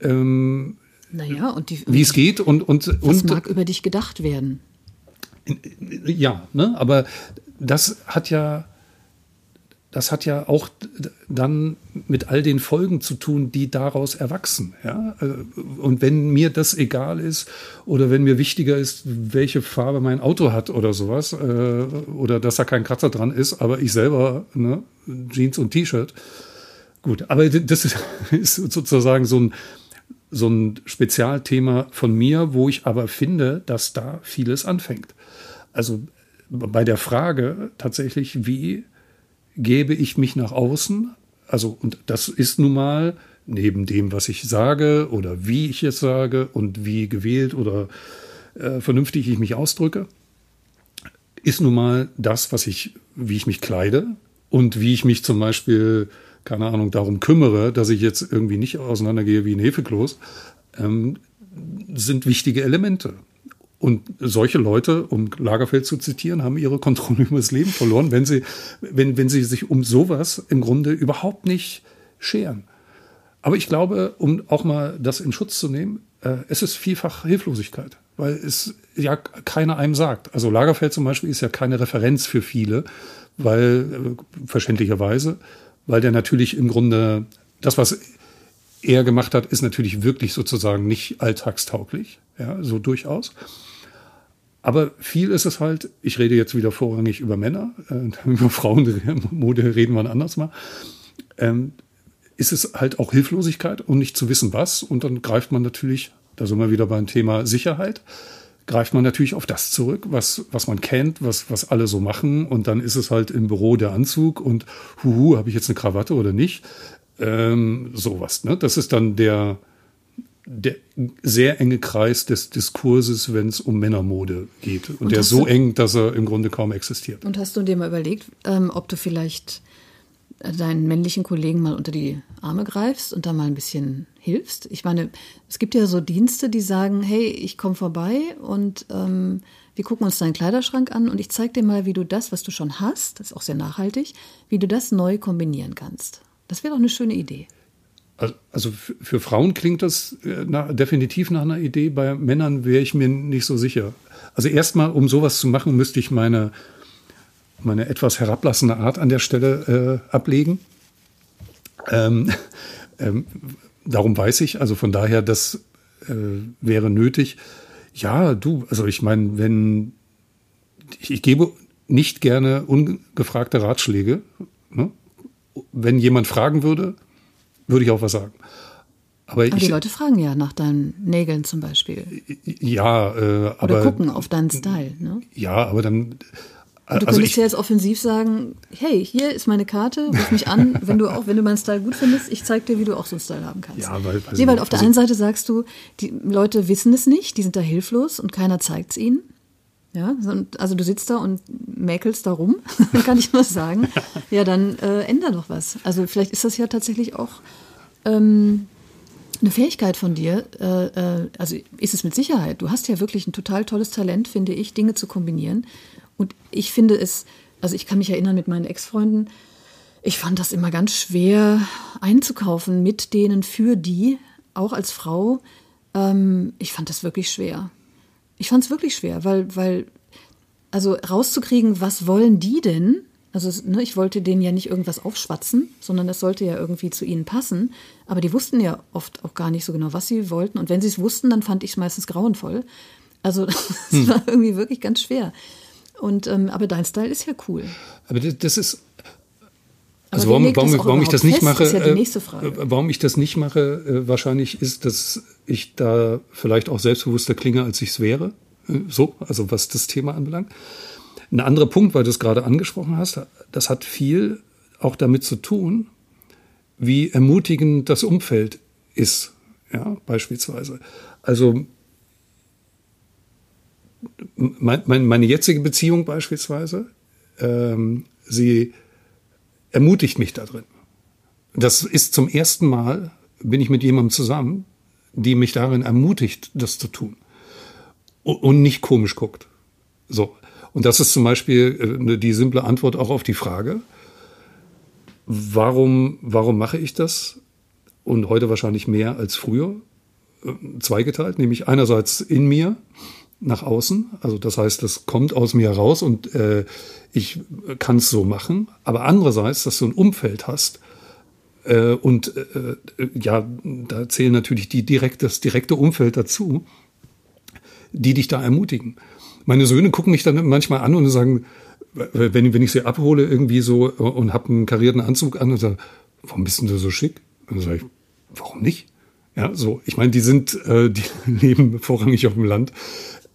Ähm, 0.01 0.77
naja, 1.11 1.49
und 1.49 1.69
die, 1.69 1.83
wie 1.87 2.01
es 2.01 2.13
geht 2.13 2.39
und 2.39 2.61
und 2.61 2.87
was 3.01 3.21
und 3.21 3.29
mag 3.29 3.47
über 3.47 3.65
dich 3.65 3.81
gedacht 3.81 4.21
werden. 4.21 4.59
Ja, 6.05 6.47
ne, 6.53 6.75
aber 6.77 7.05
das 7.59 7.97
hat 8.05 8.29
ja 8.29 8.68
das 9.91 10.11
hat 10.11 10.23
ja 10.25 10.47
auch 10.47 10.69
dann 11.27 11.75
mit 12.07 12.29
all 12.29 12.43
den 12.43 12.59
Folgen 12.59 13.01
zu 13.01 13.15
tun, 13.15 13.51
die 13.51 13.71
daraus 13.71 14.13
erwachsen. 14.13 14.75
Ja? 14.83 15.15
Und 15.77 16.01
wenn 16.01 16.29
mir 16.29 16.51
das 16.51 16.77
egal 16.77 17.19
ist 17.19 17.49
oder 17.85 18.11
wenn 18.11 18.23
mir 18.23 18.37
wichtiger 18.37 18.77
ist, 18.77 19.01
welche 19.05 19.63
Farbe 19.63 19.99
mein 19.99 20.19
Auto 20.19 20.51
hat 20.51 20.69
oder 20.69 20.93
sowas, 20.93 21.33
äh, 21.33 21.35
oder 21.35 22.39
dass 22.39 22.57
da 22.57 22.65
kein 22.65 22.83
Kratzer 22.83 23.09
dran 23.09 23.31
ist, 23.31 23.61
aber 23.61 23.79
ich 23.79 23.91
selber 23.91 24.45
ne, 24.53 24.83
Jeans 25.31 25.57
und 25.57 25.71
T-Shirt, 25.71 26.13
gut. 27.01 27.25
Aber 27.29 27.49
das 27.49 27.95
ist 28.31 28.55
sozusagen 28.55 29.25
so 29.25 29.39
ein, 29.39 29.53
so 30.29 30.47
ein 30.49 30.79
Spezialthema 30.85 31.87
von 31.89 32.13
mir, 32.13 32.53
wo 32.53 32.69
ich 32.69 32.85
aber 32.85 33.07
finde, 33.07 33.63
dass 33.65 33.93
da 33.93 34.19
vieles 34.21 34.65
anfängt. 34.65 35.15
Also 35.73 36.03
bei 36.51 36.83
der 36.83 36.97
Frage 36.97 37.71
tatsächlich, 37.79 38.45
wie 38.45 38.83
gebe 39.59 39.93
ich 39.93 40.17
mich 40.17 40.35
nach 40.35 40.51
außen. 40.51 41.11
Also, 41.47 41.77
und 41.79 41.99
das 42.07 42.29
ist 42.29 42.59
nun 42.59 42.73
mal 42.73 43.17
neben 43.45 43.85
dem, 43.85 44.11
was 44.11 44.29
ich 44.29 44.43
sage 44.43 45.09
oder 45.11 45.45
wie 45.45 45.67
ich 45.69 45.83
es 45.83 45.99
sage 45.99 46.47
und 46.53 46.85
wie 46.85 47.09
gewählt 47.09 47.53
oder 47.53 47.89
äh, 48.55 48.79
vernünftig 48.79 49.27
ich 49.27 49.37
mich 49.37 49.55
ausdrücke, 49.55 50.07
ist 51.43 51.61
nun 51.61 51.73
mal 51.73 52.09
das, 52.17 52.51
was 52.51 52.67
ich, 52.67 52.95
wie 53.15 53.35
ich 53.35 53.47
mich 53.47 53.61
kleide 53.61 54.07
und 54.49 54.79
wie 54.79 54.93
ich 54.93 55.05
mich 55.05 55.23
zum 55.23 55.39
Beispiel, 55.39 56.09
keine 56.43 56.67
Ahnung, 56.67 56.91
darum 56.91 57.19
kümmere, 57.19 57.73
dass 57.73 57.89
ich 57.89 58.01
jetzt 58.01 58.21
irgendwie 58.31 58.57
nicht 58.57 58.77
auseinandergehe 58.77 59.45
wie 59.45 59.55
ein 59.55 59.59
Hefekloß, 59.59 60.19
ähm, 60.77 61.17
sind 61.93 62.25
wichtige 62.25 62.63
Elemente. 62.63 63.15
Und 63.79 64.03
solche 64.19 64.57
Leute, 64.57 65.03
um 65.05 65.29
Lagerfeld 65.37 65.85
zu 65.85 65.97
zitieren, 65.97 66.43
haben 66.43 66.57
ihre 66.57 66.79
Kontrolle 66.79 67.23
über 67.29 67.37
das 67.37 67.51
Leben 67.51 67.71
verloren, 67.71 68.11
wenn 68.11 68.25
sie, 68.25 68.43
wenn, 68.81 69.17
wenn 69.17 69.29
sie 69.29 69.43
sich 69.43 69.69
um 69.69 69.83
sowas 69.83 70.45
im 70.49 70.61
Grunde 70.61 70.91
überhaupt 70.91 71.45
nicht 71.45 71.83
scheren. 72.19 72.65
Aber 73.41 73.55
ich 73.55 73.67
glaube, 73.67 74.15
um 74.17 74.43
auch 74.47 74.65
mal 74.65 74.97
das 75.01 75.21
in 75.21 75.31
Schutz 75.31 75.59
zu 75.59 75.69
nehmen, 75.69 76.01
äh, 76.21 76.37
es 76.49 76.61
ist 76.61 76.75
vielfach 76.75 77.23
Hilflosigkeit, 77.23 77.97
weil 78.17 78.33
es 78.33 78.75
ja 78.95 79.15
keiner 79.15 79.77
einem 79.77 79.95
sagt. 79.95 80.33
Also 80.33 80.49
Lagerfeld 80.49 80.91
zum 80.91 81.05
Beispiel 81.05 81.29
ist 81.29 81.39
ja 81.39 81.47
keine 81.47 81.79
Referenz 81.79 82.25
für 82.25 82.41
viele, 82.41 82.83
weil 83.37 84.17
äh, 84.19 84.45
verständlicherweise, 84.45 85.37
weil 85.87 86.01
der 86.01 86.11
natürlich 86.11 86.57
im 86.57 86.67
Grunde 86.67 87.25
das, 87.61 87.77
was 87.77 87.97
er 88.81 89.03
gemacht 89.03 89.33
hat, 89.33 89.45
ist 89.47 89.61
natürlich 89.61 90.03
wirklich 90.03 90.33
sozusagen 90.33 90.87
nicht 90.87 91.21
alltagstauglich, 91.21 92.19
ja, 92.37 92.61
so 92.61 92.79
durchaus. 92.79 93.33
Aber 94.61 94.91
viel 94.99 95.31
ist 95.31 95.45
es 95.45 95.59
halt, 95.59 95.89
ich 96.01 96.19
rede 96.19 96.35
jetzt 96.35 96.55
wieder 96.55 96.71
vorrangig 96.71 97.21
über 97.21 97.37
Männer, 97.37 97.71
äh, 97.89 98.09
über 98.29 98.49
Frauenmode 98.49 99.75
reden 99.75 99.93
wir 99.93 100.09
anders 100.09 100.37
mal, 100.37 100.51
ähm, 101.37 101.73
ist 102.37 102.51
es 102.51 102.73
halt 102.73 102.99
auch 102.99 103.11
Hilflosigkeit 103.11 103.81
und 103.81 103.99
nicht 103.99 104.17
zu 104.17 104.29
wissen 104.29 104.53
was. 104.53 104.83
Und 104.83 105.03
dann 105.03 105.21
greift 105.21 105.51
man 105.51 105.61
natürlich, 105.61 106.11
da 106.35 106.45
sind 106.45 106.59
wir 106.59 106.71
wieder 106.71 106.87
beim 106.87 107.07
Thema 107.07 107.45
Sicherheit, 107.45 108.01
greift 108.65 108.93
man 108.93 109.03
natürlich 109.03 109.33
auf 109.33 109.45
das 109.45 109.71
zurück, 109.71 110.05
was, 110.09 110.45
was 110.51 110.67
man 110.67 110.79
kennt, 110.79 111.21
was, 111.21 111.49
was 111.49 111.69
alle 111.69 111.87
so 111.87 111.99
machen. 111.99 112.45
Und 112.45 112.67
dann 112.67 112.79
ist 112.81 112.95
es 112.95 113.11
halt 113.11 113.31
im 113.31 113.47
Büro 113.47 113.77
der 113.77 113.91
Anzug 113.91 114.39
und 114.39 114.65
huhu, 115.03 115.37
habe 115.37 115.49
ich 115.49 115.55
jetzt 115.55 115.69
eine 115.69 115.75
Krawatte 115.75 116.13
oder 116.13 116.33
nicht? 116.33 116.63
Ähm, 117.19 117.91
sowas. 117.93 118.43
Ne? 118.43 118.55
Das 118.55 118.77
ist 118.77 118.93
dann 118.93 119.15
der, 119.15 119.57
der 120.51 120.77
sehr 121.21 121.61
enge 121.61 121.77
Kreis 121.77 122.25
des 122.25 122.49
Diskurses, 122.49 123.33
wenn 123.33 123.49
es 123.49 123.61
um 123.61 123.77
Männermode 123.77 124.47
geht. 124.61 124.89
Und, 124.89 125.01
und 125.01 125.11
der 125.11 125.21
so 125.21 125.45
eng, 125.45 125.75
dass 125.75 125.93
er 125.93 126.15
im 126.15 126.25
Grunde 126.25 126.49
kaum 126.49 126.71
existiert. 126.71 127.23
Und 127.23 127.37
hast 127.37 127.55
du 127.55 127.61
dir 127.61 127.77
mal 127.77 127.87
überlegt, 127.87 128.25
ähm, 128.45 128.71
ob 128.73 128.87
du 128.87 128.97
vielleicht 128.97 129.61
deinen 130.39 130.87
männlichen 130.87 131.21
Kollegen 131.21 131.61
mal 131.61 131.75
unter 131.75 131.91
die 131.91 132.19
Arme 132.41 132.63
greifst 132.63 133.13
und 133.13 133.27
da 133.27 133.33
mal 133.33 133.45
ein 133.45 133.53
bisschen 133.53 134.07
hilfst? 134.17 134.67
Ich 134.71 134.83
meine, 134.83 135.11
es 135.47 135.59
gibt 135.59 135.75
ja 135.75 135.85
so 135.85 136.01
Dienste, 136.01 136.49
die 136.49 136.61
sagen, 136.61 137.03
hey, 137.03 137.27
ich 137.27 137.59
komme 137.59 137.75
vorbei 137.75 138.19
und 138.41 138.87
ähm, 138.89 139.41
wir 139.75 139.85
gucken 139.85 140.05
uns 140.05 140.17
deinen 140.17 140.33
Kleiderschrank 140.33 140.91
an 140.95 141.09
und 141.09 141.19
ich 141.19 141.29
zeige 141.29 141.53
dir 141.53 141.63
mal, 141.63 141.85
wie 141.85 141.93
du 141.93 142.03
das, 142.03 142.31
was 142.31 142.41
du 142.41 142.49
schon 142.49 142.79
hast, 142.79 143.19
das 143.19 143.27
ist 143.27 143.37
auch 143.37 143.43
sehr 143.43 143.53
nachhaltig, 143.53 144.13
wie 144.49 144.57
du 144.57 144.67
das 144.67 144.91
neu 144.91 145.19
kombinieren 145.19 145.75
kannst. 145.75 146.21
Das 146.47 146.63
wäre 146.63 146.73
doch 146.73 146.79
eine 146.79 146.89
schöne 146.89 147.13
Idee. 147.13 147.47
Also 148.51 148.73
für 149.01 149.19
Frauen 149.19 149.53
klingt 149.53 149.81
das 149.81 150.17
äh, 150.23 150.45
definitiv 150.73 151.31
nach 151.31 151.41
einer 151.41 151.59
Idee. 151.59 151.89
Bei 151.89 152.15
Männern 152.15 152.65
wäre 152.65 152.81
ich 152.81 152.93
mir 152.93 153.07
nicht 153.07 153.45
so 153.45 153.55
sicher. 153.55 153.93
Also 154.35 154.49
erstmal, 154.49 154.91
um 154.91 155.07
sowas 155.07 155.39
zu 155.39 155.47
machen, 155.47 155.75
müsste 155.75 155.99
ich 155.99 156.11
meine, 156.11 156.51
meine 157.59 157.87
etwas 157.87 158.19
herablassende 158.19 158.77
Art 158.77 158.97
an 158.99 159.09
der 159.09 159.19
Stelle 159.19 160.01
äh, 160.11 160.15
ablegen. 160.15 160.59
Ähm, 161.89 162.31
ähm, 162.99 163.25
darum 163.85 164.17
weiß 164.17 164.41
ich, 164.41 164.59
also 164.59 164.75
von 164.75 164.91
daher, 164.91 165.21
das 165.21 165.61
äh, 166.07 166.13
wäre 166.61 166.89
nötig. 166.89 167.37
Ja, 167.93 168.35
du, 168.35 168.65
also 168.69 168.85
ich 168.85 169.01
meine, 169.01 169.37
wenn 169.37 169.93
ich, 170.99 171.11
ich 171.11 171.21
gebe 171.21 171.51
nicht 171.87 172.21
gerne 172.21 172.63
ungefragte 172.65 173.61
Ratschläge. 173.61 174.21
Ne? 174.69 174.91
Wenn 175.71 175.99
jemand 175.99 176.27
fragen 176.27 176.63
würde, 176.63 176.95
würde 177.69 177.85
ich 177.85 177.91
auch 177.91 178.01
was 178.01 178.11
sagen. 178.11 178.33
Aber, 179.27 179.43
aber 179.43 179.55
ich, 179.55 179.65
die 179.65 179.67
Leute 179.67 179.89
fragen 179.89 180.17
ja 180.17 180.33
nach 180.33 180.53
deinen 180.53 180.95
Nägeln 181.05 181.43
zum 181.43 181.59
Beispiel. 181.59 182.03
Ja, 182.45 183.15
äh, 183.15 183.53
aber. 183.59 183.63
Oder 183.63 183.81
gucken 183.83 184.09
auf 184.09 184.27
deinen 184.27 184.49
Style, 184.49 184.93
ne? 184.99 185.21
Ja, 185.33 185.67
aber 185.67 185.81
dann. 185.81 186.15
Und 186.91 187.03
du 187.03 187.05
also 187.05 187.19
könntest 187.19 187.37
ja 187.37 187.43
jetzt 187.43 187.53
offensiv 187.53 187.99
sagen, 188.01 188.55
hey, 188.75 189.05
hier 189.05 189.31
ist 189.31 189.45
meine 189.45 189.63
Karte, 189.63 190.07
ruf 190.07 190.31
mich 190.31 190.47
an, 190.47 190.79
wenn 190.81 190.97
du 190.97 191.07
auch, 191.07 191.27
wenn 191.27 191.37
du 191.37 191.43
meinen 191.43 191.57
Style 191.57 191.81
gut 191.81 191.93
findest, 191.93 192.31
ich 192.31 192.43
zeig 192.43 192.65
dir, 192.65 192.79
wie 192.79 192.83
du 192.83 192.97
auch 192.97 193.05
so 193.05 193.15
einen 193.15 193.19
Style 193.19 193.45
haben 193.45 193.61
kannst. 193.61 193.83
Ja, 193.83 194.03
weil, 194.03 194.23
nee, 194.35 194.47
weil 194.47 194.57
auf 194.57 194.69
der 194.69 194.79
also, 194.79 194.85
einen 194.85 194.95
Seite 194.95 195.13
sagst 195.13 195.47
du, 195.49 195.65
die 195.99 196.11
Leute 196.23 196.67
wissen 196.67 196.91
es 196.91 197.05
nicht, 197.05 197.37
die 197.37 197.43
sind 197.43 197.55
da 197.55 197.59
hilflos 197.59 198.19
und 198.19 198.31
keiner 198.31 198.59
zeigt 198.59 198.91
es 198.91 198.97
ihnen. 198.97 199.19
Ja, 199.93 200.15
also 200.59 200.75
du 200.75 200.83
sitzt 200.83 201.09
da 201.09 201.17
und 201.17 201.41
mäkelst 201.65 202.27
da 202.27 202.31
rum, 202.31 202.57
kann 203.05 203.17
ich 203.17 203.33
nur 203.33 203.43
sagen. 203.43 203.87
Ja, 204.29 204.43
dann 204.43 204.77
äh, 204.79 205.01
änder 205.01 205.31
doch 205.31 205.49
was. 205.49 205.79
Also 205.83 206.05
vielleicht 206.05 206.31
ist 206.31 206.43
das 206.43 206.57
ja 206.57 206.67
tatsächlich 206.67 207.15
auch 207.15 207.41
ähm, 208.05 208.67
eine 209.41 209.49
Fähigkeit 209.49 209.97
von 209.97 210.13
dir. 210.13 210.45
Äh, 210.59 210.85
äh, 210.85 211.29
also 211.39 211.55
ist 211.77 211.95
es 211.95 212.03
mit 212.03 212.13
Sicherheit. 212.13 212.61
Du 212.61 212.69
hast 212.69 212.87
ja 212.87 212.99
wirklich 212.99 213.25
ein 213.25 213.33
total 213.33 213.65
tolles 213.65 213.89
Talent, 213.89 214.27
finde 214.27 214.53
ich, 214.53 214.75
Dinge 214.75 214.93
zu 214.93 215.07
kombinieren. 215.07 215.65
Und 216.17 216.35
ich 216.51 216.71
finde 216.71 216.95
es, 216.95 217.25
also 217.61 217.75
ich 217.75 217.87
kann 217.87 217.97
mich 217.97 218.11
erinnern 218.11 218.35
mit 218.35 218.47
meinen 218.47 218.65
Ex-Freunden, 218.65 219.29
ich 220.01 220.17
fand 220.17 220.39
das 220.39 220.51
immer 220.51 220.71
ganz 220.71 220.95
schwer 220.95 221.61
einzukaufen 221.99 222.83
mit 222.83 223.13
denen 223.13 223.43
für 223.43 223.75
die, 223.75 224.17
auch 224.53 224.71
als 224.71 224.91
Frau. 224.91 225.41
Ähm, 225.93 226.53
ich 226.57 226.73
fand 226.73 226.89
das 226.89 227.03
wirklich 227.03 227.31
schwer. 227.31 227.69
Ich 228.39 228.49
fand 228.49 228.63
es 228.63 228.71
wirklich 228.71 228.95
schwer, 228.95 229.23
weil, 229.23 229.55
weil, 229.55 229.85
also 230.71 230.93
rauszukriegen, 230.93 231.81
was 231.81 232.07
wollen 232.07 232.39
die 232.39 232.61
denn? 232.61 233.01
Also 233.31 233.51
ne, 233.63 233.83
ich 233.83 233.95
wollte 233.95 234.23
denen 234.23 234.41
ja 234.41 234.51
nicht 234.51 234.69
irgendwas 234.69 235.05
aufschwatzen, 235.05 235.69
sondern 235.79 236.07
das 236.07 236.19
sollte 236.19 236.45
ja 236.45 236.57
irgendwie 236.57 236.89
zu 236.89 237.05
ihnen 237.05 237.25
passen. 237.25 237.73
Aber 238.07 238.21
die 238.21 238.33
wussten 238.33 238.59
ja 238.59 238.79
oft 238.91 239.23
auch 239.23 239.35
gar 239.35 239.51
nicht 239.51 239.65
so 239.65 239.73
genau, 239.73 239.93
was 239.93 240.07
sie 240.07 240.31
wollten. 240.31 240.57
Und 240.57 240.69
wenn 240.69 240.81
sie 240.81 240.87
es 240.87 240.97
wussten, 240.97 241.29
dann 241.29 241.43
fand 241.43 241.63
ich 241.63 241.71
es 241.71 241.77
meistens 241.77 242.07
grauenvoll. 242.07 242.65
Also 243.21 243.45
das 243.45 243.91
hm. 243.91 244.07
war 244.07 244.23
irgendwie 244.25 244.55
wirklich 244.55 244.81
ganz 244.81 245.01
schwer. 245.01 245.31
Und 245.99 246.25
ähm, 246.27 246.49
aber 246.49 246.65
dein 246.65 246.85
Style 246.85 247.09
ist 247.09 247.27
ja 247.27 247.33
cool. 247.47 247.65
Aber 248.07 248.19
das, 248.19 248.37
das 248.37 248.57
ist 248.57 248.81
also 250.11 250.29
warum, 250.29 250.55
warum, 250.55 250.77
warum 250.77 251.01
ich 251.01 251.09
das 251.09 251.23
nicht 251.23 251.39
fest, 251.39 251.43
mache, 251.43 251.63
ja 251.65 252.41
äh, 252.41 252.51
warum 252.55 252.89
ich 252.89 252.99
das 252.99 253.15
nicht 253.15 253.37
mache, 253.37 253.83
äh, 253.85 254.07
wahrscheinlich 254.07 254.61
ist, 254.61 254.85
dass 254.85 255.23
ich 255.45 255.75
da 255.75 256.19
vielleicht 256.31 256.69
auch 256.69 256.79
selbstbewusster 256.79 257.35
klinge, 257.35 257.63
als 257.63 257.81
ich 257.81 257.89
es 257.89 257.99
wäre. 257.99 258.33
Äh, 258.67 258.79
so, 258.87 259.15
also 259.19 259.51
was 259.51 259.67
das 259.67 259.87
Thema 259.87 260.15
anbelangt. 260.15 260.51
Ein 261.31 261.41
anderer 261.41 261.67
Punkt, 261.67 261.93
weil 261.93 262.03
du 262.03 262.09
es 262.09 262.17
gerade 262.17 262.43
angesprochen 262.43 262.97
hast, 262.97 263.21
das 263.51 263.69
hat 263.69 263.83
viel 263.83 264.41
auch 264.79 264.95
damit 264.95 265.23
zu 265.23 265.35
tun, 265.35 265.87
wie 266.79 267.11
ermutigend 267.11 267.89
das 267.89 268.03
Umfeld 268.03 268.59
ist, 268.95 269.33
ja, 269.71 269.97
beispielsweise. 270.07 270.79
Also 271.21 271.65
mein, 274.35 275.05
meine 275.05 275.25
jetzige 275.25 275.59
Beziehung 275.59 276.05
beispielsweise, 276.05 276.87
ähm, 277.39 278.05
sie 278.25 278.73
ermutigt 279.71 280.19
mich 280.19 280.33
da 280.33 280.45
drin. 280.45 280.63
Das 281.53 281.83
ist 281.83 282.13
zum 282.13 282.27
ersten 282.27 282.67
Mal, 282.67 283.11
bin 283.41 283.61
ich 283.61 283.69
mit 283.69 283.83
jemandem 283.83 284.11
zusammen, 284.11 284.65
die 285.13 285.35
mich 285.35 285.51
darin 285.51 285.81
ermutigt, 285.81 286.51
das 286.53 286.77
zu 286.77 286.87
tun. 286.87 287.17
Und 288.23 288.61
nicht 288.61 288.81
komisch 288.81 289.15
guckt. 289.15 289.47
So. 290.07 290.35
Und 290.73 290.85
das 290.85 290.99
ist 290.99 291.13
zum 291.13 291.23
Beispiel 291.23 292.07
äh, 292.09 292.17
die 292.17 292.33
simple 292.33 292.63
Antwort 292.63 292.95
auch 292.95 293.09
auf 293.09 293.23
die 293.23 293.33
Frage, 293.33 293.81
warum, 295.25 296.19
warum 296.21 296.57
mache 296.57 296.77
ich 296.77 296.93
das? 296.93 297.39
Und 298.03 298.29
heute 298.29 298.49
wahrscheinlich 298.49 298.87
mehr 298.87 299.17
als 299.17 299.35
früher. 299.35 299.75
Äh, 300.43 300.79
zweigeteilt, 300.79 301.37
nämlich 301.37 301.67
einerseits 301.67 302.21
in 302.21 302.47
mir, 302.47 302.77
nach 303.39 303.63
außen. 303.63 304.11
Also 304.21 304.37
das 304.37 304.57
heißt, 304.57 304.83
das 304.83 305.05
kommt 305.05 305.33
aus 305.33 305.53
mir 305.53 305.69
heraus 305.69 306.01
und 306.01 306.33
äh, 306.35 306.65
ich 307.13 307.39
kann 307.79 307.97
es 307.97 308.09
so 308.09 308.23
machen. 308.25 308.67
Aber 308.83 309.05
andererseits, 309.05 309.63
dass 309.63 309.77
du 309.79 309.85
ein 309.85 309.93
Umfeld 309.93 310.47
hast 310.47 310.79
äh, 311.63 311.93
und 311.93 312.35
äh, 312.35 312.75
ja, 313.13 313.47
da 313.63 314.09
zählen 314.09 314.33
natürlich 314.33 314.69
die 314.69 314.85
direkt, 314.85 315.23
das 315.23 315.39
direkte 315.39 315.75
Umfeld 315.75 316.17
dazu, 316.17 316.65
die 317.91 318.13
dich 318.13 318.27
da 318.27 318.41
ermutigen. 318.41 318.97
Meine 319.45 319.65
Söhne 319.65 319.89
gucken 319.89 320.11
mich 320.11 320.23
dann 320.23 320.45
manchmal 320.45 320.81
an 320.81 320.95
und 320.95 321.09
sagen, 321.09 321.45
wenn, 321.93 322.53
wenn 322.53 322.61
ich 322.61 322.71
sie 322.71 322.85
abhole 322.85 323.25
irgendwie 323.25 323.61
so 323.61 323.91
und 323.91 324.31
habe 324.31 324.49
einen 324.49 324.65
karierten 324.67 325.01
Anzug 325.01 325.41
an 325.41 325.51
und 325.51 325.57
sage, 325.57 325.77
warum 326.21 326.43
bist 326.43 326.61
denn 326.61 326.67
du 326.67 326.77
so 326.77 326.91
schick? 326.91 327.21
Und 327.47 327.57
dann 327.57 327.63
sage 327.63 327.77
ich, 327.77 327.83
warum 328.35 328.61
nicht? 328.61 328.87
Ja, 329.35 329.51
so. 329.53 329.81
Ich 329.85 329.97
meine, 329.97 330.11
die 330.11 330.19
sind, 330.19 330.53
äh, 330.65 330.89
die 330.89 331.03
leben 331.25 331.79
vorrangig 331.79 332.27
auf 332.27 332.33
dem 332.33 332.43
Land. 332.43 332.73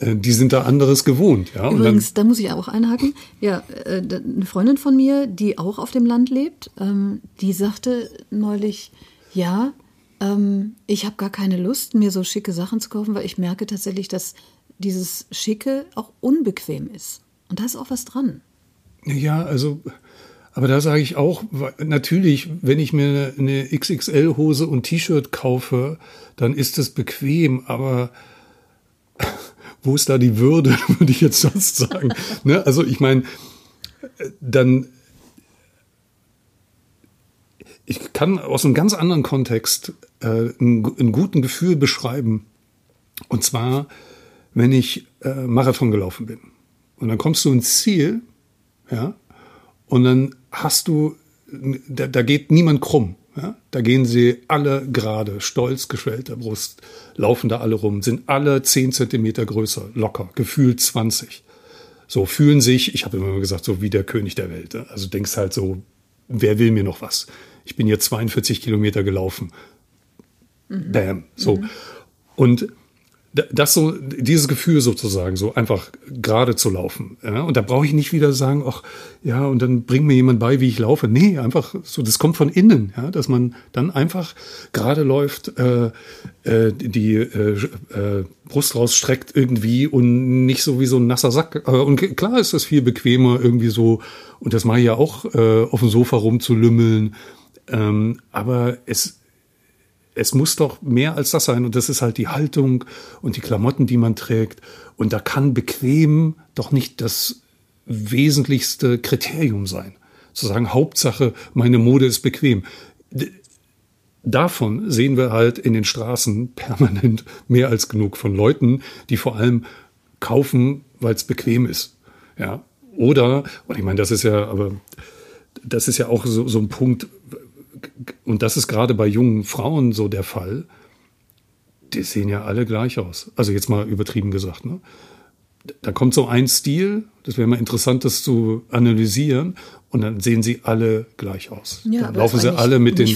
Äh, 0.04 0.16
die 0.16 0.32
sind 0.32 0.52
da 0.52 0.62
anderes 0.62 1.04
gewohnt. 1.04 1.52
Ja? 1.54 1.70
Übrigens, 1.70 2.14
da 2.14 2.24
muss 2.24 2.38
ich 2.38 2.50
auch 2.50 2.68
einhaken. 2.68 3.14
Ja, 3.40 3.62
äh, 3.84 4.02
eine 4.02 4.46
Freundin 4.46 4.76
von 4.76 4.96
mir, 4.96 5.26
die 5.26 5.58
auch 5.58 5.78
auf 5.78 5.90
dem 5.90 6.06
Land 6.06 6.30
lebt, 6.30 6.70
ähm, 6.78 7.20
die 7.40 7.52
sagte 7.52 8.10
neulich, 8.30 8.92
ja, 9.32 9.72
ähm, 10.20 10.74
ich 10.86 11.04
habe 11.04 11.16
gar 11.16 11.30
keine 11.30 11.56
Lust, 11.56 11.94
mir 11.94 12.10
so 12.10 12.24
schicke 12.24 12.52
Sachen 12.52 12.80
zu 12.80 12.88
kaufen, 12.88 13.14
weil 13.14 13.26
ich 13.26 13.38
merke 13.38 13.66
tatsächlich, 13.66 14.08
dass 14.08 14.34
dieses 14.78 15.26
Schicke 15.30 15.86
auch 15.94 16.10
unbequem 16.20 16.88
ist. 16.92 17.22
Und 17.48 17.60
da 17.60 17.64
ist 17.64 17.76
auch 17.76 17.90
was 17.90 18.04
dran. 18.04 18.40
Ja, 19.04 19.42
also, 19.44 19.80
aber 20.52 20.66
da 20.66 20.80
sage 20.80 21.00
ich 21.00 21.16
auch, 21.16 21.44
natürlich, 21.78 22.48
wenn 22.62 22.78
ich 22.78 22.92
mir 22.92 23.34
eine 23.38 23.68
XXL-Hose 23.68 24.66
und 24.66 24.84
T-Shirt 24.84 25.30
kaufe, 25.30 25.98
dann 26.36 26.54
ist 26.54 26.78
es 26.78 26.90
bequem, 26.90 27.64
aber 27.66 28.10
wo 29.84 29.94
ist 29.94 30.08
da 30.08 30.18
die 30.18 30.38
Würde, 30.38 30.70
würde 30.98 31.12
ich 31.12 31.20
jetzt 31.20 31.40
sonst 31.40 31.76
sagen. 31.76 32.12
ne? 32.44 32.66
Also 32.66 32.84
ich 32.84 33.00
meine, 33.00 33.22
dann, 34.40 34.88
ich 37.86 38.12
kann 38.12 38.38
aus 38.38 38.64
einem 38.64 38.74
ganz 38.74 38.94
anderen 38.94 39.22
Kontext 39.22 39.92
äh, 40.20 40.26
einen, 40.26 40.84
einen 40.98 41.12
guten 41.12 41.42
Gefühl 41.42 41.76
beschreiben. 41.76 42.46
Und 43.28 43.44
zwar, 43.44 43.86
wenn 44.54 44.72
ich 44.72 45.06
äh, 45.20 45.46
Marathon 45.46 45.90
gelaufen 45.90 46.26
bin. 46.26 46.40
Und 46.96 47.08
dann 47.08 47.18
kommst 47.18 47.44
du 47.44 47.52
ins 47.52 47.78
Ziel, 47.78 48.22
ja, 48.90 49.14
und 49.86 50.04
dann 50.04 50.34
hast 50.50 50.88
du, 50.88 51.16
da, 51.88 52.06
da 52.06 52.22
geht 52.22 52.50
niemand 52.50 52.80
krumm. 52.80 53.16
Ja? 53.36 53.56
Da 53.70 53.80
gehen 53.80 54.04
sie 54.04 54.42
alle 54.48 54.86
gerade, 54.90 55.40
stolz 55.40 55.88
geschwellter 55.88 56.36
Brust, 56.36 56.82
laufen 57.16 57.48
da 57.48 57.58
alle 57.58 57.74
rum, 57.74 58.02
sind 58.02 58.28
alle 58.28 58.62
zehn 58.62 58.92
Zentimeter 58.92 59.44
größer, 59.44 59.90
locker, 59.94 60.30
gefühlt 60.34 60.80
20. 60.80 61.42
So 62.06 62.26
fühlen 62.26 62.60
sich, 62.60 62.94
ich 62.94 63.04
habe 63.04 63.16
immer 63.16 63.40
gesagt, 63.40 63.64
so 63.64 63.80
wie 63.80 63.90
der 63.90 64.04
König 64.04 64.34
der 64.34 64.50
Welt. 64.50 64.74
Also 64.74 65.08
denkst 65.08 65.36
halt 65.36 65.52
so, 65.52 65.82
wer 66.28 66.58
will 66.58 66.70
mir 66.70 66.84
noch 66.84 67.00
was? 67.00 67.26
Ich 67.64 67.76
bin 67.76 67.86
jetzt 67.86 68.04
42 68.04 68.60
Kilometer 68.60 69.02
gelaufen. 69.02 69.52
Mhm. 70.68 70.92
Bam. 70.92 71.24
So. 71.34 71.56
Mhm. 71.56 71.70
Und 72.36 72.68
das 73.34 73.74
so, 73.74 73.90
dieses 73.90 74.46
Gefühl 74.46 74.80
sozusagen, 74.80 75.34
so 75.34 75.54
einfach 75.54 75.90
gerade 76.08 76.54
zu 76.54 76.70
laufen. 76.70 77.16
Ja? 77.22 77.42
Und 77.42 77.56
da 77.56 77.62
brauche 77.62 77.84
ich 77.84 77.92
nicht 77.92 78.12
wieder 78.12 78.32
sagen, 78.32 78.62
ach, 78.64 78.84
ja, 79.24 79.44
und 79.46 79.60
dann 79.60 79.84
bringt 79.84 80.06
mir 80.06 80.14
jemand 80.14 80.38
bei, 80.38 80.60
wie 80.60 80.68
ich 80.68 80.78
laufe. 80.78 81.08
Nee, 81.08 81.38
einfach 81.38 81.74
so, 81.82 82.02
das 82.02 82.20
kommt 82.20 82.36
von 82.36 82.48
innen, 82.48 82.92
ja, 82.96 83.10
dass 83.10 83.28
man 83.28 83.56
dann 83.72 83.90
einfach 83.90 84.34
gerade 84.72 85.02
läuft, 85.02 85.58
äh, 85.58 85.90
äh, 86.44 86.72
die 86.72 87.14
äh, 87.16 87.58
äh, 87.90 88.24
Brust 88.48 88.76
rausstreckt 88.76 89.32
irgendwie 89.34 89.88
und 89.88 90.46
nicht 90.46 90.62
so 90.62 90.78
wie 90.78 90.86
so 90.86 90.98
ein 90.98 91.08
nasser 91.08 91.32
Sack. 91.32 91.66
Und 91.66 92.16
klar 92.16 92.38
ist 92.38 92.52
das 92.52 92.64
viel 92.64 92.82
bequemer 92.82 93.40
irgendwie 93.42 93.68
so, 93.68 94.00
und 94.38 94.54
das 94.54 94.64
mache 94.64 94.78
ich 94.78 94.84
ja 94.84 94.94
auch, 94.94 95.24
äh, 95.34 95.64
auf 95.64 95.80
dem 95.80 95.88
Sofa 95.88 96.16
rumzulümmeln. 96.16 97.16
Ähm, 97.66 98.20
aber 98.30 98.78
es, 98.86 99.18
es 100.14 100.34
muss 100.34 100.56
doch 100.56 100.80
mehr 100.82 101.16
als 101.16 101.30
das 101.30 101.44
sein. 101.44 101.64
Und 101.64 101.74
das 101.74 101.88
ist 101.88 102.02
halt 102.02 102.18
die 102.18 102.28
Haltung 102.28 102.84
und 103.20 103.36
die 103.36 103.40
Klamotten, 103.40 103.86
die 103.86 103.96
man 103.96 104.16
trägt. 104.16 104.60
Und 104.96 105.12
da 105.12 105.18
kann 105.18 105.54
bequem 105.54 106.36
doch 106.54 106.72
nicht 106.72 107.00
das 107.00 107.42
wesentlichste 107.86 108.98
Kriterium 108.98 109.66
sein. 109.66 109.96
Zu 110.32 110.46
sagen, 110.46 110.72
Hauptsache, 110.72 111.32
meine 111.52 111.78
Mode 111.78 112.06
ist 112.06 112.20
bequem. 112.20 112.64
Davon 114.22 114.90
sehen 114.90 115.16
wir 115.16 115.32
halt 115.32 115.58
in 115.58 115.74
den 115.74 115.84
Straßen 115.84 116.52
permanent 116.54 117.24
mehr 117.48 117.68
als 117.68 117.88
genug 117.88 118.16
von 118.16 118.34
Leuten, 118.34 118.82
die 119.10 119.16
vor 119.16 119.36
allem 119.36 119.64
kaufen, 120.20 120.84
weil 121.00 121.14
es 121.14 121.24
bequem 121.24 121.66
ist. 121.66 121.96
Ja. 122.38 122.64
Oder, 122.96 123.44
und 123.66 123.76
ich 123.76 123.84
meine, 123.84 123.98
das 123.98 124.10
ist 124.10 124.22
ja, 124.22 124.46
aber 124.46 124.72
das 125.62 125.88
ist 125.88 125.98
ja 125.98 126.08
auch 126.08 126.24
so, 126.26 126.46
so 126.48 126.58
ein 126.58 126.68
Punkt, 126.68 127.08
und 128.24 128.42
das 128.42 128.56
ist 128.56 128.68
gerade 128.68 128.94
bei 128.94 129.06
jungen 129.06 129.44
Frauen 129.44 129.92
so 129.92 130.08
der 130.08 130.22
Fall, 130.22 130.64
die 131.92 132.02
sehen 132.02 132.28
ja 132.28 132.44
alle 132.44 132.66
gleich 132.66 132.98
aus. 132.98 133.30
Also 133.36 133.52
jetzt 133.52 133.68
mal 133.68 133.88
übertrieben 133.88 134.30
gesagt. 134.30 134.64
Ne? 134.64 134.80
Da 135.82 135.92
kommt 135.92 136.12
so 136.14 136.26
ein 136.26 136.48
Stil, 136.48 137.04
das 137.22 137.38
wäre 137.38 137.48
mal 137.48 137.58
interessant, 137.58 138.04
das 138.04 138.22
zu 138.22 138.64
analysieren, 138.70 139.56
und 139.88 140.00
dann 140.00 140.20
sehen 140.20 140.42
sie 140.42 140.60
alle 140.64 141.06
gleich 141.16 141.50
aus. 141.52 141.82
Ja, 141.84 142.02
dann 142.02 142.16
laufen 142.16 142.40
sie 142.40 142.52
alle 142.52 142.80
mit 142.80 142.98
den 142.98 143.08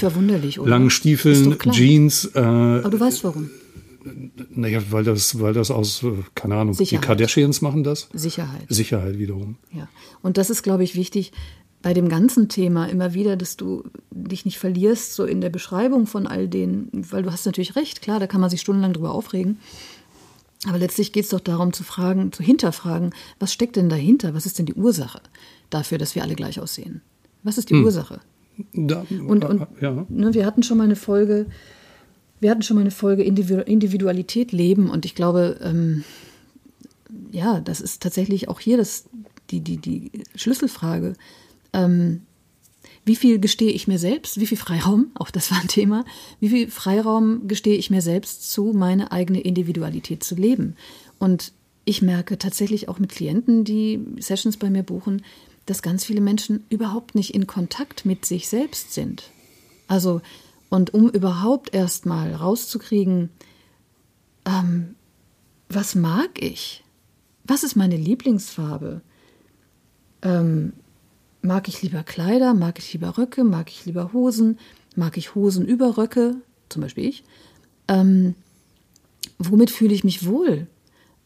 langen 0.65 0.91
Stiefeln, 0.91 1.59
Jeans. 1.73 2.31
Äh, 2.35 2.39
aber 2.39 2.91
du 2.91 3.01
weißt 3.01 3.25
warum. 3.25 3.51
Naja, 4.51 4.81
weil 4.91 5.05
das, 5.05 5.41
weil 5.41 5.53
das 5.53 5.71
aus, 5.71 6.05
keine 6.35 6.55
Ahnung, 6.55 6.75
Sicherheit. 6.75 7.03
die 7.03 7.07
Kardashians 7.07 7.63
machen 7.63 7.83
das. 7.83 8.09
Sicherheit. 8.15 8.65
Sicherheit 8.69 9.19
wiederum. 9.19 9.57
Ja. 9.73 9.89
Und 10.23 10.39
das 10.39 10.51
ist, 10.51 10.63
glaube 10.63 10.85
ich, 10.85 10.95
wichtig, 10.95 11.33
bei 11.83 11.95
dem 11.95 12.09
ganzen 12.09 12.49
Thema 12.49 12.87
immer 12.87 13.15
wieder, 13.15 13.37
dass 13.37 13.57
du 13.57 13.85
dich 14.11 14.45
nicht 14.45 14.59
verlierst, 14.59 15.15
so 15.15 15.25
in 15.25 15.41
der 15.41 15.51
Beschreibung 15.51 16.07
von 16.07 16.27
all 16.27 16.49
den, 16.49 16.89
weil 16.93 17.23
du 17.23 17.31
hast 17.31 17.47
natürlich 17.47 17.77
recht, 17.77 18.03
klar, 18.03 18.19
da 18.19 18.27
kann 18.27 18.41
man 18.41 18.51
sich 18.51 18.61
stundenlang 18.61 18.93
drüber 18.93 19.13
aufregen. 19.13 19.59
Aber 20.67 20.79
letztlich 20.79 21.13
geht 21.13 21.25
es 21.25 21.31
doch 21.31 21.41
darum 21.41 21.73
zu 21.73 21.85
fragen, 21.85 22.33
zu 22.33 22.43
hinterfragen, 22.43 23.15
was 23.39 23.53
steckt 23.53 23.77
denn 23.77 23.89
dahinter? 23.89 24.35
Was 24.35 24.45
ist 24.45 24.59
denn 24.59 24.67
die 24.67 24.75
Ursache 24.75 25.21
dafür, 25.71 25.99
dass 25.99 26.17
wir 26.17 26.25
alle 26.25 26.35
gleich 26.35 26.59
aussehen? 26.59 27.01
Was 27.45 27.59
ist 27.59 27.71
die 27.71 27.75
hm. 27.75 27.85
Ursache? 27.85 28.21
Da, 28.73 29.07
und, 29.11 29.45
und 29.45 29.67
ja. 29.81 30.05
ne, 30.09 30.35
wir 30.35 30.45
hatten 30.45 30.65
schon 30.65 30.79
mal 30.79 30.85
eine 30.85 30.97
Folge, 30.97 31.47
wir 32.41 32.51
hatten 32.51 32.63
schon 32.63 32.75
mal 32.75 32.81
eine 32.81 32.91
Folge 32.91 33.23
Individualität 33.23 34.51
leben 34.51 34.91
und 34.91 35.05
ich 35.05 35.15
glaube, 35.15 35.61
ähm, 35.63 36.03
ja, 37.31 37.61
das 37.61 37.81
ist 37.81 38.03
tatsächlich 38.03 38.49
auch 38.49 38.59
hier 38.59 38.77
das, 38.77 39.05
die, 39.51 39.61
die, 39.61 39.77
die 39.77 40.11
Schlüsselfrage. 40.35 41.15
Ähm, 41.79 42.23
wie 43.05 43.17
viel 43.17 43.39
gestehe 43.39 43.73
ich 43.73 43.89
mir 43.89 43.99
selbst? 43.99 44.39
Wie 44.39 44.47
viel 44.47 44.59
Freiraum? 44.59 45.11
Auch 45.15 45.31
das 45.31 45.51
war 45.51 45.61
ein 45.61 45.69
Thema. 45.69 46.05
Wie 46.41 46.51
viel 46.51 46.71
Freiraum 46.71 47.49
gestehe 47.49 47.77
ich 47.77 47.91
mir 47.91 48.03
selbst 48.03 48.51
zu, 48.51 48.73
meine 48.75 49.13
eigene 49.13 49.41
Individualität 49.41 50.23
zu 50.23 50.35
leben? 50.35 50.77
Und 51.19 51.53
ich 51.85 52.03
merke 52.03 52.37
tatsächlich 52.37 52.91
auch 52.91 52.99
mit 52.99 53.11
Klienten, 53.11 53.65
die 53.65 54.05
Sessions 54.19 54.59
bei 54.59 54.69
mir 54.69 54.83
buchen, 54.83 55.23
dass 55.65 55.81
ganz 55.81 56.05
viele 56.05 56.21
Menschen 56.21 56.65
überhaupt 56.69 57.15
nicht 57.15 57.35
in 57.35 57.47
Kontakt 57.47 58.05
mit 58.05 58.27
sich 58.27 58.49
selbst 58.49 58.93
sind. 58.93 59.31
Also, 59.87 60.21
und 60.69 60.93
um 60.93 61.09
überhaupt 61.09 61.75
erstmal 61.75 62.35
rauszukriegen, 62.35 63.31
ähm, 64.45 64.97
was 65.71 65.95
mag 65.95 66.43
ich? 66.43 66.85
Was 67.45 67.63
ist 67.63 67.75
meine 67.75 67.97
Lieblingsfarbe? 67.97 69.01
Ähm, 70.21 70.75
mag 71.43 71.69
ich 71.69 71.83
lieber 71.83 72.03
Kleider? 72.03 72.55
Mag 72.55 72.79
ich 72.79 72.93
lieber 72.93 73.19
Röcke? 73.19 73.45
Mag 73.45 73.71
ich 73.71 73.85
lieber 73.87 74.13
Hosen? 74.13 74.59
Mag 74.97 75.17
ich 75.17 75.35
Hosen 75.35 75.67
über 75.67 75.97
Röcke? 75.97 76.37
Zum 76.69 76.83
Beispiel 76.83 77.05
ich. 77.05 77.25
Ähm, 77.87 78.35
womit 79.39 79.71
fühle 79.71 79.95
ich 79.95 80.05
mich 80.05 80.27
wohl? 80.27 80.67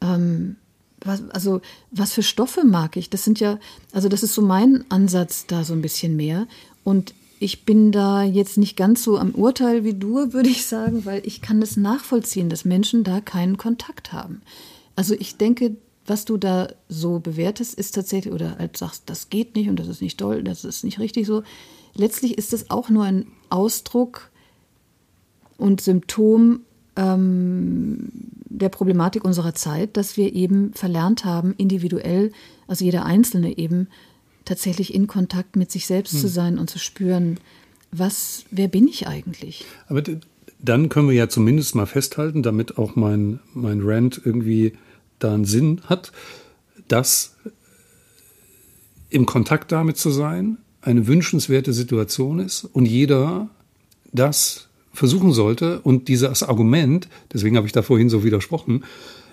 Ähm, 0.00 0.56
was, 1.00 1.28
also, 1.30 1.60
was 1.90 2.12
für 2.12 2.22
Stoffe 2.22 2.64
mag 2.64 2.96
ich? 2.96 3.10
Das 3.10 3.24
sind 3.24 3.40
ja, 3.40 3.58
also, 3.92 4.08
das 4.08 4.22
ist 4.22 4.34
so 4.34 4.42
mein 4.42 4.84
Ansatz 4.88 5.46
da 5.46 5.64
so 5.64 5.72
ein 5.72 5.82
bisschen 5.82 6.16
mehr. 6.16 6.46
Und 6.84 7.14
ich 7.40 7.64
bin 7.64 7.90
da 7.90 8.22
jetzt 8.22 8.56
nicht 8.56 8.76
ganz 8.76 9.02
so 9.02 9.18
am 9.18 9.32
Urteil 9.32 9.82
wie 9.82 9.94
du, 9.94 10.14
würde 10.32 10.48
ich 10.48 10.66
sagen, 10.66 11.04
weil 11.04 11.26
ich 11.26 11.42
kann 11.42 11.60
das 11.60 11.76
nachvollziehen, 11.76 12.48
dass 12.48 12.64
Menschen 12.64 13.04
da 13.04 13.20
keinen 13.20 13.56
Kontakt 13.56 14.12
haben. 14.12 14.42
Also 14.94 15.14
ich 15.18 15.36
denke, 15.36 15.76
was 16.06 16.24
du 16.24 16.36
da 16.36 16.68
so 16.88 17.20
bewertest, 17.20 17.74
ist 17.74 17.94
tatsächlich, 17.94 18.32
oder 18.32 18.58
als 18.58 18.78
sagst, 18.80 19.04
das 19.06 19.30
geht 19.30 19.54
nicht 19.54 19.68
und 19.68 19.78
das 19.78 19.88
ist 19.88 20.02
nicht 20.02 20.18
toll, 20.18 20.42
das 20.42 20.64
ist 20.64 20.84
nicht 20.84 20.98
richtig 20.98 21.26
so. 21.26 21.42
Letztlich 21.94 22.38
ist 22.38 22.52
es 22.52 22.70
auch 22.70 22.88
nur 22.88 23.04
ein 23.04 23.26
Ausdruck 23.50 24.30
und 25.58 25.80
Symptom 25.80 26.60
ähm, 26.96 28.08
der 28.48 28.68
Problematik 28.68 29.24
unserer 29.24 29.54
Zeit, 29.54 29.96
dass 29.96 30.16
wir 30.16 30.34
eben 30.34 30.72
verlernt 30.74 31.24
haben, 31.24 31.54
individuell, 31.56 32.32
also 32.66 32.84
jeder 32.84 33.04
Einzelne 33.04 33.56
eben, 33.56 33.88
tatsächlich 34.44 34.92
in 34.92 35.06
Kontakt 35.06 35.56
mit 35.56 35.70
sich 35.70 35.86
selbst 35.86 36.14
hm. 36.14 36.20
zu 36.20 36.28
sein 36.28 36.58
und 36.58 36.68
zu 36.68 36.78
spüren, 36.78 37.38
was, 37.92 38.44
wer 38.50 38.68
bin 38.68 38.88
ich 38.88 39.06
eigentlich? 39.06 39.64
Aber 39.86 40.02
dann 40.58 40.88
können 40.88 41.08
wir 41.08 41.14
ja 41.14 41.28
zumindest 41.28 41.74
mal 41.74 41.86
festhalten, 41.86 42.42
damit 42.42 42.78
auch 42.78 42.96
mein, 42.96 43.40
mein 43.54 43.80
Rant 43.82 44.20
irgendwie 44.24 44.72
da 45.22 45.34
einen 45.34 45.44
Sinn 45.44 45.80
hat, 45.86 46.12
dass 46.88 47.36
im 49.10 49.26
Kontakt 49.26 49.72
damit 49.72 49.96
zu 49.96 50.10
sein 50.10 50.58
eine 50.80 51.06
wünschenswerte 51.06 51.72
Situation 51.72 52.38
ist 52.38 52.64
und 52.64 52.86
jeder 52.86 53.48
das 54.12 54.68
versuchen 54.92 55.32
sollte 55.32 55.80
und 55.80 56.08
dieses 56.08 56.42
Argument, 56.42 57.08
deswegen 57.32 57.56
habe 57.56 57.66
ich 57.66 57.72
da 57.72 57.82
vorhin 57.82 58.08
so 58.08 58.24
widersprochen, 58.24 58.84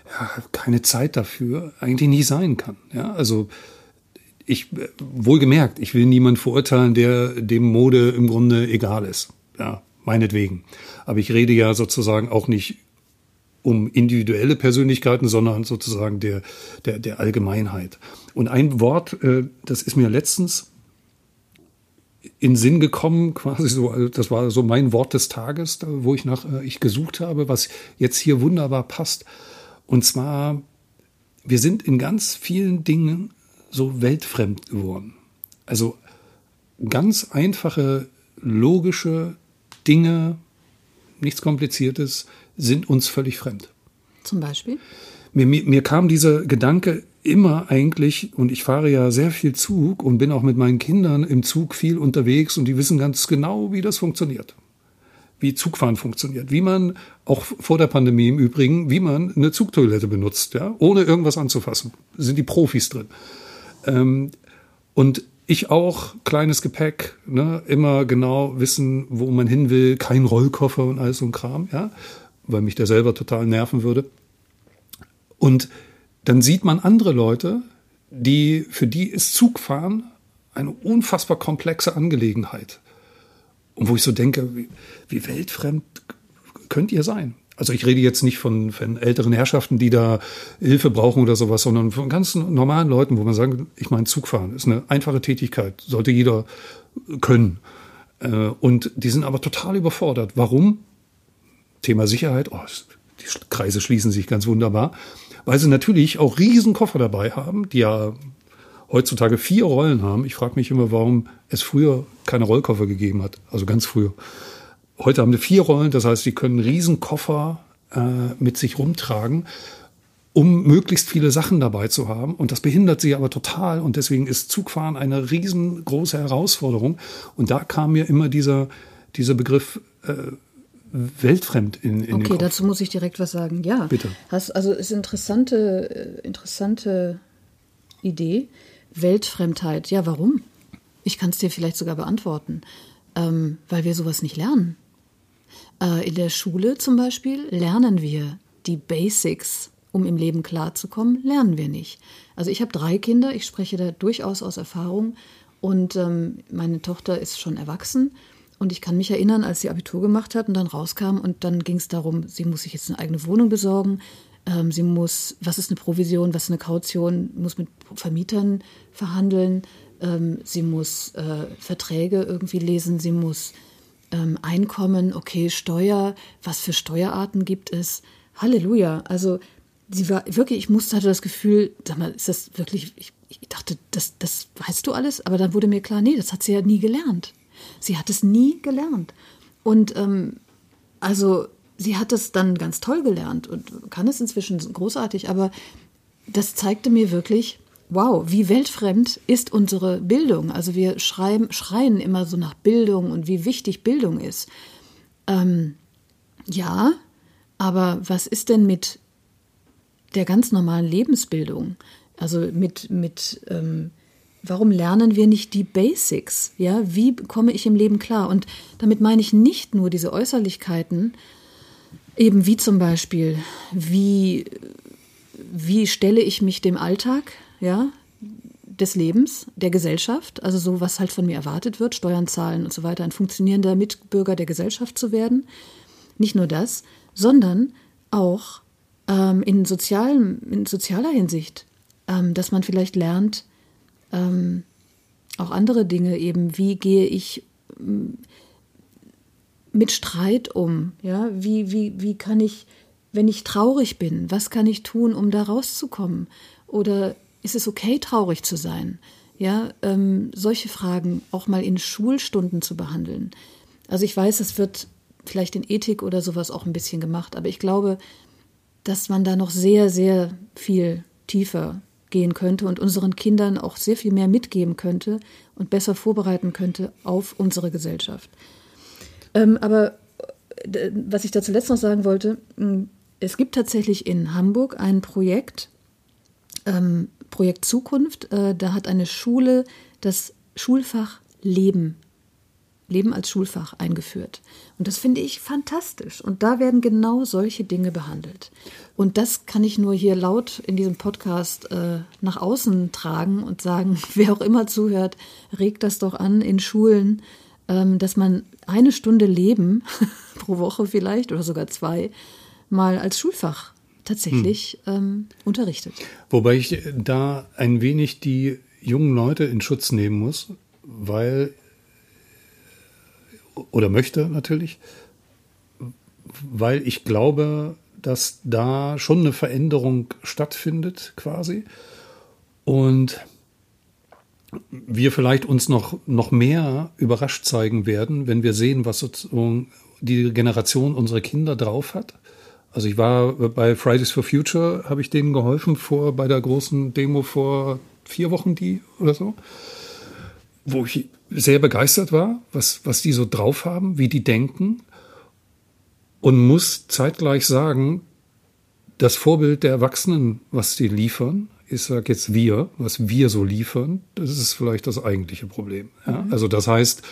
ja, 0.09 0.43
keine 0.51 0.81
Zeit 0.81 1.17
dafür 1.17 1.73
eigentlich 1.79 2.09
nicht 2.09 2.27
sein 2.27 2.57
kann. 2.57 2.77
Ja, 2.93 3.13
also 3.13 3.49
ich 4.45 4.67
wohlgemerkt, 4.99 5.79
ich 5.79 5.93
will 5.93 6.05
niemand 6.05 6.39
verurteilen, 6.39 6.93
der 6.93 7.29
dem 7.29 7.63
Mode 7.63 8.09
im 8.09 8.27
Grunde 8.27 8.67
egal 8.67 9.05
ist. 9.05 9.29
Ja, 9.59 9.83
meinetwegen. 10.05 10.63
Aber 11.05 11.19
ich 11.19 11.31
rede 11.31 11.53
ja 11.53 11.73
sozusagen 11.73 12.29
auch 12.29 12.47
nicht 12.47 12.77
um 13.61 13.89
individuelle 13.91 14.55
Persönlichkeiten, 14.55 15.27
sondern 15.27 15.63
sozusagen 15.63 16.19
der, 16.19 16.41
der, 16.85 16.99
der 16.99 17.19
Allgemeinheit. 17.19 17.99
Und 18.33 18.47
ein 18.47 18.79
Wort, 18.79 19.21
äh, 19.23 19.43
das 19.65 19.81
ist 19.81 19.95
mir 19.95 20.09
letztens 20.09 20.71
in 22.39 22.55
Sinn 22.55 22.79
gekommen, 22.79 23.33
quasi 23.35 23.69
so, 23.69 23.89
also 23.89 24.09
das 24.09 24.31
war 24.31 24.49
so 24.51 24.63
mein 24.63 24.93
Wort 24.93 25.13
des 25.13 25.29
Tages, 25.29 25.79
wo 25.85 26.15
ich 26.15 26.25
nach 26.25 26.45
äh, 26.45 26.65
ich 26.65 26.79
gesucht 26.79 27.19
habe, 27.19 27.47
was 27.47 27.69
jetzt 27.97 28.17
hier 28.17 28.41
wunderbar 28.41 28.83
passt. 28.83 29.25
Und 29.87 30.05
zwar, 30.05 30.61
wir 31.43 31.59
sind 31.59 31.83
in 31.83 31.97
ganz 31.97 32.35
vielen 32.35 32.83
Dingen 32.83 33.33
so 33.71 34.01
weltfremd 34.01 34.69
geworden. 34.69 35.13
Also 35.65 35.97
ganz 36.87 37.29
einfache, 37.31 38.07
logische 38.41 39.35
Dinge, 39.87 40.37
nichts 41.19 41.41
Kompliziertes, 41.41 42.27
sind 42.59 42.89
uns 42.89 43.07
völlig 43.07 43.39
fremd. 43.39 43.69
Zum 44.23 44.39
Beispiel? 44.39 44.77
Mir, 45.33 45.45
mir, 45.45 45.63
mir 45.63 45.81
kam 45.81 46.07
dieser 46.07 46.45
Gedanke 46.45 47.03
immer 47.23 47.69
eigentlich, 47.69 48.31
und 48.35 48.51
ich 48.51 48.63
fahre 48.63 48.89
ja 48.89 49.11
sehr 49.11 49.31
viel 49.31 49.53
Zug 49.53 50.03
und 50.03 50.17
bin 50.17 50.31
auch 50.31 50.43
mit 50.43 50.57
meinen 50.57 50.77
Kindern 50.77 51.23
im 51.23 51.43
Zug 51.43 51.73
viel 51.73 51.97
unterwegs 51.97 52.57
und 52.57 52.65
die 52.65 52.77
wissen 52.77 52.97
ganz 52.97 53.27
genau, 53.27 53.71
wie 53.71 53.81
das 53.81 53.97
funktioniert. 53.97 54.55
Wie 55.39 55.53
Zugfahren 55.53 55.95
funktioniert. 55.95 56.51
Wie 56.51 56.61
man, 56.61 56.97
auch 57.23 57.43
vor 57.43 57.77
der 57.77 57.87
Pandemie 57.87 58.27
im 58.27 58.39
Übrigen, 58.39 58.89
wie 58.89 58.99
man 58.99 59.33
eine 59.35 59.51
Zugtoilette 59.51 60.07
benutzt, 60.07 60.53
ja, 60.53 60.75
ohne 60.79 61.03
irgendwas 61.03 61.37
anzufassen. 61.37 61.93
Da 62.17 62.23
sind 62.23 62.37
die 62.37 62.43
Profis 62.43 62.89
drin. 62.89 63.07
Ähm, 63.85 64.31
und 64.93 65.23
ich 65.45 65.69
auch, 65.69 66.15
kleines 66.25 66.61
Gepäck, 66.61 67.15
ne, 67.25 67.63
immer 67.67 68.05
genau 68.05 68.59
wissen, 68.59 69.07
wo 69.09 69.31
man 69.31 69.47
hin 69.47 69.69
will, 69.69 69.95
kein 69.97 70.25
Rollkoffer 70.25 70.83
und 70.83 70.99
alles 70.99 71.19
so 71.19 71.25
ein 71.25 71.31
Kram, 71.31 71.69
ja 71.71 71.91
weil 72.49 72.61
mich 72.61 72.75
der 72.75 72.87
selber 72.87 73.13
total 73.13 73.45
nerven 73.45 73.83
würde. 73.83 74.05
Und 75.37 75.69
dann 76.25 76.41
sieht 76.41 76.65
man 76.65 76.79
andere 76.79 77.13
Leute, 77.13 77.61
die, 78.11 78.65
für 78.69 78.87
die 78.87 79.07
ist 79.07 79.33
Zugfahren 79.33 80.03
eine 80.53 80.71
unfassbar 80.71 81.37
komplexe 81.39 81.95
Angelegenheit. 81.95 82.79
Und 83.75 83.87
wo 83.87 83.95
ich 83.95 84.03
so 84.03 84.11
denke, 84.11 84.55
wie, 84.55 84.69
wie 85.07 85.25
weltfremd 85.27 85.83
könnt 86.67 86.91
ihr 86.91 87.03
sein? 87.03 87.35
Also 87.55 87.73
ich 87.73 87.85
rede 87.85 87.99
jetzt 87.99 88.23
nicht 88.23 88.37
von, 88.37 88.71
von 88.71 88.97
älteren 88.97 89.33
Herrschaften, 89.33 89.77
die 89.77 89.89
da 89.89 90.19
Hilfe 90.59 90.89
brauchen 90.89 91.21
oder 91.21 91.35
sowas, 91.35 91.61
sondern 91.61 91.91
von 91.91 92.09
ganz 92.09 92.35
normalen 92.35 92.87
Leuten, 92.87 93.17
wo 93.17 93.23
man 93.23 93.33
sagt, 93.33 93.55
ich 93.75 93.89
meine, 93.89 94.05
Zugfahren 94.05 94.55
ist 94.55 94.65
eine 94.65 94.83
einfache 94.87 95.21
Tätigkeit, 95.21 95.81
sollte 95.85 96.11
jeder 96.11 96.45
können. 97.21 97.59
Äh, 98.19 98.51
und 98.59 98.91
die 98.95 99.09
sind 99.09 99.23
aber 99.23 99.41
total 99.41 99.75
überfordert. 99.75 100.31
Warum? 100.35 100.79
Thema 101.81 102.07
Sicherheit, 102.07 102.51
oh, 102.51 102.59
die 103.19 103.25
Kreise 103.49 103.81
schließen 103.81 104.11
sich 104.11 104.27
ganz 104.27 104.47
wunderbar, 104.47 104.91
weil 105.45 105.59
sie 105.59 105.67
natürlich 105.67 106.19
auch 106.19 106.39
riesen 106.39 106.73
Koffer 106.73 106.99
dabei 106.99 107.31
haben, 107.31 107.69
die 107.69 107.79
ja 107.79 108.13
heutzutage 108.91 109.37
vier 109.37 109.65
Rollen 109.65 110.01
haben. 110.01 110.25
Ich 110.25 110.35
frage 110.35 110.55
mich 110.55 110.71
immer, 110.71 110.91
warum 110.91 111.27
es 111.49 111.61
früher 111.61 112.05
keine 112.25 112.45
Rollkoffer 112.45 112.87
gegeben 112.87 113.21
hat, 113.23 113.39
also 113.51 113.65
ganz 113.65 113.85
früher. 113.85 114.13
Heute 114.97 115.21
haben 115.21 115.31
wir 115.31 115.39
vier 115.39 115.61
Rollen, 115.61 115.91
das 115.91 116.05
heißt, 116.05 116.25
die 116.25 116.33
können 116.33 116.59
riesen 116.59 116.99
Koffer 116.99 117.61
äh, 117.91 118.33
mit 118.39 118.57
sich 118.57 118.77
rumtragen, 118.77 119.45
um 120.33 120.63
möglichst 120.63 121.09
viele 121.09 121.31
Sachen 121.31 121.59
dabei 121.59 121.87
zu 121.87 122.07
haben. 122.07 122.35
Und 122.35 122.51
das 122.51 122.61
behindert 122.61 123.01
sie 123.01 123.15
aber 123.15 123.29
total. 123.29 123.79
Und 123.79 123.95
deswegen 123.95 124.27
ist 124.27 124.51
Zugfahren 124.51 124.97
eine 124.97 125.31
riesengroße 125.31 126.17
Herausforderung. 126.17 126.97
Und 127.35 127.49
da 127.49 127.59
kam 127.59 127.93
mir 127.93 128.09
immer 128.09 128.29
dieser, 128.29 128.67
dieser 129.15 129.33
Begriff 129.33 129.79
äh, 130.03 130.33
weltfremd 130.91 131.77
in, 131.83 132.03
in 132.03 132.15
Okay, 132.15 132.37
dazu 132.37 132.65
muss 132.65 132.81
ich 132.81 132.89
direkt 132.89 133.19
was 133.19 133.31
sagen. 133.31 133.63
Ja, 133.63 133.85
bitte. 133.87 134.09
Hast, 134.29 134.55
also 134.55 134.73
ist 134.73 134.91
interessante, 134.91 136.19
äh, 136.21 136.27
interessante 136.27 137.19
Idee. 138.01 138.49
Weltfremdheit. 138.93 139.91
Ja, 139.91 140.05
warum? 140.05 140.41
Ich 141.03 141.17
kann 141.17 141.29
es 141.29 141.37
dir 141.37 141.51
vielleicht 141.51 141.77
sogar 141.77 141.95
beantworten. 141.95 142.61
Ähm, 143.15 143.57
weil 143.67 143.83
wir 143.83 143.95
sowas 143.95 144.21
nicht 144.21 144.37
lernen. 144.37 144.77
Äh, 145.81 146.07
in 146.07 146.15
der 146.15 146.29
Schule 146.29 146.77
zum 146.77 146.95
Beispiel 146.95 147.47
lernen 147.49 148.01
wir 148.01 148.37
die 148.65 148.77
Basics, 148.77 149.71
um 149.91 150.05
im 150.05 150.17
Leben 150.17 150.43
klarzukommen, 150.43 151.23
lernen 151.23 151.57
wir 151.57 151.69
nicht. 151.69 151.99
Also 152.35 152.51
ich 152.51 152.61
habe 152.61 152.71
drei 152.71 152.97
Kinder, 152.97 153.33
ich 153.33 153.45
spreche 153.45 153.77
da 153.77 153.91
durchaus 153.91 154.43
aus 154.43 154.57
Erfahrung 154.57 155.15
und 155.61 155.95
ähm, 155.95 156.39
meine 156.51 156.81
Tochter 156.81 157.19
ist 157.19 157.39
schon 157.39 157.57
erwachsen 157.57 158.11
und 158.59 158.71
ich 158.73 158.81
kann 158.81 158.97
mich 158.97 159.09
erinnern, 159.09 159.43
als 159.43 159.61
sie 159.61 159.69
Abitur 159.69 160.01
gemacht 160.01 160.35
hat 160.35 160.47
und 160.49 160.53
dann 160.53 160.67
rauskam 160.67 161.17
und 161.17 161.43
dann 161.43 161.63
ging 161.63 161.77
es 161.77 161.87
darum, 161.87 162.27
sie 162.27 162.45
muss 162.45 162.63
sich 162.63 162.73
jetzt 162.73 162.89
eine 162.89 162.99
eigene 162.99 163.25
Wohnung 163.25 163.49
besorgen. 163.49 163.99
Ähm, 164.45 164.71
sie 164.71 164.83
muss, 164.83 165.37
was 165.41 165.57
ist 165.57 165.71
eine 165.71 165.79
Provision, 165.79 166.33
was 166.33 166.43
ist 166.43 166.49
eine 166.49 166.57
Kaution, 166.57 167.31
muss 167.35 167.57
mit 167.57 167.69
Vermietern 167.95 168.61
verhandeln. 168.91 169.63
Ähm, 170.01 170.39
sie 170.43 170.61
muss 170.61 171.15
äh, 171.15 171.47
Verträge 171.57 172.23
irgendwie 172.23 172.59
lesen. 172.59 172.99
Sie 172.99 173.13
muss 173.13 173.53
ähm, 174.11 174.37
Einkommen, 174.41 175.13
okay, 175.13 175.49
Steuer, 175.49 176.15
was 176.43 176.59
für 176.59 176.73
Steuerarten 176.73 177.45
gibt 177.45 177.71
es. 177.71 178.01
Halleluja. 178.35 179.03
Also 179.07 179.39
sie 179.89 180.09
war 180.09 180.23
wirklich, 180.27 180.59
ich 180.59 180.69
musste, 180.69 180.97
hatte 180.97 181.07
das 181.07 181.21
Gefühl, 181.21 181.71
sag 181.87 181.97
mal, 181.97 182.11
ist 182.11 182.27
das 182.27 182.51
wirklich, 182.55 182.93
ich, 182.97 183.13
ich 183.29 183.47
dachte, 183.47 183.77
das, 183.91 184.15
das 184.19 184.47
weißt 184.67 184.85
du 184.85 184.91
alles, 184.91 185.25
aber 185.25 185.37
dann 185.37 185.53
wurde 185.53 185.67
mir 185.67 185.81
klar, 185.81 186.01
nee, 186.01 186.15
das 186.17 186.33
hat 186.33 186.43
sie 186.43 186.53
ja 186.53 186.61
nie 186.61 186.79
gelernt. 186.79 187.33
Sie 187.79 187.97
hat 187.97 188.09
es 188.09 188.23
nie 188.23 188.61
gelernt. 188.61 189.13
Und 189.63 189.95
ähm, 189.95 190.37
also 190.99 191.47
sie 191.77 191.97
hat 191.97 192.11
es 192.11 192.31
dann 192.31 192.55
ganz 192.55 192.79
toll 192.79 193.03
gelernt 193.03 193.47
und 193.47 193.89
kann 193.89 194.07
es 194.07 194.21
inzwischen 194.21 194.57
großartig, 194.73 195.29
aber 195.29 195.51
das 196.27 196.55
zeigte 196.55 196.89
mir 196.89 197.11
wirklich, 197.11 197.59
wow, 197.89 198.23
wie 198.27 198.49
weltfremd 198.49 199.19
ist 199.25 199.51
unsere 199.51 199.99
Bildung. 199.99 200.51
Also 200.51 200.75
wir 200.75 200.99
schreiben, 200.99 201.51
schreien 201.51 201.99
immer 201.99 202.25
so 202.25 202.37
nach 202.37 202.53
Bildung 202.53 203.11
und 203.11 203.27
wie 203.27 203.45
wichtig 203.45 203.83
Bildung 203.83 204.19
ist. 204.19 204.49
Ähm, 205.25 205.75
ja, 206.45 206.93
aber 207.57 207.99
was 208.03 208.27
ist 208.27 208.49
denn 208.49 208.65
mit 208.65 208.99
der 210.15 210.25
ganz 210.25 210.51
normalen 210.51 210.85
Lebensbildung? 210.85 211.77
Also 212.17 212.39
mit, 212.51 212.89
mit 212.89 213.41
ähm, 213.47 213.91
warum 214.43 214.71
lernen 214.71 215.15
wir 215.15 215.27
nicht 215.27 215.53
die 215.53 215.63
Basics? 215.63 216.53
Ja, 216.57 216.81
wie 216.83 217.15
komme 217.15 217.51
ich 217.51 217.65
im 217.65 217.75
Leben 217.75 217.99
klar? 217.99 218.29
Und 218.29 218.45
damit 218.77 219.01
meine 219.01 219.21
ich 219.21 219.33
nicht 219.33 219.75
nur 219.75 219.89
diese 219.89 220.13
Äußerlichkeiten, 220.13 221.13
eben 222.17 222.45
wie 222.45 222.57
zum 222.57 222.79
Beispiel, 222.79 223.37
wie, 223.71 224.45
wie 225.51 225.87
stelle 225.87 226.21
ich 226.21 226.41
mich 226.41 226.61
dem 226.61 226.77
Alltag, 226.77 227.31
ja, 227.59 227.89
des 228.79 228.95
Lebens, 228.95 229.47
der 229.55 229.69
Gesellschaft, 229.69 230.41
also 230.43 230.57
so, 230.57 230.79
was 230.79 230.99
halt 230.99 231.11
von 231.11 231.25
mir 231.25 231.35
erwartet 231.35 231.79
wird, 231.79 231.95
Steuern 231.95 232.27
zahlen 232.27 232.63
und 232.63 232.73
so 232.73 232.83
weiter, 232.83 233.03
ein 233.03 233.11
funktionierender 233.11 233.75
Mitbürger 233.75 234.35
der 234.35 234.45
Gesellschaft 234.45 234.97
zu 234.97 235.11
werden. 235.11 235.47
Nicht 236.17 236.35
nur 236.35 236.47
das, 236.47 236.83
sondern 237.13 237.73
auch 238.11 238.61
ähm, 239.07 239.43
in, 239.43 239.65
sozialem, 239.65 240.39
in 240.49 240.65
sozialer 240.65 241.09
Hinsicht, 241.09 241.65
ähm, 242.07 242.33
dass 242.33 242.51
man 242.51 242.63
vielleicht 242.63 242.95
lernt, 242.95 243.45
ähm, 244.11 244.63
auch 245.37 245.51
andere 245.51 245.85
Dinge 245.85 246.17
eben, 246.17 246.57
wie 246.57 246.75
gehe 246.75 247.05
ich 247.05 247.43
mm, 247.77 248.13
mit 249.71 249.91
Streit 249.91 250.53
um, 250.55 250.93
ja, 251.01 251.29
wie, 251.31 251.71
wie, 251.71 251.93
wie 252.01 252.15
kann 252.15 252.39
ich, 252.39 252.65
wenn 253.11 253.27
ich 253.27 253.43
traurig 253.43 253.99
bin, 253.99 254.29
was 254.31 254.49
kann 254.49 254.65
ich 254.65 254.83
tun, 254.83 255.13
um 255.13 255.31
da 255.31 255.43
rauszukommen? 255.43 256.27
Oder 256.67 257.15
ist 257.41 257.55
es 257.55 257.67
okay, 257.67 257.99
traurig 257.99 258.43
zu 258.43 258.55
sein? 258.55 258.99
Ja, 259.37 259.69
ähm, 259.81 260.31
solche 260.35 260.67
Fragen 260.67 261.21
auch 261.31 261.47
mal 261.47 261.63
in 261.63 261.77
Schulstunden 261.77 262.61
zu 262.61 262.75
behandeln. 262.75 263.31
Also 263.87 264.03
ich 264.03 264.15
weiß, 264.15 264.41
es 264.41 264.57
wird 264.57 264.87
vielleicht 265.25 265.55
in 265.55 265.65
Ethik 265.67 266.03
oder 266.03 266.21
sowas 266.21 266.51
auch 266.51 266.65
ein 266.65 266.73
bisschen 266.73 266.99
gemacht, 266.99 267.35
aber 267.35 267.47
ich 267.47 267.59
glaube, 267.59 267.97
dass 268.83 269.07
man 269.07 269.23
da 269.23 269.35
noch 269.35 269.49
sehr, 269.49 269.89
sehr 269.89 270.37
viel 270.55 271.03
tiefer 271.27 271.81
gehen 272.09 272.33
könnte 272.33 272.65
und 272.65 272.79
unseren 272.79 273.15
Kindern 273.15 273.57
auch 273.57 273.77
sehr 273.77 273.95
viel 273.95 274.11
mehr 274.11 274.27
mitgeben 274.27 274.75
könnte 274.77 275.19
und 275.55 275.69
besser 275.69 275.95
vorbereiten 275.95 276.53
könnte 276.53 276.91
auf 277.03 277.35
unsere 277.37 277.71
Gesellschaft. 277.71 278.29
Ähm, 279.33 279.57
aber 279.57 279.97
äh, 280.63 280.91
was 280.93 281.25
ich 281.25 281.31
da 281.31 281.41
zuletzt 281.41 281.69
noch 281.69 281.77
sagen 281.77 282.03
wollte, 282.03 282.37
es 283.19 283.37
gibt 283.37 283.55
tatsächlich 283.55 284.07
in 284.07 284.33
Hamburg 284.33 284.79
ein 284.79 285.01
Projekt, 285.01 285.69
ähm, 286.65 287.09
Projekt 287.29 287.65
Zukunft. 287.65 288.31
Äh, 288.33 288.55
da 288.55 288.73
hat 288.73 288.87
eine 288.87 289.05
Schule 289.05 289.65
das 290.01 290.33
Schulfach 290.55 291.21
Leben 291.41 291.95
Leben 292.89 293.13
als 293.13 293.29
Schulfach 293.29 293.73
eingeführt. 293.77 294.41
Und 294.79 294.87
das 294.87 294.97
finde 294.97 295.19
ich 295.19 295.41
fantastisch. 295.41 296.21
Und 296.21 296.41
da 296.41 296.57
werden 296.57 296.79
genau 296.79 297.25
solche 297.25 297.65
Dinge 297.65 297.91
behandelt. 297.91 298.49
Und 298.95 299.17
das 299.17 299.45
kann 299.45 299.63
ich 299.65 299.77
nur 299.77 299.93
hier 299.93 300.15
laut 300.15 300.63
in 300.65 300.77
diesem 300.77 300.95
Podcast 300.95 301.69
äh, 301.69 301.99
nach 302.21 302.37
außen 302.37 302.93
tragen 302.93 303.43
und 303.43 303.61
sagen, 303.61 303.99
wer 304.15 304.31
auch 304.31 304.41
immer 304.41 304.67
zuhört, 304.67 305.17
regt 305.57 305.83
das 305.83 305.99
doch 305.99 306.13
an 306.13 306.41
in 306.41 306.59
Schulen, 306.59 307.21
ähm, 307.67 307.99
dass 307.99 308.15
man 308.15 308.43
eine 308.67 308.93
Stunde 308.93 309.25
Leben 309.25 309.83
pro 310.35 310.57
Woche 310.59 310.87
vielleicht 310.87 311.33
oder 311.33 311.43
sogar 311.43 311.67
zwei 311.67 312.09
mal 312.69 312.99
als 312.99 313.19
Schulfach 313.19 313.73
tatsächlich 314.05 314.79
hm. 314.85 314.95
ähm, 314.95 315.27
unterrichtet. 315.43 315.93
Wobei 316.29 316.55
ich 316.55 316.81
da 316.97 317.49
ein 317.57 317.81
wenig 317.81 318.21
die 318.21 318.59
jungen 318.81 319.13
Leute 319.13 319.43
in 319.43 319.59
Schutz 319.59 319.91
nehmen 319.91 320.19
muss, 320.19 320.53
weil 320.83 321.53
oder 323.71 323.89
möchte 323.89 324.27
natürlich, 324.27 324.79
weil 326.49 326.87
ich 326.87 327.03
glaube, 327.03 327.75
dass 328.01 328.39
da 328.43 328.97
schon 328.97 329.19
eine 329.19 329.33
Veränderung 329.33 330.13
stattfindet 330.23 331.13
quasi 331.15 331.65
und 332.65 333.19
wir 334.71 335.11
vielleicht 335.11 335.45
uns 335.45 335.69
noch, 335.69 335.99
noch 336.05 336.31
mehr 336.31 336.91
überrascht 336.97 337.45
zeigen 337.45 337.85
werden, 337.85 338.27
wenn 338.27 338.43
wir 338.43 338.53
sehen, 338.53 338.85
was 338.85 338.99
sozusagen 338.99 339.67
die 340.01 340.31
Generation 340.33 340.95
unserer 340.95 341.21
Kinder 341.21 341.55
drauf 341.55 341.93
hat. 341.93 342.13
Also 342.71 342.87
ich 342.87 342.97
war 342.97 343.33
bei 343.33 343.75
Fridays 343.75 344.11
for 344.11 344.23
Future, 344.23 344.85
habe 344.87 345.01
ich 345.01 345.09
denen 345.09 345.33
geholfen 345.33 345.75
vor 345.75 346.15
bei 346.15 346.27
der 346.27 346.39
großen 346.39 346.93
Demo 346.93 347.21
vor 347.21 347.79
vier 348.05 348.31
Wochen 348.31 348.55
die 348.55 348.81
oder 348.99 349.13
so, 349.13 349.33
wo 350.71 350.85
ich 350.85 351.09
sehr 351.29 351.59
begeistert 351.59 352.11
war, 352.11 352.41
was, 352.51 352.81
was 352.83 353.01
die 353.01 353.11
so 353.11 353.25
drauf 353.29 353.65
haben, 353.65 353.97
wie 353.97 354.09
die 354.09 354.23
denken 354.23 354.81
und 356.21 356.37
muss 356.37 356.87
zeitgleich 356.87 357.45
sagen, 357.45 358.01
das 358.97 359.15
Vorbild 359.15 359.63
der 359.63 359.71
Erwachsenen, 359.71 360.41
was 360.51 360.75
die 360.75 360.87
liefern, 360.87 361.49
ich 361.69 361.83
sage 361.83 362.11
jetzt 362.11 362.33
wir, 362.33 362.69
was 362.77 363.07
wir 363.07 363.29
so 363.29 363.43
liefern, 363.43 364.01
das 364.15 364.31
ist 364.31 364.53
vielleicht 364.53 364.87
das 364.87 365.03
eigentliche 365.03 365.45
Problem. 365.45 365.89
Ja? 366.05 366.23
Mhm. 366.23 366.33
Also 366.33 366.47
das 366.47 366.67
heißt, 366.67 367.03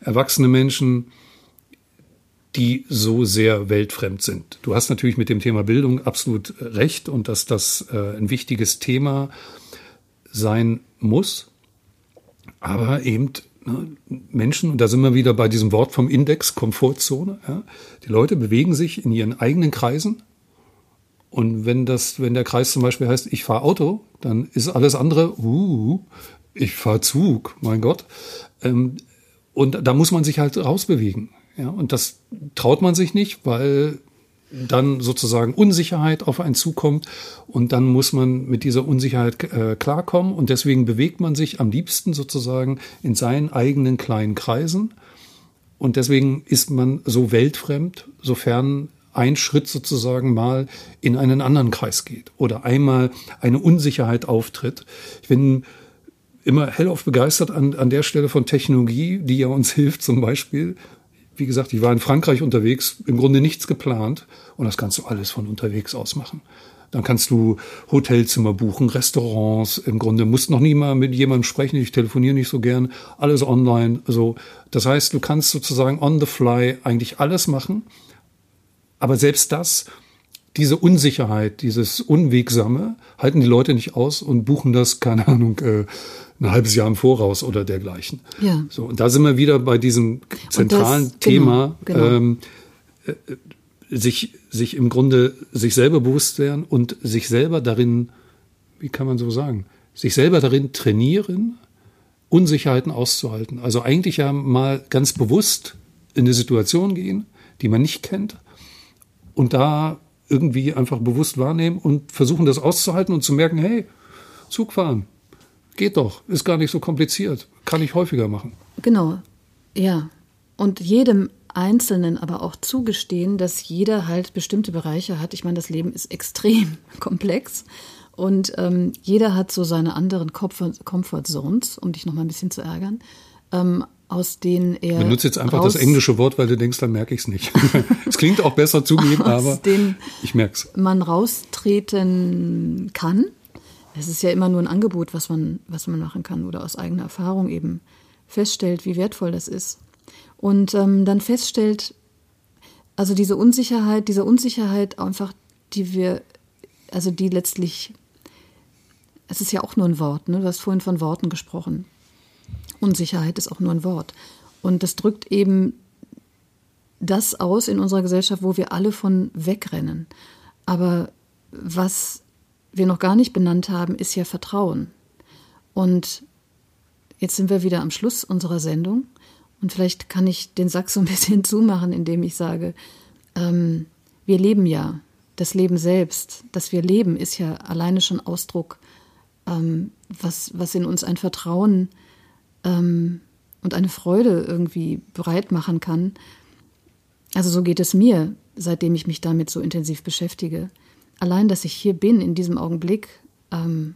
erwachsene 0.00 0.48
Menschen, 0.48 1.06
die 2.54 2.84
so 2.88 3.24
sehr 3.24 3.68
weltfremd 3.68 4.22
sind. 4.22 4.58
Du 4.62 4.74
hast 4.74 4.88
natürlich 4.88 5.16
mit 5.16 5.28
dem 5.28 5.40
Thema 5.40 5.64
Bildung 5.64 6.06
absolut 6.06 6.54
recht 6.60 7.08
und 7.08 7.26
dass 7.26 7.46
das 7.46 7.86
äh, 7.92 8.16
ein 8.16 8.30
wichtiges 8.30 8.78
Thema 8.78 9.30
sein 10.30 10.80
muss, 11.00 11.50
aber 12.64 13.02
eben 13.02 13.32
Ne, 13.66 13.96
Menschen, 14.08 14.70
und 14.70 14.80
da 14.80 14.88
sind 14.88 15.00
wir 15.00 15.14
wieder 15.14 15.32
bei 15.32 15.48
diesem 15.48 15.72
Wort 15.72 15.92
vom 15.92 16.10
Index, 16.10 16.54
Komfortzone, 16.54 17.38
ja, 17.48 17.62
die 18.04 18.10
Leute 18.10 18.36
bewegen 18.36 18.74
sich 18.74 19.04
in 19.04 19.12
ihren 19.12 19.40
eigenen 19.40 19.70
Kreisen. 19.70 20.22
Und 21.30 21.64
wenn 21.64 21.86
das, 21.86 22.20
wenn 22.20 22.34
der 22.34 22.44
Kreis 22.44 22.72
zum 22.72 22.82
Beispiel 22.82 23.08
heißt, 23.08 23.32
ich 23.32 23.42
fahre 23.42 23.62
Auto, 23.62 24.02
dann 24.20 24.48
ist 24.52 24.68
alles 24.68 24.94
andere, 24.94 25.38
uh, 25.40 26.00
ich 26.52 26.74
fahre 26.74 27.00
Zug, 27.00 27.56
mein 27.60 27.80
Gott. 27.80 28.04
Ähm, 28.62 28.96
und 29.54 29.78
da 29.82 29.94
muss 29.94 30.12
man 30.12 30.24
sich 30.24 30.38
halt 30.38 30.58
rausbewegen. 30.58 31.30
Ja, 31.56 31.70
und 31.70 31.92
das 31.92 32.20
traut 32.54 32.82
man 32.82 32.94
sich 32.94 33.14
nicht, 33.14 33.40
weil 33.44 33.98
dann 34.68 35.00
sozusagen 35.00 35.54
Unsicherheit 35.54 36.22
auf 36.22 36.40
einen 36.40 36.54
zukommt 36.54 37.06
und 37.46 37.72
dann 37.72 37.84
muss 37.84 38.12
man 38.12 38.46
mit 38.46 38.64
dieser 38.64 38.86
Unsicherheit 38.86 39.42
äh, 39.52 39.76
klarkommen 39.76 40.32
und 40.32 40.50
deswegen 40.50 40.84
bewegt 40.84 41.20
man 41.20 41.34
sich 41.34 41.60
am 41.60 41.70
liebsten 41.70 42.12
sozusagen 42.12 42.78
in 43.02 43.14
seinen 43.14 43.52
eigenen 43.52 43.96
kleinen 43.96 44.34
Kreisen 44.34 44.94
und 45.78 45.96
deswegen 45.96 46.42
ist 46.46 46.70
man 46.70 47.00
so 47.04 47.32
weltfremd, 47.32 48.08
sofern 48.22 48.88
ein 49.12 49.36
Schritt 49.36 49.68
sozusagen 49.68 50.34
mal 50.34 50.66
in 51.00 51.16
einen 51.16 51.40
anderen 51.40 51.70
Kreis 51.70 52.04
geht 52.04 52.32
oder 52.36 52.64
einmal 52.64 53.10
eine 53.40 53.58
Unsicherheit 53.58 54.26
auftritt. 54.26 54.84
Ich 55.22 55.28
bin 55.28 55.64
immer 56.44 56.66
hellauf 56.66 57.04
begeistert 57.04 57.50
an, 57.50 57.74
an 57.74 57.90
der 57.90 58.02
Stelle 58.02 58.28
von 58.28 58.46
Technologie, 58.46 59.18
die 59.18 59.38
ja 59.38 59.46
uns 59.46 59.72
hilft, 59.74 60.02
zum 60.02 60.20
Beispiel 60.20 60.76
wie 61.36 61.46
gesagt, 61.46 61.72
ich 61.72 61.82
war 61.82 61.92
in 61.92 61.98
Frankreich 61.98 62.42
unterwegs, 62.42 62.96
im 63.06 63.16
Grunde 63.16 63.40
nichts 63.40 63.66
geplant 63.66 64.26
und 64.56 64.64
das 64.64 64.76
kannst 64.76 64.98
du 64.98 65.04
alles 65.04 65.30
von 65.30 65.46
unterwegs 65.46 65.94
aus 65.94 66.16
machen. 66.16 66.40
Dann 66.90 67.02
kannst 67.02 67.30
du 67.30 67.56
Hotelzimmer 67.90 68.54
buchen, 68.54 68.88
Restaurants, 68.88 69.78
im 69.78 69.98
Grunde 69.98 70.26
musst 70.26 70.48
noch 70.48 70.60
nie 70.60 70.74
mal 70.74 70.94
mit 70.94 71.12
jemandem 71.12 71.42
sprechen, 71.42 71.76
ich 71.76 71.90
telefoniere 71.90 72.34
nicht 72.34 72.48
so 72.48 72.60
gern, 72.60 72.92
alles 73.18 73.42
online. 73.42 74.00
Also, 74.06 74.36
das 74.70 74.86
heißt, 74.86 75.12
du 75.12 75.18
kannst 75.18 75.50
sozusagen 75.50 75.98
on 75.98 76.20
the 76.20 76.26
fly 76.26 76.78
eigentlich 76.84 77.18
alles 77.18 77.48
machen. 77.48 77.82
Aber 79.00 79.16
selbst 79.16 79.50
das, 79.50 79.86
diese 80.56 80.76
Unsicherheit, 80.76 81.62
dieses 81.62 82.00
Unwegsame, 82.00 82.94
halten 83.18 83.40
die 83.40 83.46
Leute 83.48 83.74
nicht 83.74 83.96
aus 83.96 84.22
und 84.22 84.44
buchen 84.44 84.72
das, 84.72 85.00
keine 85.00 85.26
Ahnung, 85.26 85.58
äh, 85.58 85.86
ein 86.40 86.50
halbes 86.50 86.74
Jahr 86.74 86.86
im 86.86 86.96
Voraus 86.96 87.42
oder 87.42 87.64
dergleichen. 87.64 88.20
Ja. 88.40 88.64
So, 88.68 88.84
und 88.84 89.00
da 89.00 89.08
sind 89.08 89.22
wir 89.22 89.36
wieder 89.36 89.58
bei 89.58 89.78
diesem 89.78 90.20
zentralen 90.50 91.10
das, 91.10 91.18
Thema, 91.20 91.78
genau, 91.84 92.00
genau. 92.00 92.16
Ähm, 92.16 92.38
äh, 93.06 93.14
sich, 93.90 94.34
sich 94.50 94.76
im 94.76 94.88
Grunde 94.88 95.34
sich 95.52 95.74
selber 95.74 96.00
bewusst 96.00 96.38
werden 96.38 96.64
und 96.64 96.96
sich 97.02 97.28
selber 97.28 97.60
darin, 97.60 98.10
wie 98.80 98.88
kann 98.88 99.06
man 99.06 99.18
so 99.18 99.30
sagen, 99.30 99.66
sich 99.94 100.14
selber 100.14 100.40
darin 100.40 100.72
trainieren, 100.72 101.58
Unsicherheiten 102.28 102.90
auszuhalten. 102.90 103.60
Also 103.60 103.82
eigentlich 103.82 104.16
ja 104.16 104.32
mal 104.32 104.84
ganz 104.90 105.12
bewusst 105.12 105.76
in 106.14 106.24
eine 106.24 106.34
Situation 106.34 106.94
gehen, 106.94 107.26
die 107.60 107.68
man 107.68 107.82
nicht 107.82 108.02
kennt 108.02 108.36
und 109.34 109.52
da 109.52 110.00
irgendwie 110.28 110.74
einfach 110.74 110.98
bewusst 110.98 111.38
wahrnehmen 111.38 111.78
und 111.78 112.10
versuchen, 112.10 112.46
das 112.46 112.58
auszuhalten 112.58 113.14
und 113.14 113.22
zu 113.22 113.32
merken, 113.32 113.58
hey, 113.58 113.84
Zug 114.48 114.72
fahren, 114.72 115.06
geht 115.76 115.96
doch, 115.96 116.22
ist 116.28 116.44
gar 116.44 116.56
nicht 116.56 116.70
so 116.70 116.80
kompliziert, 116.80 117.48
kann 117.64 117.82
ich 117.82 117.94
häufiger 117.94 118.28
machen. 118.28 118.52
Genau, 118.82 119.18
ja. 119.76 120.08
Und 120.56 120.80
jedem 120.80 121.30
Einzelnen 121.48 122.18
aber 122.18 122.42
auch 122.42 122.56
zugestehen, 122.56 123.38
dass 123.38 123.66
jeder 123.68 124.08
halt 124.08 124.34
bestimmte 124.34 124.72
Bereiche 124.72 125.20
hat. 125.20 125.34
Ich 125.34 125.44
meine, 125.44 125.54
das 125.54 125.68
Leben 125.68 125.92
ist 125.92 126.10
extrem 126.10 126.76
komplex 127.00 127.64
und 128.16 128.52
ähm, 128.58 128.92
jeder 129.02 129.34
hat 129.34 129.50
so 129.50 129.64
seine 129.64 129.94
anderen 129.94 130.32
Comfort, 130.32 130.72
Comfort 130.84 131.22
Zones, 131.24 131.78
um 131.78 131.92
dich 131.92 132.06
noch 132.06 132.14
mal 132.14 132.22
ein 132.22 132.28
bisschen 132.28 132.50
zu 132.50 132.62
ärgern, 132.62 133.00
ähm, 133.52 133.84
aus 134.08 134.38
denen 134.38 134.76
er. 134.76 134.98
Benutze 134.98 135.26
jetzt 135.26 135.38
einfach 135.38 135.62
das 135.62 135.76
englische 135.76 136.18
Wort, 136.18 136.38
weil 136.38 136.46
du 136.46 136.56
denkst, 136.56 136.78
dann 136.78 136.92
merke 136.92 137.14
ich 137.14 137.22
es 137.22 137.28
nicht. 137.28 137.52
es 138.06 138.18
klingt 138.18 138.40
auch 138.40 138.54
besser 138.54 138.84
zugeben, 138.84 139.22
aber 139.22 139.58
ich 140.22 140.34
merke 140.34 140.54
es. 140.54 140.68
Man 140.76 141.02
raustreten 141.02 142.90
kann. 142.92 143.26
Es 143.96 144.08
ist 144.08 144.22
ja 144.22 144.30
immer 144.30 144.48
nur 144.48 144.60
ein 144.60 144.66
Angebot, 144.66 145.14
was 145.14 145.28
man, 145.28 145.60
was 145.68 145.86
man 145.86 146.00
machen 146.00 146.22
kann 146.22 146.44
oder 146.44 146.64
aus 146.64 146.76
eigener 146.76 147.04
Erfahrung 147.04 147.48
eben 147.48 147.80
feststellt, 148.26 148.84
wie 148.84 148.96
wertvoll 148.96 149.32
das 149.32 149.48
ist. 149.48 149.78
Und 150.36 150.74
ähm, 150.74 151.04
dann 151.04 151.20
feststellt, 151.20 151.94
also 152.96 153.14
diese 153.14 153.36
Unsicherheit, 153.36 154.08
diese 154.08 154.24
Unsicherheit 154.24 154.98
einfach, 154.98 155.32
die 155.72 155.92
wir, 155.92 156.22
also 156.90 157.10
die 157.10 157.28
letztlich 157.28 157.94
es 159.28 159.40
ist 159.40 159.52
ja 159.52 159.62
auch 159.62 159.76
nur 159.76 159.86
ein 159.88 159.98
Wort, 159.98 160.28
ne? 160.28 160.40
du 160.40 160.46
hast 160.46 160.60
vorhin 160.60 160.80
von 160.80 161.00
Worten 161.00 161.28
gesprochen. 161.28 161.86
Unsicherheit 162.80 163.38
ist 163.38 163.50
auch 163.50 163.60
nur 163.60 163.72
ein 163.72 163.84
Wort. 163.84 164.14
Und 164.62 164.82
das 164.82 164.96
drückt 164.96 165.30
eben 165.32 165.74
das 167.00 167.38
aus 167.38 167.68
in 167.68 167.78
unserer 167.80 168.02
Gesellschaft, 168.02 168.42
wo 168.42 168.56
wir 168.56 168.72
alle 168.72 168.92
von 168.92 169.30
wegrennen. 169.34 170.06
Aber 170.66 171.10
was 171.50 172.22
wir 172.74 172.86
noch 172.86 172.98
gar 172.98 173.16
nicht 173.16 173.32
benannt 173.32 173.68
haben, 173.68 173.94
ist 173.94 174.14
ja 174.14 174.24
Vertrauen. 174.24 174.90
Und 175.72 176.22
jetzt 177.18 177.36
sind 177.36 177.50
wir 177.50 177.62
wieder 177.62 177.80
am 177.80 177.90
Schluss 177.90 178.24
unserer 178.24 178.60
Sendung. 178.60 179.04
Und 179.60 179.72
vielleicht 179.72 180.08
kann 180.08 180.26
ich 180.26 180.54
den 180.54 180.68
Sack 180.68 180.90
so 180.90 181.00
ein 181.00 181.06
bisschen 181.06 181.44
zumachen, 181.44 181.92
indem 181.92 182.22
ich 182.22 182.36
sage, 182.36 182.74
ähm, 183.34 183.86
wir 184.26 184.38
leben 184.38 184.66
ja. 184.66 185.00
Das 185.36 185.54
Leben 185.54 185.78
selbst, 185.78 186.44
das 186.52 186.70
wir 186.70 186.80
leben, 186.80 187.16
ist 187.16 187.38
ja 187.38 187.54
alleine 187.56 188.00
schon 188.00 188.20
Ausdruck 188.20 188.78
ähm, 189.46 189.90
was, 190.20 190.50
was 190.54 190.74
in 190.74 190.84
uns 190.84 191.04
ein 191.04 191.16
Vertrauen 191.16 191.88
ähm, 192.62 193.20
und 193.62 193.74
eine 193.74 193.88
Freude 193.88 194.44
irgendwie 194.46 195.00
bereit 195.12 195.52
machen 195.52 195.80
kann. 195.80 196.12
Also 197.34 197.50
so 197.50 197.62
geht 197.62 197.80
es 197.80 197.94
mir, 197.94 198.34
seitdem 198.54 198.94
ich 198.94 199.06
mich 199.06 199.20
damit 199.20 199.50
so 199.50 199.60
intensiv 199.60 200.02
beschäftige. 200.02 200.70
Allein, 201.20 201.48
dass 201.48 201.64
ich 201.64 201.72
hier 201.72 201.94
bin 201.94 202.20
in 202.20 202.34
diesem 202.34 202.58
Augenblick, 202.58 203.08
ähm, 203.50 203.94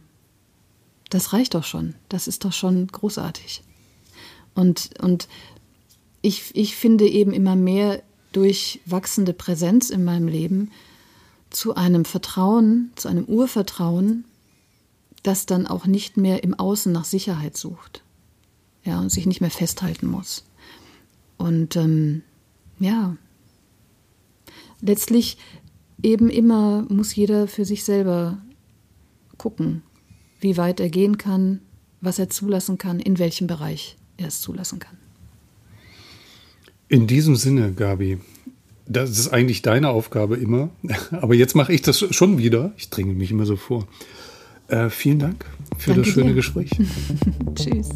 das 1.09 1.33
reicht 1.33 1.55
doch 1.55 1.63
schon. 1.63 1.95
Das 2.07 2.27
ist 2.27 2.45
doch 2.45 2.53
schon 2.53 2.87
großartig. 2.87 3.63
Und, 4.55 4.91
und 5.01 5.27
ich, 6.21 6.55
ich 6.55 6.75
finde 6.75 7.07
eben 7.07 7.31
immer 7.31 7.55
mehr 7.55 8.01
durch 8.31 8.79
wachsende 8.85 9.33
Präsenz 9.33 9.89
in 9.89 10.03
meinem 10.03 10.27
Leben 10.27 10.71
zu 11.49 11.75
einem 11.75 12.05
Vertrauen, 12.05 12.91
zu 12.95 13.07
einem 13.07 13.25
Urvertrauen, 13.25 14.25
das 15.23 15.45
dann 15.45 15.67
auch 15.67 15.85
nicht 15.85 16.17
mehr 16.17 16.43
im 16.43 16.53
Außen 16.53 16.91
nach 16.91 17.05
Sicherheit 17.05 17.57
sucht. 17.57 18.03
Ja, 18.83 18.99
und 18.99 19.11
sich 19.11 19.25
nicht 19.25 19.41
mehr 19.41 19.51
festhalten 19.51 20.07
muss. 20.07 20.45
Und 21.37 21.75
ähm, 21.75 22.23
ja, 22.79 23.15
letztlich 24.81 25.37
eben 26.03 26.29
immer 26.29 26.85
muss 26.89 27.15
jeder 27.15 27.47
für 27.47 27.65
sich 27.65 27.83
selber 27.83 28.37
gucken, 29.37 29.83
wie 30.39 30.57
weit 30.57 30.79
er 30.79 30.89
gehen 30.89 31.17
kann, 31.17 31.61
was 32.01 32.19
er 32.19 32.29
zulassen 32.29 32.77
kann, 32.77 32.99
in 32.99 33.19
welchem 33.19 33.47
Bereich 33.47 33.97
er 34.17 34.27
es 34.27 34.41
zulassen 34.41 34.79
kann. 34.79 34.97
In 36.87 37.07
diesem 37.07 37.35
Sinne, 37.35 37.73
Gabi, 37.73 38.19
das 38.87 39.11
ist 39.11 39.29
eigentlich 39.29 39.61
deine 39.61 39.89
Aufgabe 39.89 40.37
immer, 40.37 40.69
aber 41.11 41.35
jetzt 41.35 41.55
mache 41.55 41.73
ich 41.73 41.81
das 41.81 41.99
schon 42.13 42.37
wieder. 42.37 42.73
Ich 42.77 42.89
dringe 42.89 43.13
mich 43.13 43.31
immer 43.31 43.45
so 43.45 43.55
vor. 43.55 43.87
Äh, 44.67 44.89
vielen 44.89 45.19
Dank 45.19 45.45
für 45.77 45.91
Danke 45.91 46.01
das 46.01 46.13
schöne 46.13 46.29
dir. 46.29 46.35
Gespräch. 46.35 46.69
Tschüss. 47.55 47.89